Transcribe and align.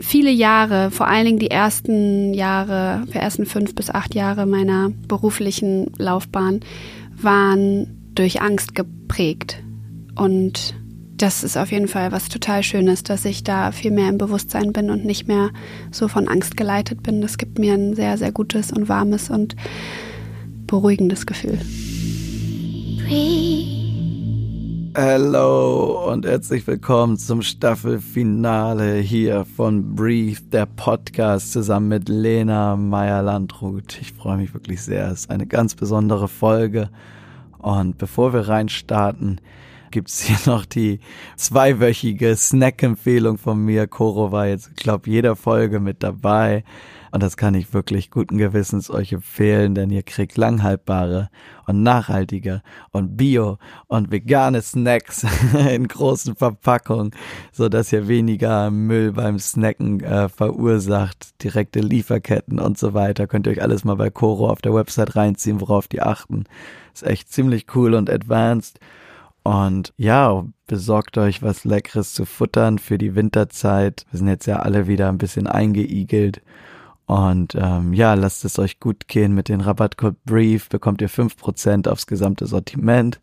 viele 0.00 0.30
Jahre, 0.30 0.90
vor 0.90 1.08
allen 1.08 1.26
Dingen 1.26 1.38
die 1.38 1.50
ersten 1.50 2.34
Jahre, 2.34 3.04
die 3.12 3.18
ersten 3.18 3.46
fünf 3.46 3.74
bis 3.74 3.90
acht 3.90 4.14
Jahre 4.14 4.46
meiner 4.46 4.90
beruflichen 5.08 5.92
Laufbahn 5.98 6.60
waren 7.16 8.10
durch 8.14 8.42
Angst 8.42 8.74
geprägt. 8.74 9.62
Und 10.16 10.74
das 11.16 11.44
ist 11.44 11.56
auf 11.56 11.70
jeden 11.70 11.88
Fall 11.88 12.10
was 12.10 12.28
total 12.28 12.62
Schönes, 12.62 13.04
dass 13.04 13.24
ich 13.24 13.44
da 13.44 13.70
viel 13.70 13.92
mehr 13.92 14.08
im 14.08 14.18
Bewusstsein 14.18 14.72
bin 14.72 14.90
und 14.90 15.04
nicht 15.04 15.28
mehr 15.28 15.50
so 15.90 16.08
von 16.08 16.26
Angst 16.26 16.56
geleitet 16.56 17.02
bin. 17.02 17.20
Das 17.20 17.38
gibt 17.38 17.58
mir 17.58 17.74
ein 17.74 17.94
sehr, 17.94 18.18
sehr 18.18 18.32
gutes 18.32 18.72
und 18.72 18.88
warmes 18.88 19.30
und 19.30 19.54
beruhigendes 20.66 21.26
Gefühl. 21.26 21.58
Hallo 24.94 26.12
und 26.12 26.26
herzlich 26.26 26.66
willkommen 26.66 27.16
zum 27.16 27.40
Staffelfinale 27.40 28.96
hier 28.96 29.46
von 29.46 29.94
Breathe, 29.94 30.42
der 30.52 30.66
Podcast 30.66 31.52
zusammen 31.52 31.88
mit 31.88 32.10
Lena 32.10 32.76
Meyer-Landrut. 32.76 33.98
Ich 34.02 34.12
freue 34.12 34.36
mich 34.36 34.52
wirklich 34.52 34.82
sehr. 34.82 35.06
Es 35.06 35.20
ist 35.20 35.30
eine 35.30 35.46
ganz 35.46 35.74
besondere 35.74 36.28
Folge. 36.28 36.90
Und 37.56 37.96
bevor 37.96 38.34
wir 38.34 38.48
reinstarten, 38.48 39.40
gibt's 39.90 40.20
hier 40.20 40.36
noch 40.52 40.66
die 40.66 41.00
zweiwöchige 41.36 42.36
Snack-Empfehlung 42.36 43.38
von 43.38 43.64
mir. 43.64 43.86
Koro 43.86 44.30
war 44.30 44.46
jetzt, 44.46 44.76
glaube 44.76 45.08
jeder 45.08 45.36
Folge 45.36 45.80
mit 45.80 46.02
dabei. 46.02 46.64
Und 47.12 47.22
das 47.22 47.36
kann 47.36 47.54
ich 47.54 47.74
wirklich 47.74 48.10
guten 48.10 48.38
Gewissens 48.38 48.88
euch 48.88 49.12
empfehlen, 49.12 49.74
denn 49.74 49.90
ihr 49.90 50.02
kriegt 50.02 50.38
langhaltbare 50.38 51.28
und 51.66 51.82
nachhaltige 51.82 52.62
und 52.90 53.18
bio 53.18 53.58
und 53.86 54.10
vegane 54.10 54.62
Snacks 54.62 55.26
in 55.70 55.88
großen 55.88 56.36
Verpackungen, 56.36 57.10
so 57.52 57.68
dass 57.68 57.92
ihr 57.92 58.08
weniger 58.08 58.70
Müll 58.70 59.12
beim 59.12 59.38
Snacken 59.38 60.00
äh, 60.00 60.30
verursacht, 60.30 61.42
direkte 61.42 61.80
Lieferketten 61.80 62.58
und 62.58 62.78
so 62.78 62.94
weiter. 62.94 63.26
Könnt 63.26 63.46
ihr 63.46 63.52
euch 63.52 63.62
alles 63.62 63.84
mal 63.84 63.96
bei 63.96 64.08
Koro 64.08 64.48
auf 64.48 64.62
der 64.62 64.74
Website 64.74 65.14
reinziehen, 65.14 65.60
worauf 65.60 65.88
die 65.88 66.00
achten. 66.00 66.44
Ist 66.94 67.04
echt 67.04 67.30
ziemlich 67.30 67.66
cool 67.74 67.92
und 67.92 68.08
advanced. 68.08 68.80
Und 69.42 69.92
ja, 69.98 70.46
besorgt 70.66 71.18
euch 71.18 71.42
was 71.42 71.64
Leckeres 71.64 72.14
zu 72.14 72.24
futtern 72.24 72.78
für 72.78 72.96
die 72.96 73.14
Winterzeit. 73.14 74.06
Wir 74.10 74.18
sind 74.18 74.28
jetzt 74.28 74.46
ja 74.46 74.60
alle 74.60 74.86
wieder 74.86 75.10
ein 75.10 75.18
bisschen 75.18 75.46
eingeigelt. 75.46 76.40
Und 77.12 77.54
ähm, 77.56 77.92
ja, 77.92 78.14
lasst 78.14 78.42
es 78.46 78.58
euch 78.58 78.80
gut 78.80 79.06
gehen 79.06 79.34
mit 79.34 79.50
dem 79.50 79.60
Rabattcode 79.60 80.16
Brief, 80.24 80.70
bekommt 80.70 81.02
ihr 81.02 81.10
fünf 81.10 81.36
Prozent 81.36 81.86
aufs 81.86 82.06
gesamte 82.06 82.46
Sortiment. 82.46 83.20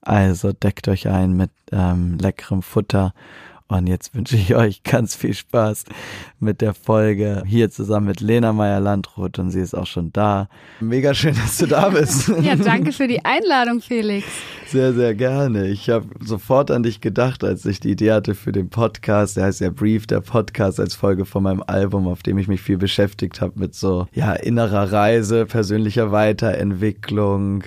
Also 0.00 0.54
deckt 0.54 0.88
euch 0.88 1.06
ein 1.06 1.34
mit 1.34 1.50
ähm, 1.70 2.16
leckerem 2.16 2.62
Futter 2.62 3.12
und 3.68 3.88
jetzt 3.88 4.14
wünsche 4.14 4.36
ich 4.36 4.54
euch 4.54 4.82
ganz 4.84 5.16
viel 5.16 5.34
Spaß 5.34 5.84
mit 6.38 6.60
der 6.60 6.72
Folge 6.72 7.42
hier 7.46 7.70
zusammen 7.70 8.06
mit 8.06 8.20
Lena 8.20 8.52
Meyer-Landrut 8.52 9.38
und 9.38 9.50
sie 9.50 9.60
ist 9.60 9.74
auch 9.74 9.86
schon 9.86 10.12
da. 10.12 10.48
Mega 10.80 11.14
schön, 11.14 11.34
dass 11.34 11.58
du 11.58 11.66
da 11.66 11.88
bist. 11.88 12.28
ja, 12.42 12.54
danke 12.54 12.92
für 12.92 13.08
die 13.08 13.24
Einladung, 13.24 13.80
Felix. 13.80 14.26
Sehr, 14.66 14.92
sehr 14.92 15.14
gerne. 15.14 15.68
Ich 15.68 15.90
habe 15.90 16.06
sofort 16.20 16.70
an 16.70 16.84
dich 16.84 17.00
gedacht, 17.00 17.42
als 17.42 17.64
ich 17.64 17.80
die 17.80 17.90
Idee 17.90 18.12
hatte 18.12 18.34
für 18.34 18.52
den 18.52 18.68
Podcast. 18.68 19.36
Der 19.36 19.44
heißt 19.44 19.60
ja 19.60 19.70
Brief, 19.70 20.06
der 20.06 20.20
Podcast 20.20 20.78
als 20.78 20.94
Folge 20.94 21.24
von 21.24 21.42
meinem 21.42 21.64
Album, 21.66 22.06
auf 22.06 22.22
dem 22.22 22.38
ich 22.38 22.46
mich 22.46 22.60
viel 22.60 22.78
beschäftigt 22.78 23.40
habe 23.40 23.58
mit 23.58 23.74
so, 23.74 24.06
ja, 24.12 24.32
innerer 24.32 24.92
Reise, 24.92 25.46
persönlicher 25.46 26.12
Weiterentwicklung, 26.12 27.64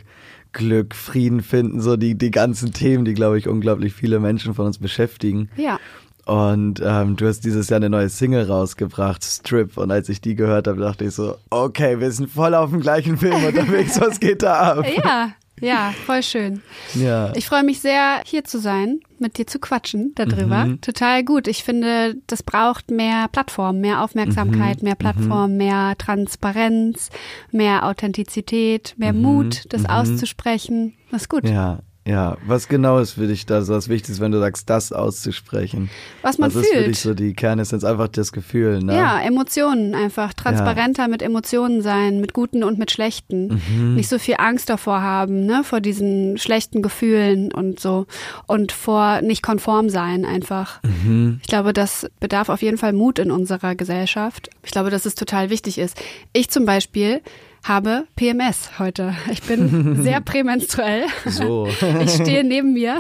Glück, 0.52 0.96
Frieden 0.96 1.42
finden, 1.42 1.82
so 1.82 1.96
die, 1.96 2.16
die 2.16 2.32
ganzen 2.32 2.74
Themen, 2.74 3.06
die, 3.06 3.14
glaube 3.14 3.38
ich, 3.38 3.48
unglaublich 3.48 3.94
viele 3.94 4.20
Menschen 4.20 4.54
von 4.54 4.66
uns 4.66 4.78
beschäftigen. 4.78 5.50
Ja. 5.56 5.80
Und 6.26 6.80
ähm, 6.86 7.16
du 7.16 7.28
hast 7.28 7.42
dieses 7.42 7.70
Jahr 7.70 7.78
eine 7.78 7.90
neue 7.90 8.10
Single 8.10 8.46
rausgebracht, 8.46 9.24
Strip. 9.24 9.78
Und 9.78 9.90
als 9.90 10.10
ich 10.10 10.22
die 10.22 10.36
gehört 10.36 10.68
habe, 10.68 10.80
dachte 10.80 11.06
ich 11.06 11.16
so, 11.16 11.38
okay, 11.50 12.00
wir 12.00 12.12
sind 12.12 12.30
voll 12.30 12.54
auf 12.54 12.70
dem 12.70 12.82
gleichen 12.82 13.18
Film 13.18 13.44
unterwegs, 13.48 14.00
was 14.00 14.20
geht 14.20 14.44
da 14.44 14.74
ab? 14.74 14.86
Ja, 15.04 15.32
ja, 15.62 15.94
voll 16.06 16.24
schön. 16.24 16.62
Ja. 16.96 17.34
Ich 17.36 17.46
freue 17.48 17.64
mich 17.64 17.80
sehr, 17.80 18.22
hier 18.26 18.44
zu 18.44 18.60
sein, 18.60 19.00
mit 19.20 19.38
dir 19.38 19.48
zu 19.48 19.60
quatschen 19.60 20.14
darüber. 20.16 20.66
Mhm. 20.66 20.82
Total 20.82 21.24
gut. 21.24 21.48
Ich 21.48 21.64
finde, 21.64 22.16
das 22.28 22.44
braucht 22.44 22.92
mehr 22.92 23.28
Plattform, 23.28 23.80
mehr 23.80 24.04
Aufmerksamkeit, 24.04 24.82
mhm. 24.82 24.86
mehr 24.86 24.96
Plattform, 24.96 25.52
mhm. 25.52 25.58
mehr 25.58 25.96
Transparenz, 25.98 27.10
mehr 27.52 27.86
Authentizität, 27.86 28.96
mehr 28.98 29.14
mhm. 29.14 29.22
Mut, 29.22 29.64
das 29.70 29.84
mhm. 29.84 29.90
auszusprechen. 29.90 30.96
Das 31.12 31.24
ist 31.24 31.30
gut. 31.30 31.48
Ja, 31.48 31.80
ja, 32.10 32.38
was 32.44 32.68
genau 32.68 32.98
ist 32.98 33.12
für 33.12 33.28
dich 33.28 33.46
da 33.46 33.62
so 33.62 33.76
was 33.76 33.88
Wichtiges, 33.88 34.20
wenn 34.20 34.32
du 34.32 34.40
sagst, 34.40 34.68
das 34.68 34.92
auszusprechen? 34.92 35.92
Was 36.24 36.40
man 36.40 36.54
was 36.54 36.64
fühlt. 36.66 36.66
ist 36.66 36.74
für 36.74 36.88
dich 36.88 37.00
so 37.02 37.14
die 37.14 37.34
Kernessenz? 37.36 37.84
Einfach 37.84 38.08
das 38.08 38.32
Gefühl, 38.32 38.82
ne? 38.82 38.96
Ja, 38.96 39.22
Emotionen 39.22 39.94
einfach. 39.94 40.34
Transparenter 40.34 41.04
ja. 41.04 41.08
mit 41.08 41.22
Emotionen 41.22 41.84
sein, 41.84 42.20
mit 42.20 42.34
guten 42.34 42.64
und 42.64 42.80
mit 42.80 42.90
schlechten. 42.90 43.62
Mhm. 43.70 43.94
Nicht 43.94 44.10
so 44.10 44.18
viel 44.18 44.38
Angst 44.40 44.72
davor 44.72 45.04
haben, 45.04 45.46
ne, 45.46 45.64
vor 45.64 45.82
diesen 45.82 46.40
schlechten 46.40 46.82
Gefühlen 46.82 47.54
und 47.54 47.80
so. 47.80 48.08
Und 48.48 48.72
vor 48.72 49.22
nicht 49.22 49.44
konform 49.44 49.90
sein 49.90 50.26
einfach. 50.26 50.82
Mhm. 50.82 51.38
Ich 51.44 51.48
glaube, 51.48 51.74
das 51.74 52.08
bedarf 52.20 52.50
auf 52.50 52.64
jeden 52.64 52.80
Fall 52.80 52.94
Mut 52.94 53.20
in 53.20 53.30
unserer 53.30 53.76
Gesellschaft. 53.76 54.50
Ich 54.64 54.72
glaube, 54.72 54.90
dass 54.90 55.06
es 55.06 55.14
total 55.14 55.52
wichtig 55.52 55.78
ist. 55.78 55.96
Ich 56.34 56.50
zum 56.50 56.66
Beispiel 56.66 57.22
habe 57.64 58.06
PMS 58.16 58.80
heute. 58.80 59.16
Ich 59.32 59.42
bin 59.44 60.02
sehr 60.04 60.22
prämenstruell. 60.22 61.04
So. 61.26 61.68
Ich 62.02 62.12
stehe 62.12 62.44
neben 62.44 62.74
mir. 62.74 63.00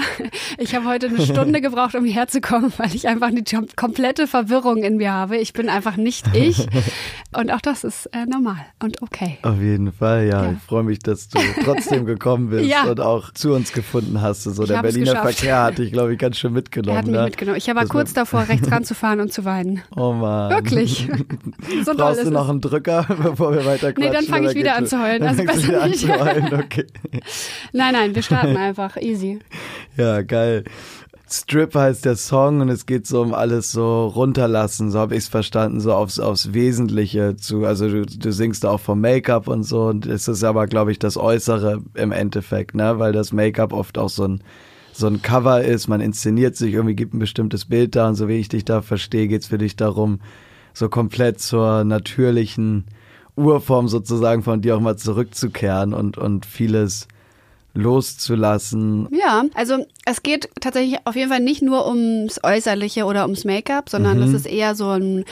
Ich 0.58 0.76
habe 0.76 0.86
heute 0.86 1.08
eine 1.08 1.22
Stunde 1.22 1.62
gebraucht, 1.62 1.96
um 1.96 2.06
hierher 2.06 2.28
zu 2.28 2.42
kommen, 2.42 2.74
weil 2.78 2.94
ich 2.94 3.08
einfach 3.08 3.28
eine 3.28 3.44
komplette 3.76 4.28
Verwirrung 4.28 4.84
in 4.84 4.98
mir 4.98 5.12
habe. 5.12 5.38
Ich 5.38 5.54
bin 5.54 5.70
einfach 5.70 5.96
nicht 5.96 6.36
ich. 6.36 6.68
Und 7.36 7.52
auch 7.52 7.62
das 7.62 7.84
ist 7.84 8.08
äh, 8.08 8.26
normal 8.26 8.58
und 8.82 9.02
okay. 9.02 9.38
Auf 9.44 9.60
jeden 9.60 9.92
Fall, 9.92 10.28
ja. 10.28 10.44
ja. 10.44 10.52
Ich 10.52 10.64
freue 10.64 10.84
mich, 10.84 11.00
dass 11.00 11.30
du 11.30 11.40
trotzdem 11.64 12.06
gekommen 12.06 12.50
bist 12.50 12.70
ja. 12.70 12.86
und 12.86 13.00
auch 13.00 13.32
zu 13.34 13.54
uns 13.54 13.72
gefunden 13.72 14.22
hast. 14.22 14.44
So, 14.44 14.66
der 14.66 14.82
Berliner 14.82 15.22
Verkehr 15.22 15.64
hatte 15.64 15.84
ich, 15.84 15.92
glaube 15.92 16.14
ich, 16.14 16.20
ganz 16.20 16.38
schön 16.38 16.54
mitgenommen. 16.54 16.96
Er 16.96 16.98
hat 16.98 17.06
mich 17.06 17.16
ne? 17.16 17.24
mitgenommen. 17.26 17.58
Ich 17.58 17.68
war 17.68 17.86
kurz 17.86 18.14
davor, 18.14 18.48
rechts 18.48 18.72
ranzufahren 18.72 19.20
und 19.20 19.32
zu 19.32 19.46
weinen. 19.46 19.82
Oh 19.96 20.14
Mann. 20.14 20.50
Wirklich. 20.50 21.08
So 21.86 21.94
Brauchst 21.94 22.26
du 22.26 22.32
noch 22.32 22.50
einen 22.50 22.62
Drücker, 22.62 23.06
bevor 23.22 23.54
wir 23.54 23.66
weiter? 23.66 23.94
Nee, 23.98 24.10
dann 24.10 24.26
fange 24.26 24.49
ich 24.49 24.49
wieder 24.56 24.76
an 24.76 24.88
zu 24.88 25.02
heulen. 25.02 25.24
Also 25.24 25.44
besser 25.44 25.68
wieder 25.68 25.88
nicht. 25.88 26.10
An 26.10 26.18
zu 26.18 26.26
heulen. 26.26 26.54
Okay. 26.54 26.86
nein, 27.74 27.94
nein, 27.94 28.16
wir 28.16 28.22
starten 28.22 28.58
einfach. 28.58 28.98
Easy. 28.98 29.40
Ja, 29.98 30.22
geil. 30.22 30.64
Strip 31.32 31.76
heißt 31.76 32.06
der 32.06 32.16
Song 32.16 32.62
und 32.62 32.70
es 32.70 32.88
geht 32.88 33.06
so 33.06 33.22
um 33.22 33.36
alles 33.36 33.72
so 33.72 34.08
runterlassen, 34.08 34.90
so 34.90 34.98
habe 34.98 35.14
ich 35.14 35.24
es 35.24 35.28
verstanden, 35.28 35.80
so 35.80 35.94
aufs, 35.94 36.20
aufs 36.20 36.54
Wesentliche 36.54 37.36
zu, 37.36 37.66
also 37.66 37.88
du, 37.88 38.06
du 38.06 38.32
singst 38.32 38.66
auch 38.66 38.80
vom 38.80 39.00
Make-up 39.00 39.48
und 39.48 39.62
so 39.62 39.84
und 39.84 40.08
es 40.08 40.28
ist 40.28 40.44
aber, 40.44 40.66
glaube 40.66 40.92
ich, 40.92 40.98
das 40.98 41.18
Äußere 41.18 41.84
im 41.94 42.12
Endeffekt, 42.12 42.74
ne, 42.74 42.98
weil 42.98 43.12
das 43.12 43.32
Make-up 43.32 43.74
oft 43.74 44.00
auch 44.00 44.10
so 44.10 44.28
ein, 44.28 44.42
so 44.92 45.06
ein 45.06 45.22
Cover 45.22 45.62
ist, 45.64 45.88
man 45.88 46.02
inszeniert 46.02 46.56
sich, 46.56 46.74
irgendwie 46.74 46.96
gibt 46.96 47.14
ein 47.14 47.20
bestimmtes 47.20 47.66
Bild 47.66 47.96
da 47.96 48.08
und 48.08 48.16
so 48.16 48.28
wie 48.28 48.40
ich 48.40 48.50
dich 48.50 48.66
da 48.66 48.82
verstehe, 48.82 49.28
geht's 49.28 49.48
für 49.48 49.60
dich 49.60 49.76
darum, 49.76 50.22
so 50.74 50.90
komplett 50.90 51.40
zur 51.40 51.84
natürlichen 51.84 52.86
Urform 53.36 53.88
sozusagen 53.88 54.44
von 54.44 54.62
dir 54.62 54.76
auch 54.76 54.82
mal 54.82 54.98
zurückzukehren 54.98 55.94
und, 55.94 56.18
und 56.18 56.46
vieles 56.46 57.08
loszulassen. 57.74 59.08
Ja, 59.12 59.44
also 59.54 59.86
es 60.06 60.24
geht 60.24 60.50
tatsächlich 60.60 61.00
auf 61.06 61.16
jeden 61.16 61.30
Fall 61.30 61.40
nicht 61.40 61.62
nur 61.62 61.88
ums 61.88 62.40
Äußerliche 62.44 63.06
oder 63.06 63.24
ums 63.24 63.46
Make-up, 63.46 63.90
sondern 63.90 64.18
mhm. 64.18 64.22
das 64.22 64.34
ist 64.34 64.46
eher 64.46 64.76
so 64.76 64.90
ein 64.90 65.24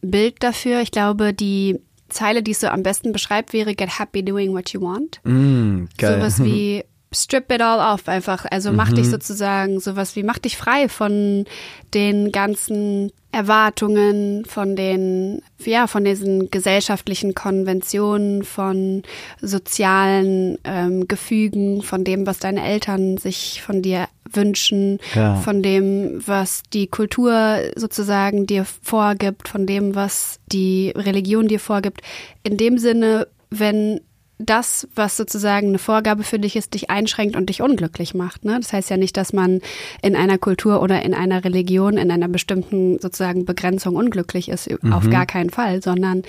Bild 0.00 0.42
dafür. 0.42 0.80
Ich 0.80 0.90
glaube, 0.90 1.34
die 1.34 1.80
Zeile, 2.08 2.42
die 2.42 2.52
es 2.52 2.60
so 2.60 2.68
am 2.68 2.82
besten 2.82 3.12
beschreibt, 3.12 3.52
wäre 3.52 3.74
Get 3.74 3.98
happy 3.98 4.24
doing 4.24 4.52
what 4.52 4.70
you 4.70 4.80
want. 4.80 5.20
Mm, 5.24 5.84
geil. 5.96 6.18
Sowas 6.18 6.42
wie 6.42 6.84
strip 7.12 7.50
it 7.50 7.60
all 7.60 7.80
off 7.80 8.08
einfach. 8.08 8.46
Also 8.50 8.72
mach 8.72 8.90
mhm. 8.90 8.96
dich 8.96 9.10
sozusagen 9.10 9.80
sowas 9.80 10.14
wie, 10.16 10.22
mach 10.22 10.38
dich 10.38 10.56
frei 10.56 10.88
von 10.88 11.44
den 11.92 12.30
ganzen 12.30 13.10
Erwartungen, 13.32 14.44
von 14.44 14.74
den, 14.74 15.42
ja, 15.64 15.86
von 15.86 16.04
diesen 16.04 16.50
gesellschaftlichen 16.50 17.34
Konventionen, 17.34 18.42
von 18.42 19.02
sozialen 19.40 20.58
ähm, 20.64 21.06
Gefügen, 21.06 21.82
von 21.82 22.04
dem, 22.04 22.26
was 22.26 22.38
deine 22.38 22.64
Eltern 22.64 23.18
sich 23.18 23.62
von 23.62 23.82
dir 23.82 24.08
wünschen, 24.32 24.98
ja. 25.14 25.36
von 25.36 25.62
dem, 25.62 26.22
was 26.26 26.62
die 26.72 26.86
Kultur 26.86 27.60
sozusagen 27.76 28.46
dir 28.46 28.64
vorgibt, 28.64 29.48
von 29.48 29.66
dem, 29.66 29.94
was 29.94 30.38
die 30.50 30.92
Religion 30.96 31.48
dir 31.48 31.60
vorgibt. 31.60 32.02
In 32.42 32.56
dem 32.56 32.78
Sinne, 32.78 33.26
wenn 33.50 34.00
das, 34.40 34.88
was 34.94 35.16
sozusagen 35.16 35.68
eine 35.68 35.78
Vorgabe 35.78 36.22
für 36.22 36.38
dich 36.38 36.56
ist, 36.56 36.74
dich 36.74 36.90
einschränkt 36.90 37.36
und 37.36 37.48
dich 37.48 37.62
unglücklich 37.62 38.14
macht. 38.14 38.44
Ne? 38.44 38.58
Das 38.60 38.72
heißt 38.72 38.90
ja 38.90 38.96
nicht, 38.96 39.16
dass 39.16 39.32
man 39.32 39.60
in 40.02 40.16
einer 40.16 40.38
Kultur 40.38 40.82
oder 40.82 41.02
in 41.02 41.14
einer 41.14 41.44
Religion, 41.44 41.96
in 41.96 42.10
einer 42.10 42.28
bestimmten 42.28 42.98
sozusagen 42.98 43.44
Begrenzung 43.44 43.96
unglücklich 43.96 44.48
ist, 44.48 44.70
mhm. 44.82 44.92
auf 44.92 45.08
gar 45.10 45.26
keinen 45.26 45.50
Fall, 45.50 45.82
sondern 45.82 46.22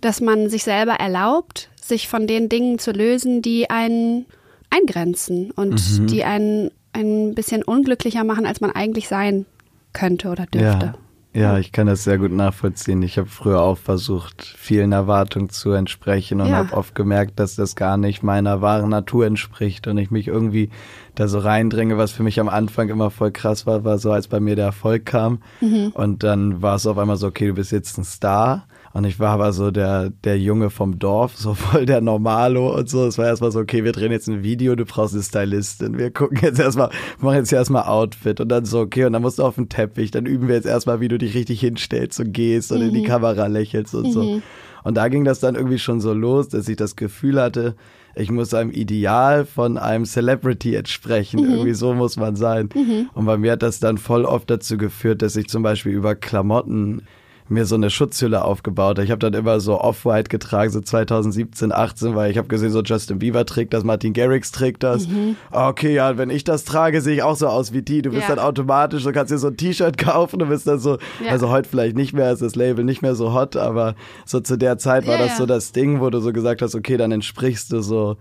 dass 0.00 0.20
man 0.20 0.50
sich 0.50 0.64
selber 0.64 0.94
erlaubt, 0.94 1.70
sich 1.80 2.08
von 2.08 2.26
den 2.26 2.48
Dingen 2.48 2.78
zu 2.78 2.90
lösen, 2.90 3.42
die 3.42 3.70
einen 3.70 4.26
eingrenzen 4.70 5.50
und 5.50 6.00
mhm. 6.00 6.06
die 6.06 6.24
einen 6.24 6.70
ein 6.92 7.34
bisschen 7.34 7.62
unglücklicher 7.62 8.24
machen, 8.24 8.46
als 8.46 8.60
man 8.60 8.70
eigentlich 8.70 9.08
sein 9.08 9.46
könnte 9.92 10.28
oder 10.28 10.46
dürfte. 10.46 10.86
Ja. 10.86 10.94
Ja, 11.34 11.58
ich 11.58 11.72
kann 11.72 11.88
das 11.88 12.04
sehr 12.04 12.18
gut 12.18 12.30
nachvollziehen. 12.30 13.02
Ich 13.02 13.18
habe 13.18 13.28
früher 13.28 13.60
auch 13.60 13.76
versucht, 13.76 14.40
vielen 14.56 14.92
Erwartungen 14.92 15.50
zu 15.50 15.72
entsprechen 15.72 16.40
und 16.40 16.48
ja. 16.48 16.58
habe 16.58 16.72
oft 16.74 16.94
gemerkt, 16.94 17.40
dass 17.40 17.56
das 17.56 17.74
gar 17.74 17.96
nicht 17.96 18.22
meiner 18.22 18.60
wahren 18.60 18.90
Natur 18.90 19.26
entspricht 19.26 19.88
und 19.88 19.98
ich 19.98 20.12
mich 20.12 20.28
irgendwie 20.28 20.70
da 21.16 21.26
so 21.26 21.40
reindränge, 21.40 21.98
was 21.98 22.12
für 22.12 22.22
mich 22.22 22.38
am 22.38 22.48
Anfang 22.48 22.88
immer 22.88 23.10
voll 23.10 23.32
krass 23.32 23.66
war, 23.66 23.84
war 23.84 23.98
so, 23.98 24.12
als 24.12 24.28
bei 24.28 24.38
mir 24.38 24.54
der 24.54 24.66
Erfolg 24.66 25.06
kam 25.06 25.42
mhm. 25.60 25.90
und 25.94 26.22
dann 26.22 26.62
war 26.62 26.76
es 26.76 26.86
auf 26.86 26.98
einmal 26.98 27.16
so, 27.16 27.26
okay, 27.26 27.48
du 27.48 27.54
bist 27.54 27.72
jetzt 27.72 27.98
ein 27.98 28.04
Star 28.04 28.68
und 28.94 29.04
ich 29.04 29.18
war 29.18 29.30
aber 29.30 29.52
so 29.52 29.72
der, 29.72 30.10
der 30.22 30.38
Junge 30.38 30.70
vom 30.70 31.00
Dorf, 31.00 31.36
so 31.36 31.54
voll 31.54 31.84
der 31.84 32.00
Normalo 32.00 32.78
und 32.78 32.88
so. 32.88 33.04
Es 33.04 33.18
war 33.18 33.26
erstmal 33.26 33.50
so, 33.50 33.58
okay, 33.58 33.82
wir 33.82 33.90
drehen 33.90 34.12
jetzt 34.12 34.28
ein 34.28 34.44
Video, 34.44 34.76
du 34.76 34.84
brauchst 34.84 35.14
eine 35.14 35.22
Stylistin. 35.24 35.98
Wir 35.98 36.12
gucken 36.12 36.38
jetzt 36.40 36.60
erstmal, 36.60 36.90
machen 37.18 37.38
jetzt 37.38 37.52
erstmal 37.52 37.88
Outfit 37.88 38.40
und 38.40 38.48
dann 38.48 38.64
so, 38.64 38.78
okay, 38.78 39.04
und 39.04 39.12
dann 39.12 39.22
musst 39.22 39.40
du 39.40 39.42
auf 39.42 39.56
den 39.56 39.68
Teppich, 39.68 40.12
dann 40.12 40.26
üben 40.26 40.46
wir 40.46 40.54
jetzt 40.54 40.66
erstmal, 40.66 41.00
wie 41.00 41.08
du 41.08 41.18
dich 41.18 41.34
richtig 41.34 41.58
hinstellst 41.58 42.20
und 42.20 42.32
gehst 42.32 42.70
und 42.70 42.78
mhm. 42.78 42.88
in 42.88 42.94
die 42.94 43.00
mhm. 43.00 43.06
Kamera 43.06 43.48
lächelst 43.48 43.96
und 43.96 44.06
mhm. 44.06 44.12
so. 44.12 44.42
Und 44.84 44.96
da 44.96 45.08
ging 45.08 45.24
das 45.24 45.40
dann 45.40 45.56
irgendwie 45.56 45.80
schon 45.80 46.00
so 46.00 46.12
los, 46.12 46.48
dass 46.48 46.68
ich 46.68 46.76
das 46.76 46.94
Gefühl 46.94 47.40
hatte, 47.40 47.74
ich 48.14 48.30
muss 48.30 48.54
einem 48.54 48.70
Ideal 48.70 49.44
von 49.44 49.76
einem 49.76 50.04
Celebrity 50.04 50.76
entsprechen. 50.76 51.40
Mhm. 51.40 51.50
Irgendwie 51.50 51.74
so 51.74 51.94
muss 51.94 52.16
man 52.16 52.36
sein. 52.36 52.68
Mhm. 52.72 53.10
Und 53.12 53.24
bei 53.24 53.38
mir 53.38 53.52
hat 53.52 53.62
das 53.64 53.80
dann 53.80 53.98
voll 53.98 54.24
oft 54.24 54.48
dazu 54.48 54.76
geführt, 54.76 55.20
dass 55.20 55.34
ich 55.34 55.48
zum 55.48 55.64
Beispiel 55.64 55.90
über 55.90 56.14
Klamotten 56.14 57.02
mir 57.48 57.66
so 57.66 57.74
eine 57.74 57.90
Schutzhülle 57.90 58.44
aufgebaut. 58.44 58.98
Ich 59.00 59.10
habe 59.10 59.18
dann 59.18 59.34
immer 59.34 59.60
so 59.60 59.78
Off-White 59.80 60.28
getragen, 60.28 60.70
so 60.70 60.80
2017, 60.80 61.72
18, 61.72 62.14
weil 62.14 62.30
ich 62.30 62.38
habe 62.38 62.48
gesehen, 62.48 62.70
so 62.70 62.82
Justin 62.82 63.18
Bieber 63.18 63.44
trägt 63.44 63.74
das, 63.74 63.84
Martin 63.84 64.14
Garrix 64.14 64.50
trägt 64.50 64.82
das. 64.82 65.06
Mhm. 65.06 65.36
Okay, 65.50 65.94
ja, 65.94 66.16
wenn 66.16 66.30
ich 66.30 66.44
das 66.44 66.64
trage, 66.64 67.02
sehe 67.02 67.16
ich 67.16 67.22
auch 67.22 67.36
so 67.36 67.48
aus 67.48 67.72
wie 67.72 67.82
die. 67.82 68.00
Du 68.00 68.10
bist 68.10 68.28
ja. 68.28 68.34
dann 68.34 68.44
automatisch, 68.44 69.04
du 69.04 69.12
kannst 69.12 69.30
dir 69.30 69.38
so 69.38 69.48
ein 69.48 69.56
T-Shirt 69.56 69.98
kaufen, 69.98 70.38
du 70.38 70.46
bist 70.46 70.66
dann 70.66 70.78
so, 70.78 70.98
ja. 71.24 71.32
also 71.32 71.50
heute 71.50 71.68
vielleicht 71.68 71.96
nicht 71.96 72.14
mehr, 72.14 72.32
ist 72.32 72.42
das 72.42 72.54
Label 72.54 72.84
nicht 72.84 73.02
mehr 73.02 73.14
so 73.14 73.34
hot, 73.34 73.56
aber 73.56 73.94
so 74.24 74.40
zu 74.40 74.56
der 74.56 74.78
Zeit 74.78 75.06
war 75.06 75.18
ja, 75.18 75.26
das 75.26 75.36
so 75.36 75.44
das 75.44 75.72
Ding, 75.72 76.00
wo 76.00 76.08
du 76.08 76.20
so 76.20 76.32
gesagt 76.32 76.62
hast, 76.62 76.74
okay, 76.74 76.96
dann 76.96 77.12
entsprichst 77.12 77.72
du 77.72 77.80
so, 77.82 78.16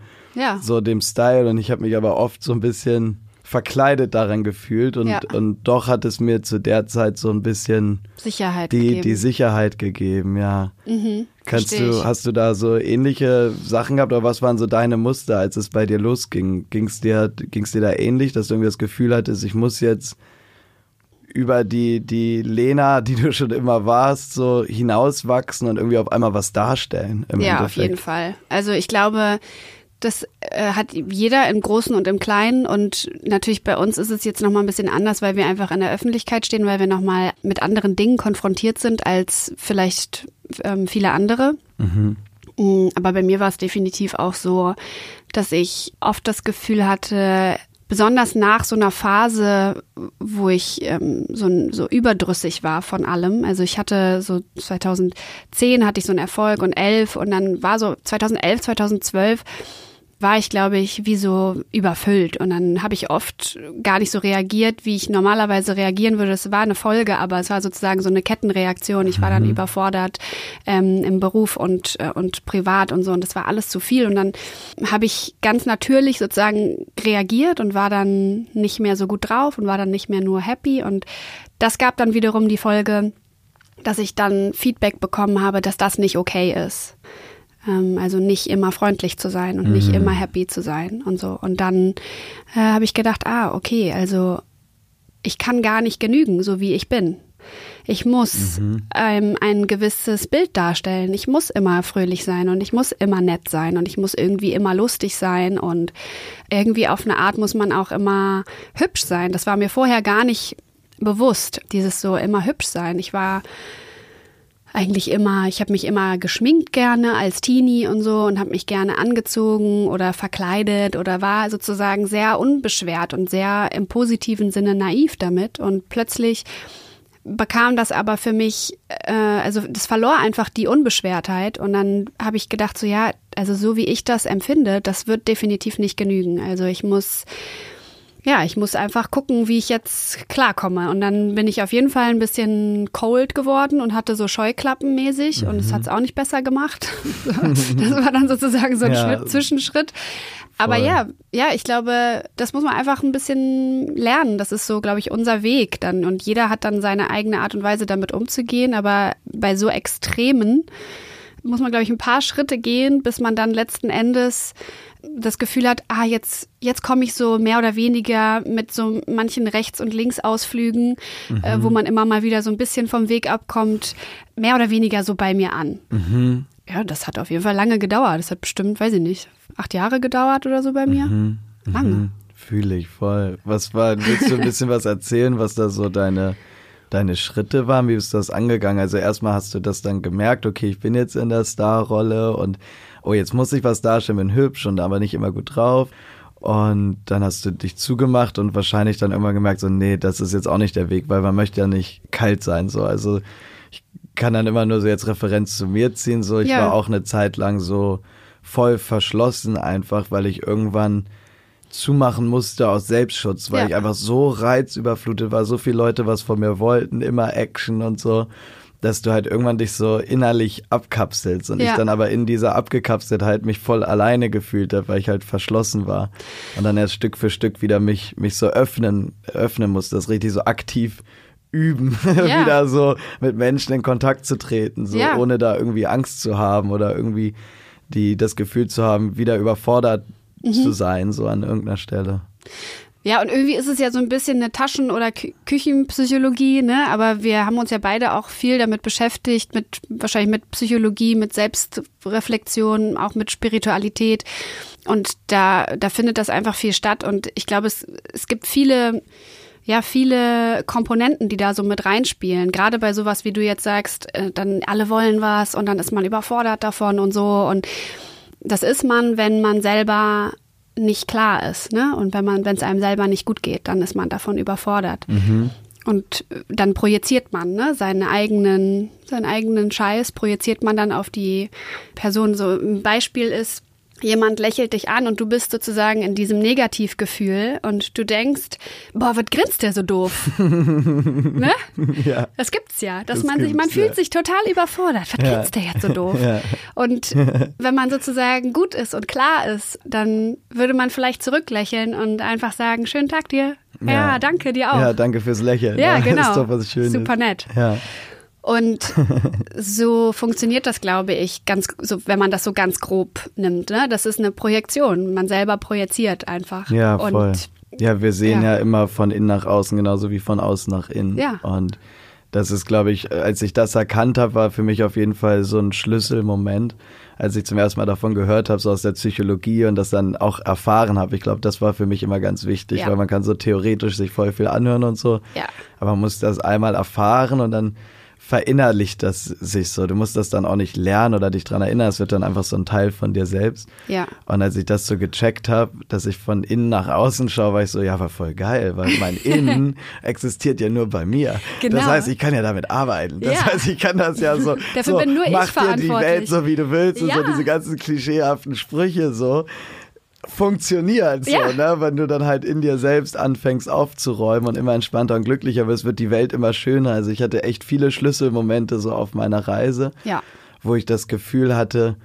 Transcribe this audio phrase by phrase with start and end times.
[0.62, 3.20] so dem Style und ich habe mich aber oft so ein bisschen
[3.54, 5.20] verkleidet daran gefühlt und, ja.
[5.32, 9.02] und doch hat es mir zu der Zeit so ein bisschen Sicherheit die, gegeben.
[9.04, 10.72] die Sicherheit gegeben, ja.
[10.88, 14.98] Mhm, Kannst du, hast du da so ähnliche Sachen gehabt oder was waren so deine
[14.98, 16.66] Muster, als es bei dir losging?
[16.72, 19.82] Ging es dir, ging's dir da ähnlich, dass du irgendwie das Gefühl hattest, ich muss
[19.82, 20.18] jetzt
[21.28, 26.34] über die, die Lena, die du schon immer warst, so hinauswachsen und irgendwie auf einmal
[26.34, 27.28] was darstellen?
[27.30, 27.62] ja, Endeffekt.
[27.62, 28.34] auf jeden Fall.
[28.50, 29.40] Also ich glaube,
[30.04, 32.66] das äh, hat jeder im Großen und im Kleinen.
[32.66, 35.80] Und natürlich bei uns ist es jetzt nochmal ein bisschen anders, weil wir einfach in
[35.80, 40.28] der Öffentlichkeit stehen, weil wir nochmal mit anderen Dingen konfrontiert sind als vielleicht
[40.64, 41.56] ähm, viele andere.
[41.78, 42.18] Mhm.
[42.58, 44.76] Mm, aber bei mir war es definitiv auch so,
[45.32, 47.58] dass ich oft das Gefühl hatte,
[47.88, 49.84] besonders nach so einer Phase,
[50.20, 53.44] wo ich ähm, so, so überdrüssig war von allem.
[53.46, 57.80] Also ich hatte so 2010 hatte ich so einen Erfolg und 11 und dann war
[57.80, 59.44] so 2011, 2012
[60.24, 62.38] war ich, glaube ich, wie so überfüllt.
[62.38, 66.32] Und dann habe ich oft gar nicht so reagiert, wie ich normalerweise reagieren würde.
[66.32, 69.06] Es war eine Folge, aber es war sozusagen so eine Kettenreaktion.
[69.06, 69.52] Ich war dann mhm.
[69.52, 70.18] überfordert
[70.66, 73.12] ähm, im Beruf und, äh, und privat und so.
[73.12, 74.08] Und das war alles zu viel.
[74.08, 74.32] Und dann
[74.90, 79.68] habe ich ganz natürlich sozusagen reagiert und war dann nicht mehr so gut drauf und
[79.68, 80.82] war dann nicht mehr nur happy.
[80.82, 81.06] Und
[81.60, 83.12] das gab dann wiederum die Folge,
[83.84, 86.96] dass ich dann Feedback bekommen habe, dass das nicht okay ist.
[87.68, 89.74] Ähm, also nicht immer freundlich zu sein und mhm.
[89.74, 91.38] nicht immer happy zu sein und so.
[91.42, 91.94] Und dann
[92.56, 94.40] äh, habe ich gedacht, ah, okay, also
[95.24, 97.18] ich kann gar nicht genügen, so wie ich bin.
[97.86, 98.84] Ich muss mhm.
[98.96, 101.14] ähm, ein gewisses Bild darstellen.
[101.14, 104.54] Ich muss immer fröhlich sein und ich muss immer nett sein und ich muss irgendwie
[104.54, 105.92] immer lustig sein und
[106.50, 108.46] irgendwie auf eine Art muss man auch immer
[108.76, 109.32] hübsch sein.
[109.32, 110.56] Das war mir vorher gar nicht
[111.00, 113.00] bewusst, dieses so immer hübsch sein.
[113.00, 113.44] Ich war
[114.74, 118.66] eigentlich immer, ich habe mich immer geschminkt gerne als Teenie und so und habe mich
[118.66, 125.16] gerne angezogen oder verkleidet oder war sozusagen sehr unbeschwert und sehr im positiven Sinne naiv
[125.16, 126.44] damit und plötzlich
[127.24, 132.38] bekam das aber für mich, äh, also das verlor einfach die Unbeschwertheit und dann habe
[132.38, 136.42] ich gedacht so ja, also so wie ich das empfinde, das wird definitiv nicht genügen.
[136.42, 137.26] Also ich muss
[138.26, 140.90] ja, ich muss einfach gucken, wie ich jetzt klarkomme.
[140.90, 145.42] Und dann bin ich auf jeden Fall ein bisschen cold geworden und hatte so Scheuklappenmäßig
[145.42, 145.50] mhm.
[145.50, 145.74] und es mhm.
[145.74, 146.88] hat es auch nicht besser gemacht.
[147.26, 149.18] das war dann sozusagen so ein ja.
[149.18, 149.94] Schritt, Zwischenschritt.
[150.58, 154.38] Aber ja, ja, ich glaube, das muss man einfach ein bisschen lernen.
[154.38, 156.06] Das ist so, glaube ich, unser Weg dann.
[156.06, 158.74] Und jeder hat dann seine eigene Art und Weise, damit umzugehen.
[158.74, 160.64] Aber bei so Extremen
[161.42, 164.54] muss man, glaube ich, ein paar Schritte gehen, bis man dann letzten Endes
[165.18, 169.48] das Gefühl hat, ah, jetzt, jetzt komme ich so mehr oder weniger mit so manchen
[169.48, 170.96] Rechts- und Linksausflügen,
[171.30, 171.44] mhm.
[171.44, 173.96] äh, wo man immer mal wieder so ein bisschen vom Weg abkommt,
[174.36, 175.80] mehr oder weniger so bei mir an.
[175.90, 176.46] Mhm.
[176.68, 178.20] Ja, das hat auf jeden Fall lange gedauert.
[178.20, 181.06] Das hat bestimmt, weiß ich nicht, acht Jahre gedauert oder so bei mir.
[181.06, 181.40] Mhm.
[181.66, 181.90] Lange.
[181.90, 182.12] Mhm.
[182.34, 183.38] Fühle ich voll.
[183.44, 186.36] Was war, willst du ein bisschen was erzählen, was da so deine
[186.94, 187.88] deine Schritte waren?
[187.88, 188.80] Wie bist du das angegangen?
[188.80, 192.60] Also erstmal hast du das dann gemerkt, okay, ich bin jetzt in der Starrolle und
[193.02, 195.90] oh, jetzt muss ich was darstellen, bin hübsch und aber nicht immer gut drauf.
[196.36, 200.34] Und dann hast du dich zugemacht und wahrscheinlich dann immer gemerkt, so, nee, das ist
[200.34, 202.84] jetzt auch nicht der Weg, weil man möchte ja nicht kalt sein, so.
[202.84, 203.22] Also,
[203.72, 203.82] ich
[204.16, 206.40] kann dann immer nur so jetzt Referenz zu mir ziehen, so.
[206.40, 206.60] Ich ja.
[206.60, 208.02] war auch eine Zeit lang so
[208.42, 211.06] voll verschlossen einfach, weil ich irgendwann
[211.74, 213.68] zumachen musste aus Selbstschutz, weil ja.
[213.68, 218.00] ich einfach so reizüberflutet war, so viele Leute was von mir wollten, immer Action und
[218.00, 218.28] so,
[218.82, 221.72] dass du halt irgendwann dich so innerlich abkapselst und ja.
[221.72, 225.88] ich dann aber in dieser Abgekapseltheit mich voll alleine gefühlt habe, weil ich halt verschlossen
[225.88, 226.12] war
[226.58, 230.32] und dann erst Stück für Stück wieder mich mich so öffnen öffnen musste, das richtig
[230.32, 231.02] so aktiv
[231.52, 232.42] üben, ja.
[232.42, 236.72] wieder so mit Menschen in Kontakt zu treten, so ohne da irgendwie Angst zu haben
[236.72, 237.34] oder irgendwie
[237.90, 240.06] die das Gefühl zu haben, wieder überfordert
[240.44, 240.54] mhm.
[240.54, 242.22] zu sein, so an irgendeiner Stelle.
[243.06, 246.88] Ja, und irgendwie ist es ja so ein bisschen eine Taschen- oder Kü Küchenpsychologie, ne?
[246.88, 251.34] Aber wir haben uns ja beide auch viel damit beschäftigt, mit wahrscheinlich mit Psychologie, mit
[251.34, 254.24] Selbstreflexion, auch mit Spiritualität.
[254.86, 257.04] Und da, da findet das einfach viel statt.
[257.04, 259.02] Und ich glaube, es, es gibt viele,
[259.66, 262.54] ja, viele Komponenten, die da so mit reinspielen.
[262.54, 265.92] Gerade bei sowas, wie du jetzt sagst, äh, dann alle wollen was und dann ist
[265.92, 267.26] man überfordert davon und so.
[267.50, 267.68] Und
[268.44, 270.34] das ist man, wenn man selber
[270.78, 271.72] nicht klar ist.
[271.72, 271.96] Ne?
[271.96, 275.08] Und wenn man, wenn es einem selber nicht gut geht, dann ist man davon überfordert.
[275.08, 275.52] Mhm.
[275.86, 281.50] Und dann projiziert man ne, seinen eigenen, seinen eigenen Scheiß, projiziert man dann auf die
[281.94, 282.36] Person.
[282.36, 283.64] So ein Beispiel ist,
[284.04, 288.58] jemand lächelt dich an und du bist sozusagen in diesem Negativgefühl und du denkst,
[288.94, 290.30] boah, was grinst der so doof?
[290.38, 291.52] ne?
[292.06, 292.28] Ja.
[292.38, 293.94] Das gibt's ja, dass das man sich, man fühlt ja.
[293.94, 295.08] sich total überfordert.
[295.14, 295.36] Was ja.
[295.36, 296.18] grinst der jetzt so doof?
[296.22, 296.42] Ja.
[296.76, 297.16] Und
[297.58, 302.54] wenn man sozusagen gut ist und klar ist, dann würde man vielleicht zurücklächeln und einfach
[302.54, 303.56] sagen, schönen Tag dir.
[303.86, 304.80] Ja, danke dir auch.
[304.80, 305.78] Ja, danke fürs Lächeln.
[305.78, 306.14] Ja, genau.
[306.24, 306.94] Das ist doch was Schönes.
[306.94, 307.46] Super nett.
[307.56, 307.78] Ja.
[308.44, 308.94] Und
[309.56, 313.70] so funktioniert das, glaube ich, ganz, so, wenn man das so ganz grob nimmt.
[313.70, 313.88] Ne?
[313.90, 315.14] Das ist eine Projektion.
[315.14, 316.70] Man selber projiziert einfach.
[316.70, 317.14] Ja, voll.
[317.16, 318.56] Und, ja, wir sehen ja.
[318.56, 321.18] ja immer von innen nach außen, genauso wie von außen nach innen.
[321.18, 321.40] Ja.
[321.42, 321.80] Und
[322.32, 325.46] das ist, glaube ich, als ich das erkannt habe, war für mich auf jeden Fall
[325.46, 326.76] so ein Schlüsselmoment,
[327.18, 330.18] als ich zum ersten Mal davon gehört habe, so aus der Psychologie und das dann
[330.18, 331.16] auch erfahren habe.
[331.16, 332.88] Ich glaube, das war für mich immer ganz wichtig, ja.
[332.88, 335.22] weil man kann so theoretisch sich voll viel anhören und so.
[335.34, 335.46] Ja.
[335.80, 337.78] Aber man muss das einmal erfahren und dann
[338.26, 339.86] verinnerlicht das sich so.
[339.86, 341.90] Du musst das dann auch nicht lernen oder dich dran erinnern.
[341.90, 343.68] Es wird dann einfach so ein Teil von dir selbst.
[343.90, 344.08] Ja.
[344.26, 347.64] Und als ich das so gecheckt habe, dass ich von innen nach außen schaue, war
[347.64, 351.42] ich so, ja, war voll geil, weil mein Innen existiert ja nur bei mir.
[351.60, 351.76] Genau.
[351.76, 353.20] Das heißt, ich kann ja damit arbeiten.
[353.20, 353.46] Das ja.
[353.46, 356.30] heißt, ich kann das ja so, Dafür so bin nur mach ich dir die Welt
[356.30, 357.08] so, wie du willst ja.
[357.08, 359.46] und so diese ganzen klischeehaften Sprüche so
[360.26, 361.52] funktioniert, so, ja.
[361.52, 361.76] ne?
[361.80, 365.86] Wenn du dann halt in dir selbst anfängst aufzuräumen und immer entspannter und glücklicher wirst,
[365.86, 366.92] wird die Welt immer schöner.
[366.92, 370.22] Also ich hatte echt viele Schlüsselmomente so auf meiner Reise, ja.
[370.62, 371.98] wo ich das Gefühl hatte,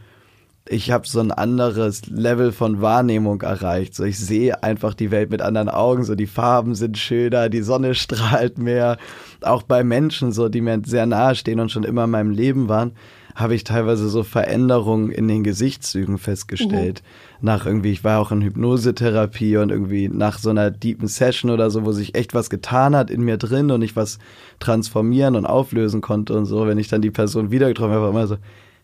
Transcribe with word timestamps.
ich 0.71 0.91
habe 0.91 1.07
so 1.07 1.21
ein 1.21 1.33
anderes 1.33 2.07
Level 2.07 2.53
von 2.53 2.81
Wahrnehmung 2.83 3.41
erreicht. 3.41 3.95
So, 3.95 4.05
ich 4.05 4.19
sehe 4.19 4.63
einfach 4.63 4.95
die 4.95 5.11
Welt 5.11 5.31
mit 5.31 5.41
anderen 5.41 5.69
Augen. 5.69 6.05
So, 6.05 6.15
die 6.15 6.27
Farben 6.27 6.75
sind 6.75 6.99
schöner, 6.99 7.49
die 7.49 7.63
Sonne 7.63 7.95
strahlt 7.95 8.59
mehr. 8.59 8.99
Auch 9.41 9.63
bei 9.63 9.83
Menschen, 9.85 10.33
so, 10.33 10.49
die 10.49 10.61
mir 10.61 10.83
sehr 10.85 11.07
nahe 11.07 11.35
stehen 11.35 11.61
und 11.61 11.71
schon 11.71 11.85
immer 11.85 12.05
in 12.05 12.11
meinem 12.11 12.31
Leben 12.31 12.69
waren, 12.69 12.93
habe 13.39 13.55
ich 13.55 13.63
teilweise 13.63 14.09
so 14.09 14.25
Veränderungen 14.25 15.13
in 15.13 15.29
den 15.29 15.45
Gesichtszügen 15.45 16.19
festgestellt. 16.19 17.03
Mhm. 17.05 17.47
Nach 17.47 17.67
irgendwie, 17.67 17.93
ich 17.93 18.03
war 18.03 18.19
auch 18.19 18.33
in 18.33 18.43
Hypnosetherapie 18.43 19.59
und 19.59 19.71
irgendwie 19.71 20.09
nach 20.09 20.39
so 20.39 20.51
einer 20.51 20.73
deepen 20.73 21.07
Session 21.07 21.53
oder 21.53 21.71
so, 21.71 21.87
wo 21.87 21.93
sich 21.93 22.17
echt 22.17 22.35
was 22.35 22.51
getan 22.51 22.97
hat 22.97 23.11
in 23.13 23.23
mir 23.23 23.37
drin 23.37 23.71
und 23.71 23.83
ich 23.83 23.95
was 23.95 24.19
transformieren 24.59 25.37
und 25.37 25.47
auflösen 25.47 26.01
konnte 26.01 26.37
und 26.37 26.47
so. 26.47 26.67
Wenn 26.67 26.79
ich 26.79 26.89
dann 26.89 27.01
die 27.01 27.13
Person 27.13 27.53
wieder 27.53 27.69
getroffen 27.69 27.93
habe, 27.93 28.03
war 28.03 28.11
immer 28.11 28.27
so, 28.27 28.39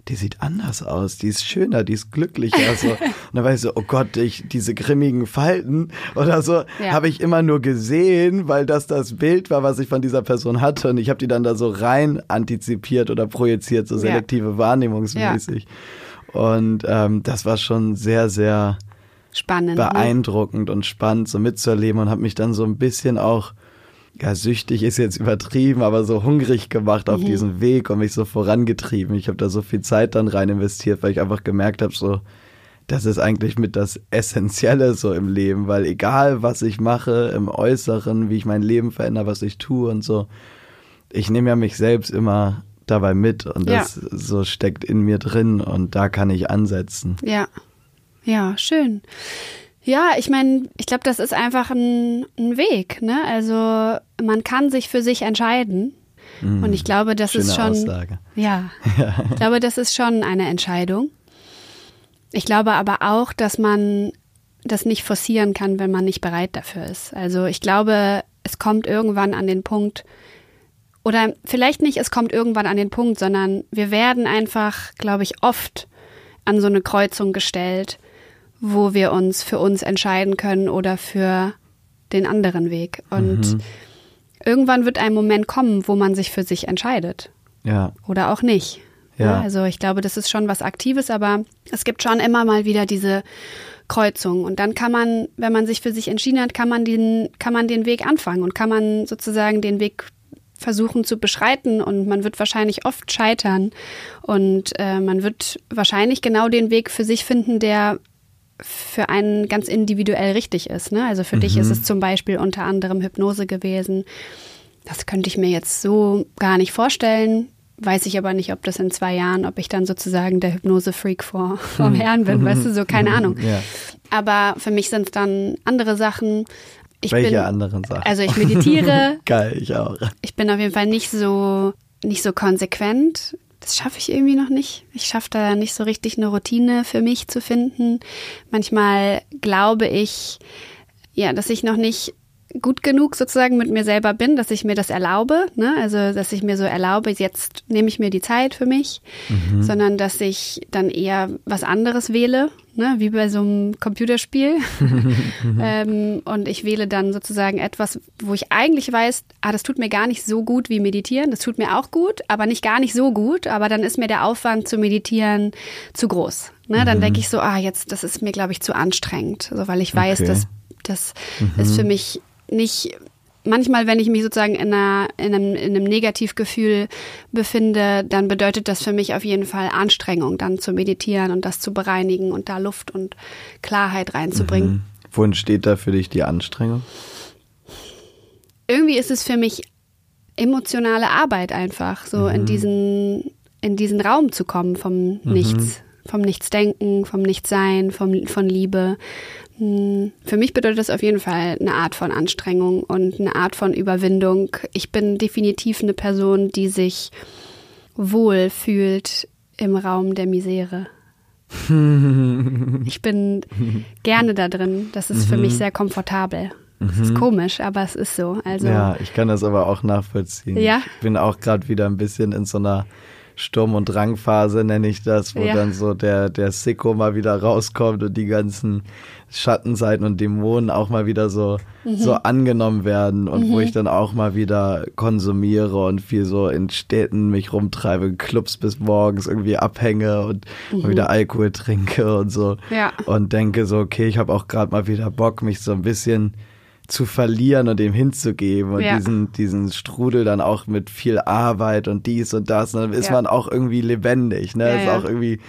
die 0.08 0.16
sieht 0.16 0.42
anders 0.42 0.82
aus, 0.82 1.16
die 1.16 1.28
ist 1.28 1.44
schöner, 1.44 1.82
die 1.82 1.94
ist 1.94 2.12
glücklicher. 2.12 2.74
So. 2.76 2.88
Und 2.90 2.98
dann 3.32 3.44
war 3.44 3.54
ich 3.54 3.60
so, 3.60 3.72
oh 3.74 3.82
Gott, 3.86 4.16
ich, 4.16 4.44
diese 4.48 4.74
grimmigen 4.74 5.26
Falten 5.26 5.88
oder 6.14 6.42
so, 6.42 6.64
ja. 6.82 6.92
habe 6.92 7.08
ich 7.08 7.20
immer 7.20 7.42
nur 7.42 7.60
gesehen, 7.60 8.48
weil 8.48 8.66
das 8.66 8.86
das 8.86 9.16
Bild 9.16 9.50
war, 9.50 9.62
was 9.62 9.78
ich 9.78 9.88
von 9.88 10.02
dieser 10.02 10.22
Person 10.22 10.60
hatte. 10.60 10.90
Und 10.90 10.98
ich 10.98 11.08
habe 11.08 11.18
die 11.18 11.28
dann 11.28 11.42
da 11.42 11.54
so 11.54 11.70
rein 11.70 12.22
antizipiert 12.28 13.10
oder 13.10 13.26
projiziert, 13.26 13.88
so 13.88 13.96
selektive 13.96 14.50
ja. 14.50 14.58
wahrnehmungsmäßig. 14.58 15.66
Ja. 16.34 16.40
Und 16.40 16.84
ähm, 16.86 17.22
das 17.22 17.46
war 17.46 17.56
schon 17.56 17.96
sehr, 17.96 18.28
sehr 18.28 18.78
spannend, 19.32 19.78
ne? 19.78 19.88
beeindruckend 19.90 20.68
ne? 20.68 20.72
und 20.72 20.84
spannend, 20.84 21.28
so 21.28 21.38
mitzuerleben 21.38 22.00
und 22.00 22.10
habe 22.10 22.20
mich 22.20 22.34
dann 22.34 22.54
so 22.54 22.64
ein 22.64 22.76
bisschen 22.76 23.18
auch 23.18 23.52
ja, 24.20 24.34
süchtig 24.34 24.82
ist 24.82 24.96
jetzt 24.96 25.16
übertrieben, 25.16 25.82
aber 25.82 26.04
so 26.04 26.22
hungrig 26.22 26.68
gemacht 26.68 27.08
auf 27.08 27.20
mhm. 27.20 27.26
diesen 27.26 27.60
Weg 27.60 27.90
und 27.90 27.98
mich 27.98 28.12
so 28.12 28.24
vorangetrieben. 28.24 29.16
Ich 29.16 29.28
habe 29.28 29.36
da 29.36 29.48
so 29.48 29.62
viel 29.62 29.80
Zeit 29.80 30.14
dann 30.14 30.28
rein 30.28 30.48
investiert, 30.48 31.02
weil 31.02 31.10
ich 31.10 31.20
einfach 31.20 31.42
gemerkt 31.42 31.82
habe, 31.82 31.92
so, 31.92 32.20
das 32.86 33.06
ist 33.06 33.18
eigentlich 33.18 33.58
mit 33.58 33.76
das 33.76 34.00
Essentielle 34.10 34.94
so 34.94 35.12
im 35.12 35.28
Leben, 35.28 35.66
weil 35.66 35.84
egal 35.84 36.42
was 36.42 36.62
ich 36.62 36.80
mache 36.80 37.32
im 37.34 37.48
Äußeren, 37.48 38.30
wie 38.30 38.36
ich 38.36 38.44
mein 38.44 38.62
Leben 38.62 38.92
verändere, 38.92 39.26
was 39.26 39.42
ich 39.42 39.58
tue 39.58 39.90
und 39.90 40.04
so, 40.04 40.28
ich 41.12 41.30
nehme 41.30 41.50
ja 41.50 41.56
mich 41.56 41.76
selbst 41.76 42.10
immer 42.10 42.64
dabei 42.86 43.14
mit 43.14 43.46
und 43.46 43.68
das 43.68 43.96
ja. 43.96 44.08
so 44.10 44.44
steckt 44.44 44.84
in 44.84 45.00
mir 45.00 45.18
drin 45.18 45.60
und 45.60 45.94
da 45.94 46.08
kann 46.08 46.30
ich 46.30 46.50
ansetzen. 46.50 47.16
Ja, 47.22 47.48
ja, 48.24 48.56
schön. 48.56 49.02
Ja, 49.84 50.12
ich 50.16 50.30
meine, 50.30 50.68
ich 50.78 50.86
glaube, 50.86 51.02
das 51.04 51.18
ist 51.18 51.34
einfach 51.34 51.70
ein, 51.70 52.24
ein, 52.38 52.56
Weg. 52.56 53.02
Ne? 53.02 53.18
Also 53.26 53.98
man 54.22 54.42
kann 54.42 54.70
sich 54.70 54.88
für 54.88 55.02
sich 55.02 55.22
entscheiden. 55.22 55.94
Mm, 56.40 56.64
und 56.64 56.72
ich 56.72 56.84
glaube, 56.84 57.14
das 57.14 57.34
ist 57.34 57.54
schon. 57.54 57.72
Aussage. 57.72 58.18
Ja, 58.34 58.70
ja. 58.98 59.14
Ich 59.30 59.36
glaube, 59.36 59.60
das 59.60 59.76
ist 59.76 59.94
schon 59.94 60.22
eine 60.22 60.48
Entscheidung. 60.48 61.10
Ich 62.32 62.46
glaube 62.46 62.72
aber 62.72 62.98
auch, 63.02 63.32
dass 63.32 63.58
man 63.58 64.12
das 64.64 64.86
nicht 64.86 65.04
forcieren 65.04 65.52
kann, 65.52 65.78
wenn 65.78 65.90
man 65.90 66.06
nicht 66.06 66.22
bereit 66.22 66.56
dafür 66.56 66.86
ist. 66.86 67.14
Also 67.14 67.44
ich 67.44 67.60
glaube, 67.60 68.24
es 68.42 68.58
kommt 68.58 68.86
irgendwann 68.86 69.34
an 69.34 69.46
den 69.46 69.62
Punkt, 69.62 70.04
oder 71.04 71.34
vielleicht 71.44 71.82
nicht, 71.82 71.98
es 71.98 72.10
kommt 72.10 72.32
irgendwann 72.32 72.66
an 72.66 72.78
den 72.78 72.88
Punkt, 72.88 73.18
sondern 73.18 73.64
wir 73.70 73.90
werden 73.90 74.26
einfach, 74.26 74.94
glaube 74.94 75.22
ich, 75.22 75.42
oft 75.42 75.86
an 76.46 76.62
so 76.62 76.66
eine 76.66 76.80
Kreuzung 76.80 77.34
gestellt 77.34 77.98
wo 78.66 78.94
wir 78.94 79.12
uns 79.12 79.42
für 79.42 79.58
uns 79.58 79.82
entscheiden 79.82 80.38
können 80.38 80.70
oder 80.70 80.96
für 80.96 81.52
den 82.14 82.26
anderen 82.26 82.70
Weg. 82.70 83.02
Und 83.10 83.54
mhm. 83.54 83.60
irgendwann 84.42 84.86
wird 84.86 84.98
ein 84.98 85.12
Moment 85.12 85.46
kommen, 85.46 85.86
wo 85.86 85.96
man 85.96 86.14
sich 86.14 86.30
für 86.30 86.44
sich 86.44 86.66
entscheidet. 86.66 87.30
Ja. 87.62 87.92
Oder 88.08 88.32
auch 88.32 88.40
nicht. 88.40 88.80
Ja. 89.18 89.26
ja. 89.26 89.40
Also 89.42 89.64
ich 89.64 89.78
glaube, 89.78 90.00
das 90.00 90.16
ist 90.16 90.30
schon 90.30 90.48
was 90.48 90.62
Aktives, 90.62 91.10
aber 91.10 91.44
es 91.70 91.84
gibt 91.84 92.02
schon 92.02 92.20
immer 92.20 92.46
mal 92.46 92.64
wieder 92.64 92.86
diese 92.86 93.22
Kreuzung. 93.86 94.44
Und 94.44 94.58
dann 94.58 94.74
kann 94.74 94.90
man, 94.90 95.28
wenn 95.36 95.52
man 95.52 95.66
sich 95.66 95.82
für 95.82 95.92
sich 95.92 96.08
entschieden 96.08 96.40
hat, 96.40 96.54
kann 96.54 96.70
man 96.70 96.86
den, 96.86 97.28
kann 97.38 97.52
man 97.52 97.68
den 97.68 97.84
Weg 97.84 98.06
anfangen 98.06 98.42
und 98.42 98.54
kann 98.54 98.70
man 98.70 99.06
sozusagen 99.06 99.60
den 99.60 99.78
Weg 99.78 100.06
versuchen 100.56 101.04
zu 101.04 101.18
beschreiten 101.18 101.82
und 101.82 102.06
man 102.06 102.24
wird 102.24 102.38
wahrscheinlich 102.38 102.86
oft 102.86 103.12
scheitern 103.12 103.72
und 104.22 104.72
äh, 104.78 105.00
man 105.00 105.22
wird 105.22 105.58
wahrscheinlich 105.68 106.22
genau 106.22 106.48
den 106.48 106.70
Weg 106.70 106.90
für 106.90 107.04
sich 107.04 107.26
finden, 107.26 107.58
der 107.58 107.98
für 108.60 109.08
einen 109.08 109.48
ganz 109.48 109.68
individuell 109.68 110.32
richtig 110.32 110.70
ist. 110.70 110.92
Ne? 110.92 111.06
Also 111.06 111.24
für 111.24 111.36
mhm. 111.36 111.40
dich 111.40 111.56
ist 111.56 111.70
es 111.70 111.82
zum 111.82 112.00
Beispiel 112.00 112.38
unter 112.38 112.62
anderem 112.62 113.00
Hypnose 113.00 113.46
gewesen. 113.46 114.04
Das 114.84 115.06
könnte 115.06 115.28
ich 115.28 115.38
mir 115.38 115.48
jetzt 115.48 115.82
so 115.82 116.26
gar 116.38 116.58
nicht 116.58 116.72
vorstellen. 116.72 117.48
Weiß 117.78 118.06
ich 118.06 118.16
aber 118.16 118.34
nicht, 118.34 118.52
ob 118.52 118.62
das 118.62 118.78
in 118.78 118.92
zwei 118.92 119.14
Jahren, 119.14 119.44
ob 119.46 119.58
ich 119.58 119.68
dann 119.68 119.84
sozusagen 119.84 120.38
der 120.38 120.54
Hypnose-Freak 120.54 121.24
vor, 121.24 121.56
vom 121.76 121.94
Herrn 121.94 122.24
bin, 122.24 122.44
weißt 122.44 122.64
du, 122.64 122.72
so 122.72 122.84
keine 122.84 123.10
Ahnung. 123.10 123.36
Ja. 123.38 123.62
Aber 124.10 124.54
für 124.58 124.70
mich 124.70 124.90
sind 124.90 125.06
es 125.06 125.10
dann 125.10 125.56
andere 125.64 125.96
Sachen. 125.96 126.44
ich 127.00 127.10
Welche 127.10 127.30
bin, 127.30 127.38
anderen 127.40 127.82
Sachen? 127.82 128.04
Also 128.04 128.22
ich 128.22 128.36
meditiere. 128.36 129.18
Geil, 129.24 129.58
ich 129.60 129.74
auch. 129.74 129.96
Ich 130.22 130.36
bin 130.36 130.50
auf 130.50 130.60
jeden 130.60 130.72
Fall 130.72 130.86
nicht 130.86 131.10
so, 131.10 131.72
nicht 132.04 132.22
so 132.22 132.32
konsequent. 132.32 133.36
Das 133.64 133.76
schaffe 133.76 133.96
ich 133.96 134.12
irgendwie 134.12 134.34
noch 134.34 134.50
nicht. 134.50 134.84
Ich 134.92 135.06
schaffe 135.06 135.30
da 135.30 135.54
nicht 135.54 135.72
so 135.72 135.84
richtig 135.84 136.18
eine 136.18 136.26
Routine 136.26 136.84
für 136.84 137.00
mich 137.00 137.28
zu 137.28 137.40
finden. 137.40 137.98
Manchmal 138.50 139.22
glaube 139.40 139.88
ich, 139.88 140.38
ja, 141.14 141.32
dass 141.32 141.48
ich 141.48 141.62
noch 141.62 141.78
nicht 141.78 142.12
gut 142.60 142.82
genug 142.82 143.16
sozusagen 143.16 143.56
mit 143.56 143.70
mir 143.70 143.84
selber 143.84 144.14
bin, 144.14 144.36
dass 144.36 144.50
ich 144.50 144.64
mir 144.64 144.74
das 144.74 144.90
erlaube, 144.90 145.46
ne? 145.56 145.74
also 145.80 146.12
dass 146.12 146.32
ich 146.32 146.42
mir 146.42 146.56
so 146.56 146.64
erlaube, 146.64 147.10
jetzt 147.10 147.64
nehme 147.68 147.88
ich 147.88 147.98
mir 147.98 148.10
die 148.10 148.20
Zeit 148.20 148.54
für 148.54 148.66
mich, 148.66 149.00
mhm. 149.28 149.62
sondern 149.62 149.98
dass 149.98 150.20
ich 150.20 150.60
dann 150.70 150.88
eher 150.88 151.30
was 151.44 151.64
anderes 151.64 152.12
wähle, 152.12 152.50
ne? 152.76 152.94
wie 152.98 153.10
bei 153.10 153.28
so 153.28 153.40
einem 153.40 153.78
Computerspiel. 153.80 154.56
ähm, 155.60 156.22
und 156.24 156.46
ich 156.46 156.64
wähle 156.64 156.86
dann 156.86 157.12
sozusagen 157.12 157.58
etwas, 157.58 157.98
wo 158.22 158.34
ich 158.34 158.52
eigentlich 158.52 158.92
weiß, 158.92 159.24
ah, 159.40 159.50
das 159.50 159.64
tut 159.64 159.78
mir 159.78 159.88
gar 159.88 160.06
nicht 160.06 160.24
so 160.24 160.44
gut 160.44 160.68
wie 160.68 160.78
meditieren, 160.78 161.30
das 161.30 161.40
tut 161.40 161.58
mir 161.58 161.76
auch 161.76 161.90
gut, 161.90 162.20
aber 162.28 162.46
nicht 162.46 162.62
gar 162.62 162.78
nicht 162.78 162.94
so 162.94 163.12
gut, 163.12 163.48
aber 163.48 163.68
dann 163.68 163.82
ist 163.82 163.98
mir 163.98 164.08
der 164.08 164.24
Aufwand 164.24 164.68
zu 164.68 164.78
meditieren 164.78 165.50
zu 165.92 166.06
groß. 166.06 166.52
Ne? 166.68 166.84
Dann 166.84 166.98
mhm. 166.98 167.02
denke 167.02 167.18
ich 167.18 167.28
so, 167.28 167.40
ah, 167.40 167.58
jetzt, 167.58 167.90
das 167.90 168.04
ist 168.04 168.22
mir, 168.22 168.32
glaube 168.32 168.52
ich, 168.52 168.60
zu 168.60 168.76
anstrengend, 168.76 169.48
also 169.50 169.66
weil 169.66 169.80
ich 169.80 169.94
weiß, 169.94 170.20
okay. 170.20 170.28
dass 170.28 170.46
das 170.84 171.14
mhm. 171.40 171.62
ist 171.62 171.74
für 171.74 171.84
mich 171.84 172.20
nicht 172.50 172.96
manchmal, 173.44 173.86
wenn 173.86 174.00
ich 174.00 174.08
mich 174.08 174.22
sozusagen 174.22 174.54
in, 174.54 174.72
einer, 174.72 175.08
in, 175.16 175.34
einem, 175.34 175.54
in 175.54 175.76
einem 175.76 175.84
Negativgefühl 175.84 176.88
befinde, 177.32 178.04
dann 178.04 178.28
bedeutet 178.28 178.68
das 178.68 178.82
für 178.82 178.92
mich 178.92 179.14
auf 179.14 179.24
jeden 179.24 179.44
Fall 179.44 179.68
Anstrengung, 179.72 180.38
dann 180.38 180.58
zu 180.58 180.72
meditieren 180.72 181.30
und 181.30 181.44
das 181.44 181.60
zu 181.60 181.72
bereinigen 181.72 182.32
und 182.32 182.48
da 182.48 182.58
Luft 182.58 182.90
und 182.90 183.16
Klarheit 183.62 184.14
reinzubringen. 184.14 184.70
Mhm. 184.70 184.82
Wo 185.12 185.24
entsteht 185.24 185.66
da 185.66 185.76
für 185.76 185.92
dich 185.92 186.08
die 186.08 186.22
Anstrengung? 186.22 186.82
Irgendwie 188.66 188.98
ist 188.98 189.10
es 189.10 189.22
für 189.22 189.36
mich 189.36 189.62
emotionale 190.36 191.10
Arbeit 191.10 191.52
einfach, 191.52 192.06
so 192.06 192.20
mhm. 192.20 192.34
in 192.34 192.46
diesen 192.46 193.30
in 193.60 193.76
diesen 193.76 194.02
Raum 194.02 194.30
zu 194.30 194.44
kommen 194.44 194.76
vom 194.76 195.20
mhm. 195.22 195.32
Nichts, 195.32 195.80
vom 196.06 196.20
Nichtsdenken, 196.20 197.06
vom 197.06 197.22
Nichtsein, 197.22 197.92
vom, 197.92 198.26
von 198.26 198.46
Liebe. 198.46 198.98
Hm, 199.58 200.12
für 200.24 200.36
mich 200.36 200.52
bedeutet 200.52 200.78
das 200.78 200.90
auf 200.90 201.02
jeden 201.02 201.20
Fall 201.20 201.56
eine 201.60 201.74
Art 201.74 201.94
von 201.94 202.10
Anstrengung 202.10 202.82
und 202.82 203.20
eine 203.20 203.36
Art 203.36 203.54
von 203.56 203.72
Überwindung. 203.72 204.56
Ich 204.72 204.90
bin 204.90 205.18
definitiv 205.18 205.82
eine 205.82 205.94
Person, 205.94 206.48
die 206.50 206.68
sich 206.68 207.10
wohl 207.94 208.50
fühlt 208.50 209.28
im 209.56 209.76
Raum 209.76 210.14
der 210.14 210.26
Misere. 210.26 210.88
ich 212.84 213.00
bin 213.00 213.42
gerne 214.02 214.34
da 214.34 214.48
drin. 214.48 214.88
Das 214.92 215.10
ist 215.10 215.26
für 215.26 215.36
mich 215.36 215.52
mhm. 215.52 215.58
sehr 215.58 215.70
komfortabel. 215.70 216.50
Das 216.80 216.98
ist 216.98 217.10
mhm. 217.10 217.18
komisch, 217.18 217.60
aber 217.60 217.82
es 217.82 217.94
ist 217.94 218.16
so. 218.16 218.40
Also, 218.44 218.66
ja, 218.66 218.96
ich 219.00 219.14
kann 219.14 219.28
das 219.28 219.44
aber 219.44 219.68
auch 219.68 219.82
nachvollziehen. 219.82 220.56
Ja? 220.56 220.82
Ich 220.96 221.02
bin 221.02 221.16
auch 221.16 221.38
gerade 221.38 221.68
wieder 221.68 221.86
ein 221.86 221.96
bisschen 221.96 222.32
in 222.32 222.44
so 222.44 222.58
einer 222.58 222.86
Sturm- 223.36 223.74
und 223.74 223.86
Drangphase, 223.86 224.64
nenne 224.64 224.88
ich 224.88 225.02
das, 225.02 225.34
wo 225.34 225.42
ja. 225.42 225.54
dann 225.54 225.72
so 225.72 225.94
der, 225.94 226.30
der 226.30 226.52
Sicko 226.52 226.94
mal 226.94 227.14
wieder 227.14 227.40
rauskommt 227.40 228.02
und 228.02 228.16
die 228.16 228.26
ganzen 228.26 228.82
Schattenseiten 229.30 230.06
und 230.06 230.20
Dämonen 230.20 230.70
auch 230.70 230.88
mal 230.88 231.06
wieder 231.06 231.28
so, 231.28 231.58
mhm. 231.84 231.96
so 231.96 232.14
angenommen 232.14 232.84
werden 232.84 233.26
und 233.26 233.48
mhm. 233.48 233.52
wo 233.52 233.60
ich 233.60 233.72
dann 233.72 233.88
auch 233.88 234.12
mal 234.12 234.36
wieder 234.36 234.86
konsumiere 234.94 235.86
und 235.86 236.00
viel 236.00 236.24
so 236.24 236.48
in 236.48 236.70
Städten 236.70 237.30
mich 237.30 237.52
rumtreibe, 237.52 238.14
Clubs 238.14 238.56
bis 238.56 238.78
morgens 238.78 239.26
irgendwie 239.26 239.56
abhänge 239.56 240.20
und 240.22 240.46
mhm. 240.70 240.82
mal 240.82 240.90
wieder 240.90 241.10
Alkohol 241.10 241.50
trinke 241.50 242.16
und 242.18 242.30
so. 242.30 242.56
Ja. 242.70 242.92
Und 243.06 243.32
denke 243.32 243.66
so, 243.66 243.78
okay, 243.78 244.06
ich 244.06 244.18
habe 244.18 244.32
auch 244.32 244.46
gerade 244.46 244.70
mal 244.70 244.86
wieder 244.86 245.10
Bock, 245.10 245.42
mich 245.42 245.60
so 245.60 245.72
ein 245.72 245.82
bisschen 245.82 246.34
zu 246.86 247.06
verlieren 247.06 247.68
und 247.68 247.80
dem 247.80 247.94
hinzugeben 247.94 248.74
und 248.74 248.82
ja. 248.82 248.96
diesen, 248.96 249.32
diesen 249.32 249.72
Strudel 249.72 250.24
dann 250.24 250.42
auch 250.42 250.66
mit 250.66 250.90
viel 250.90 251.18
Arbeit 251.18 251.88
und 251.88 252.06
dies 252.06 252.34
und 252.34 252.50
das. 252.50 252.74
Und 252.74 252.82
dann 252.82 252.92
ist 252.92 253.06
ja. 253.06 253.12
man 253.12 253.26
auch 253.26 253.50
irgendwie 253.50 253.80
lebendig. 253.80 254.54
Ne? 254.54 254.68
Ja, 254.68 254.74
ist 254.74 254.88
auch 254.88 255.04
irgendwie 255.04 255.40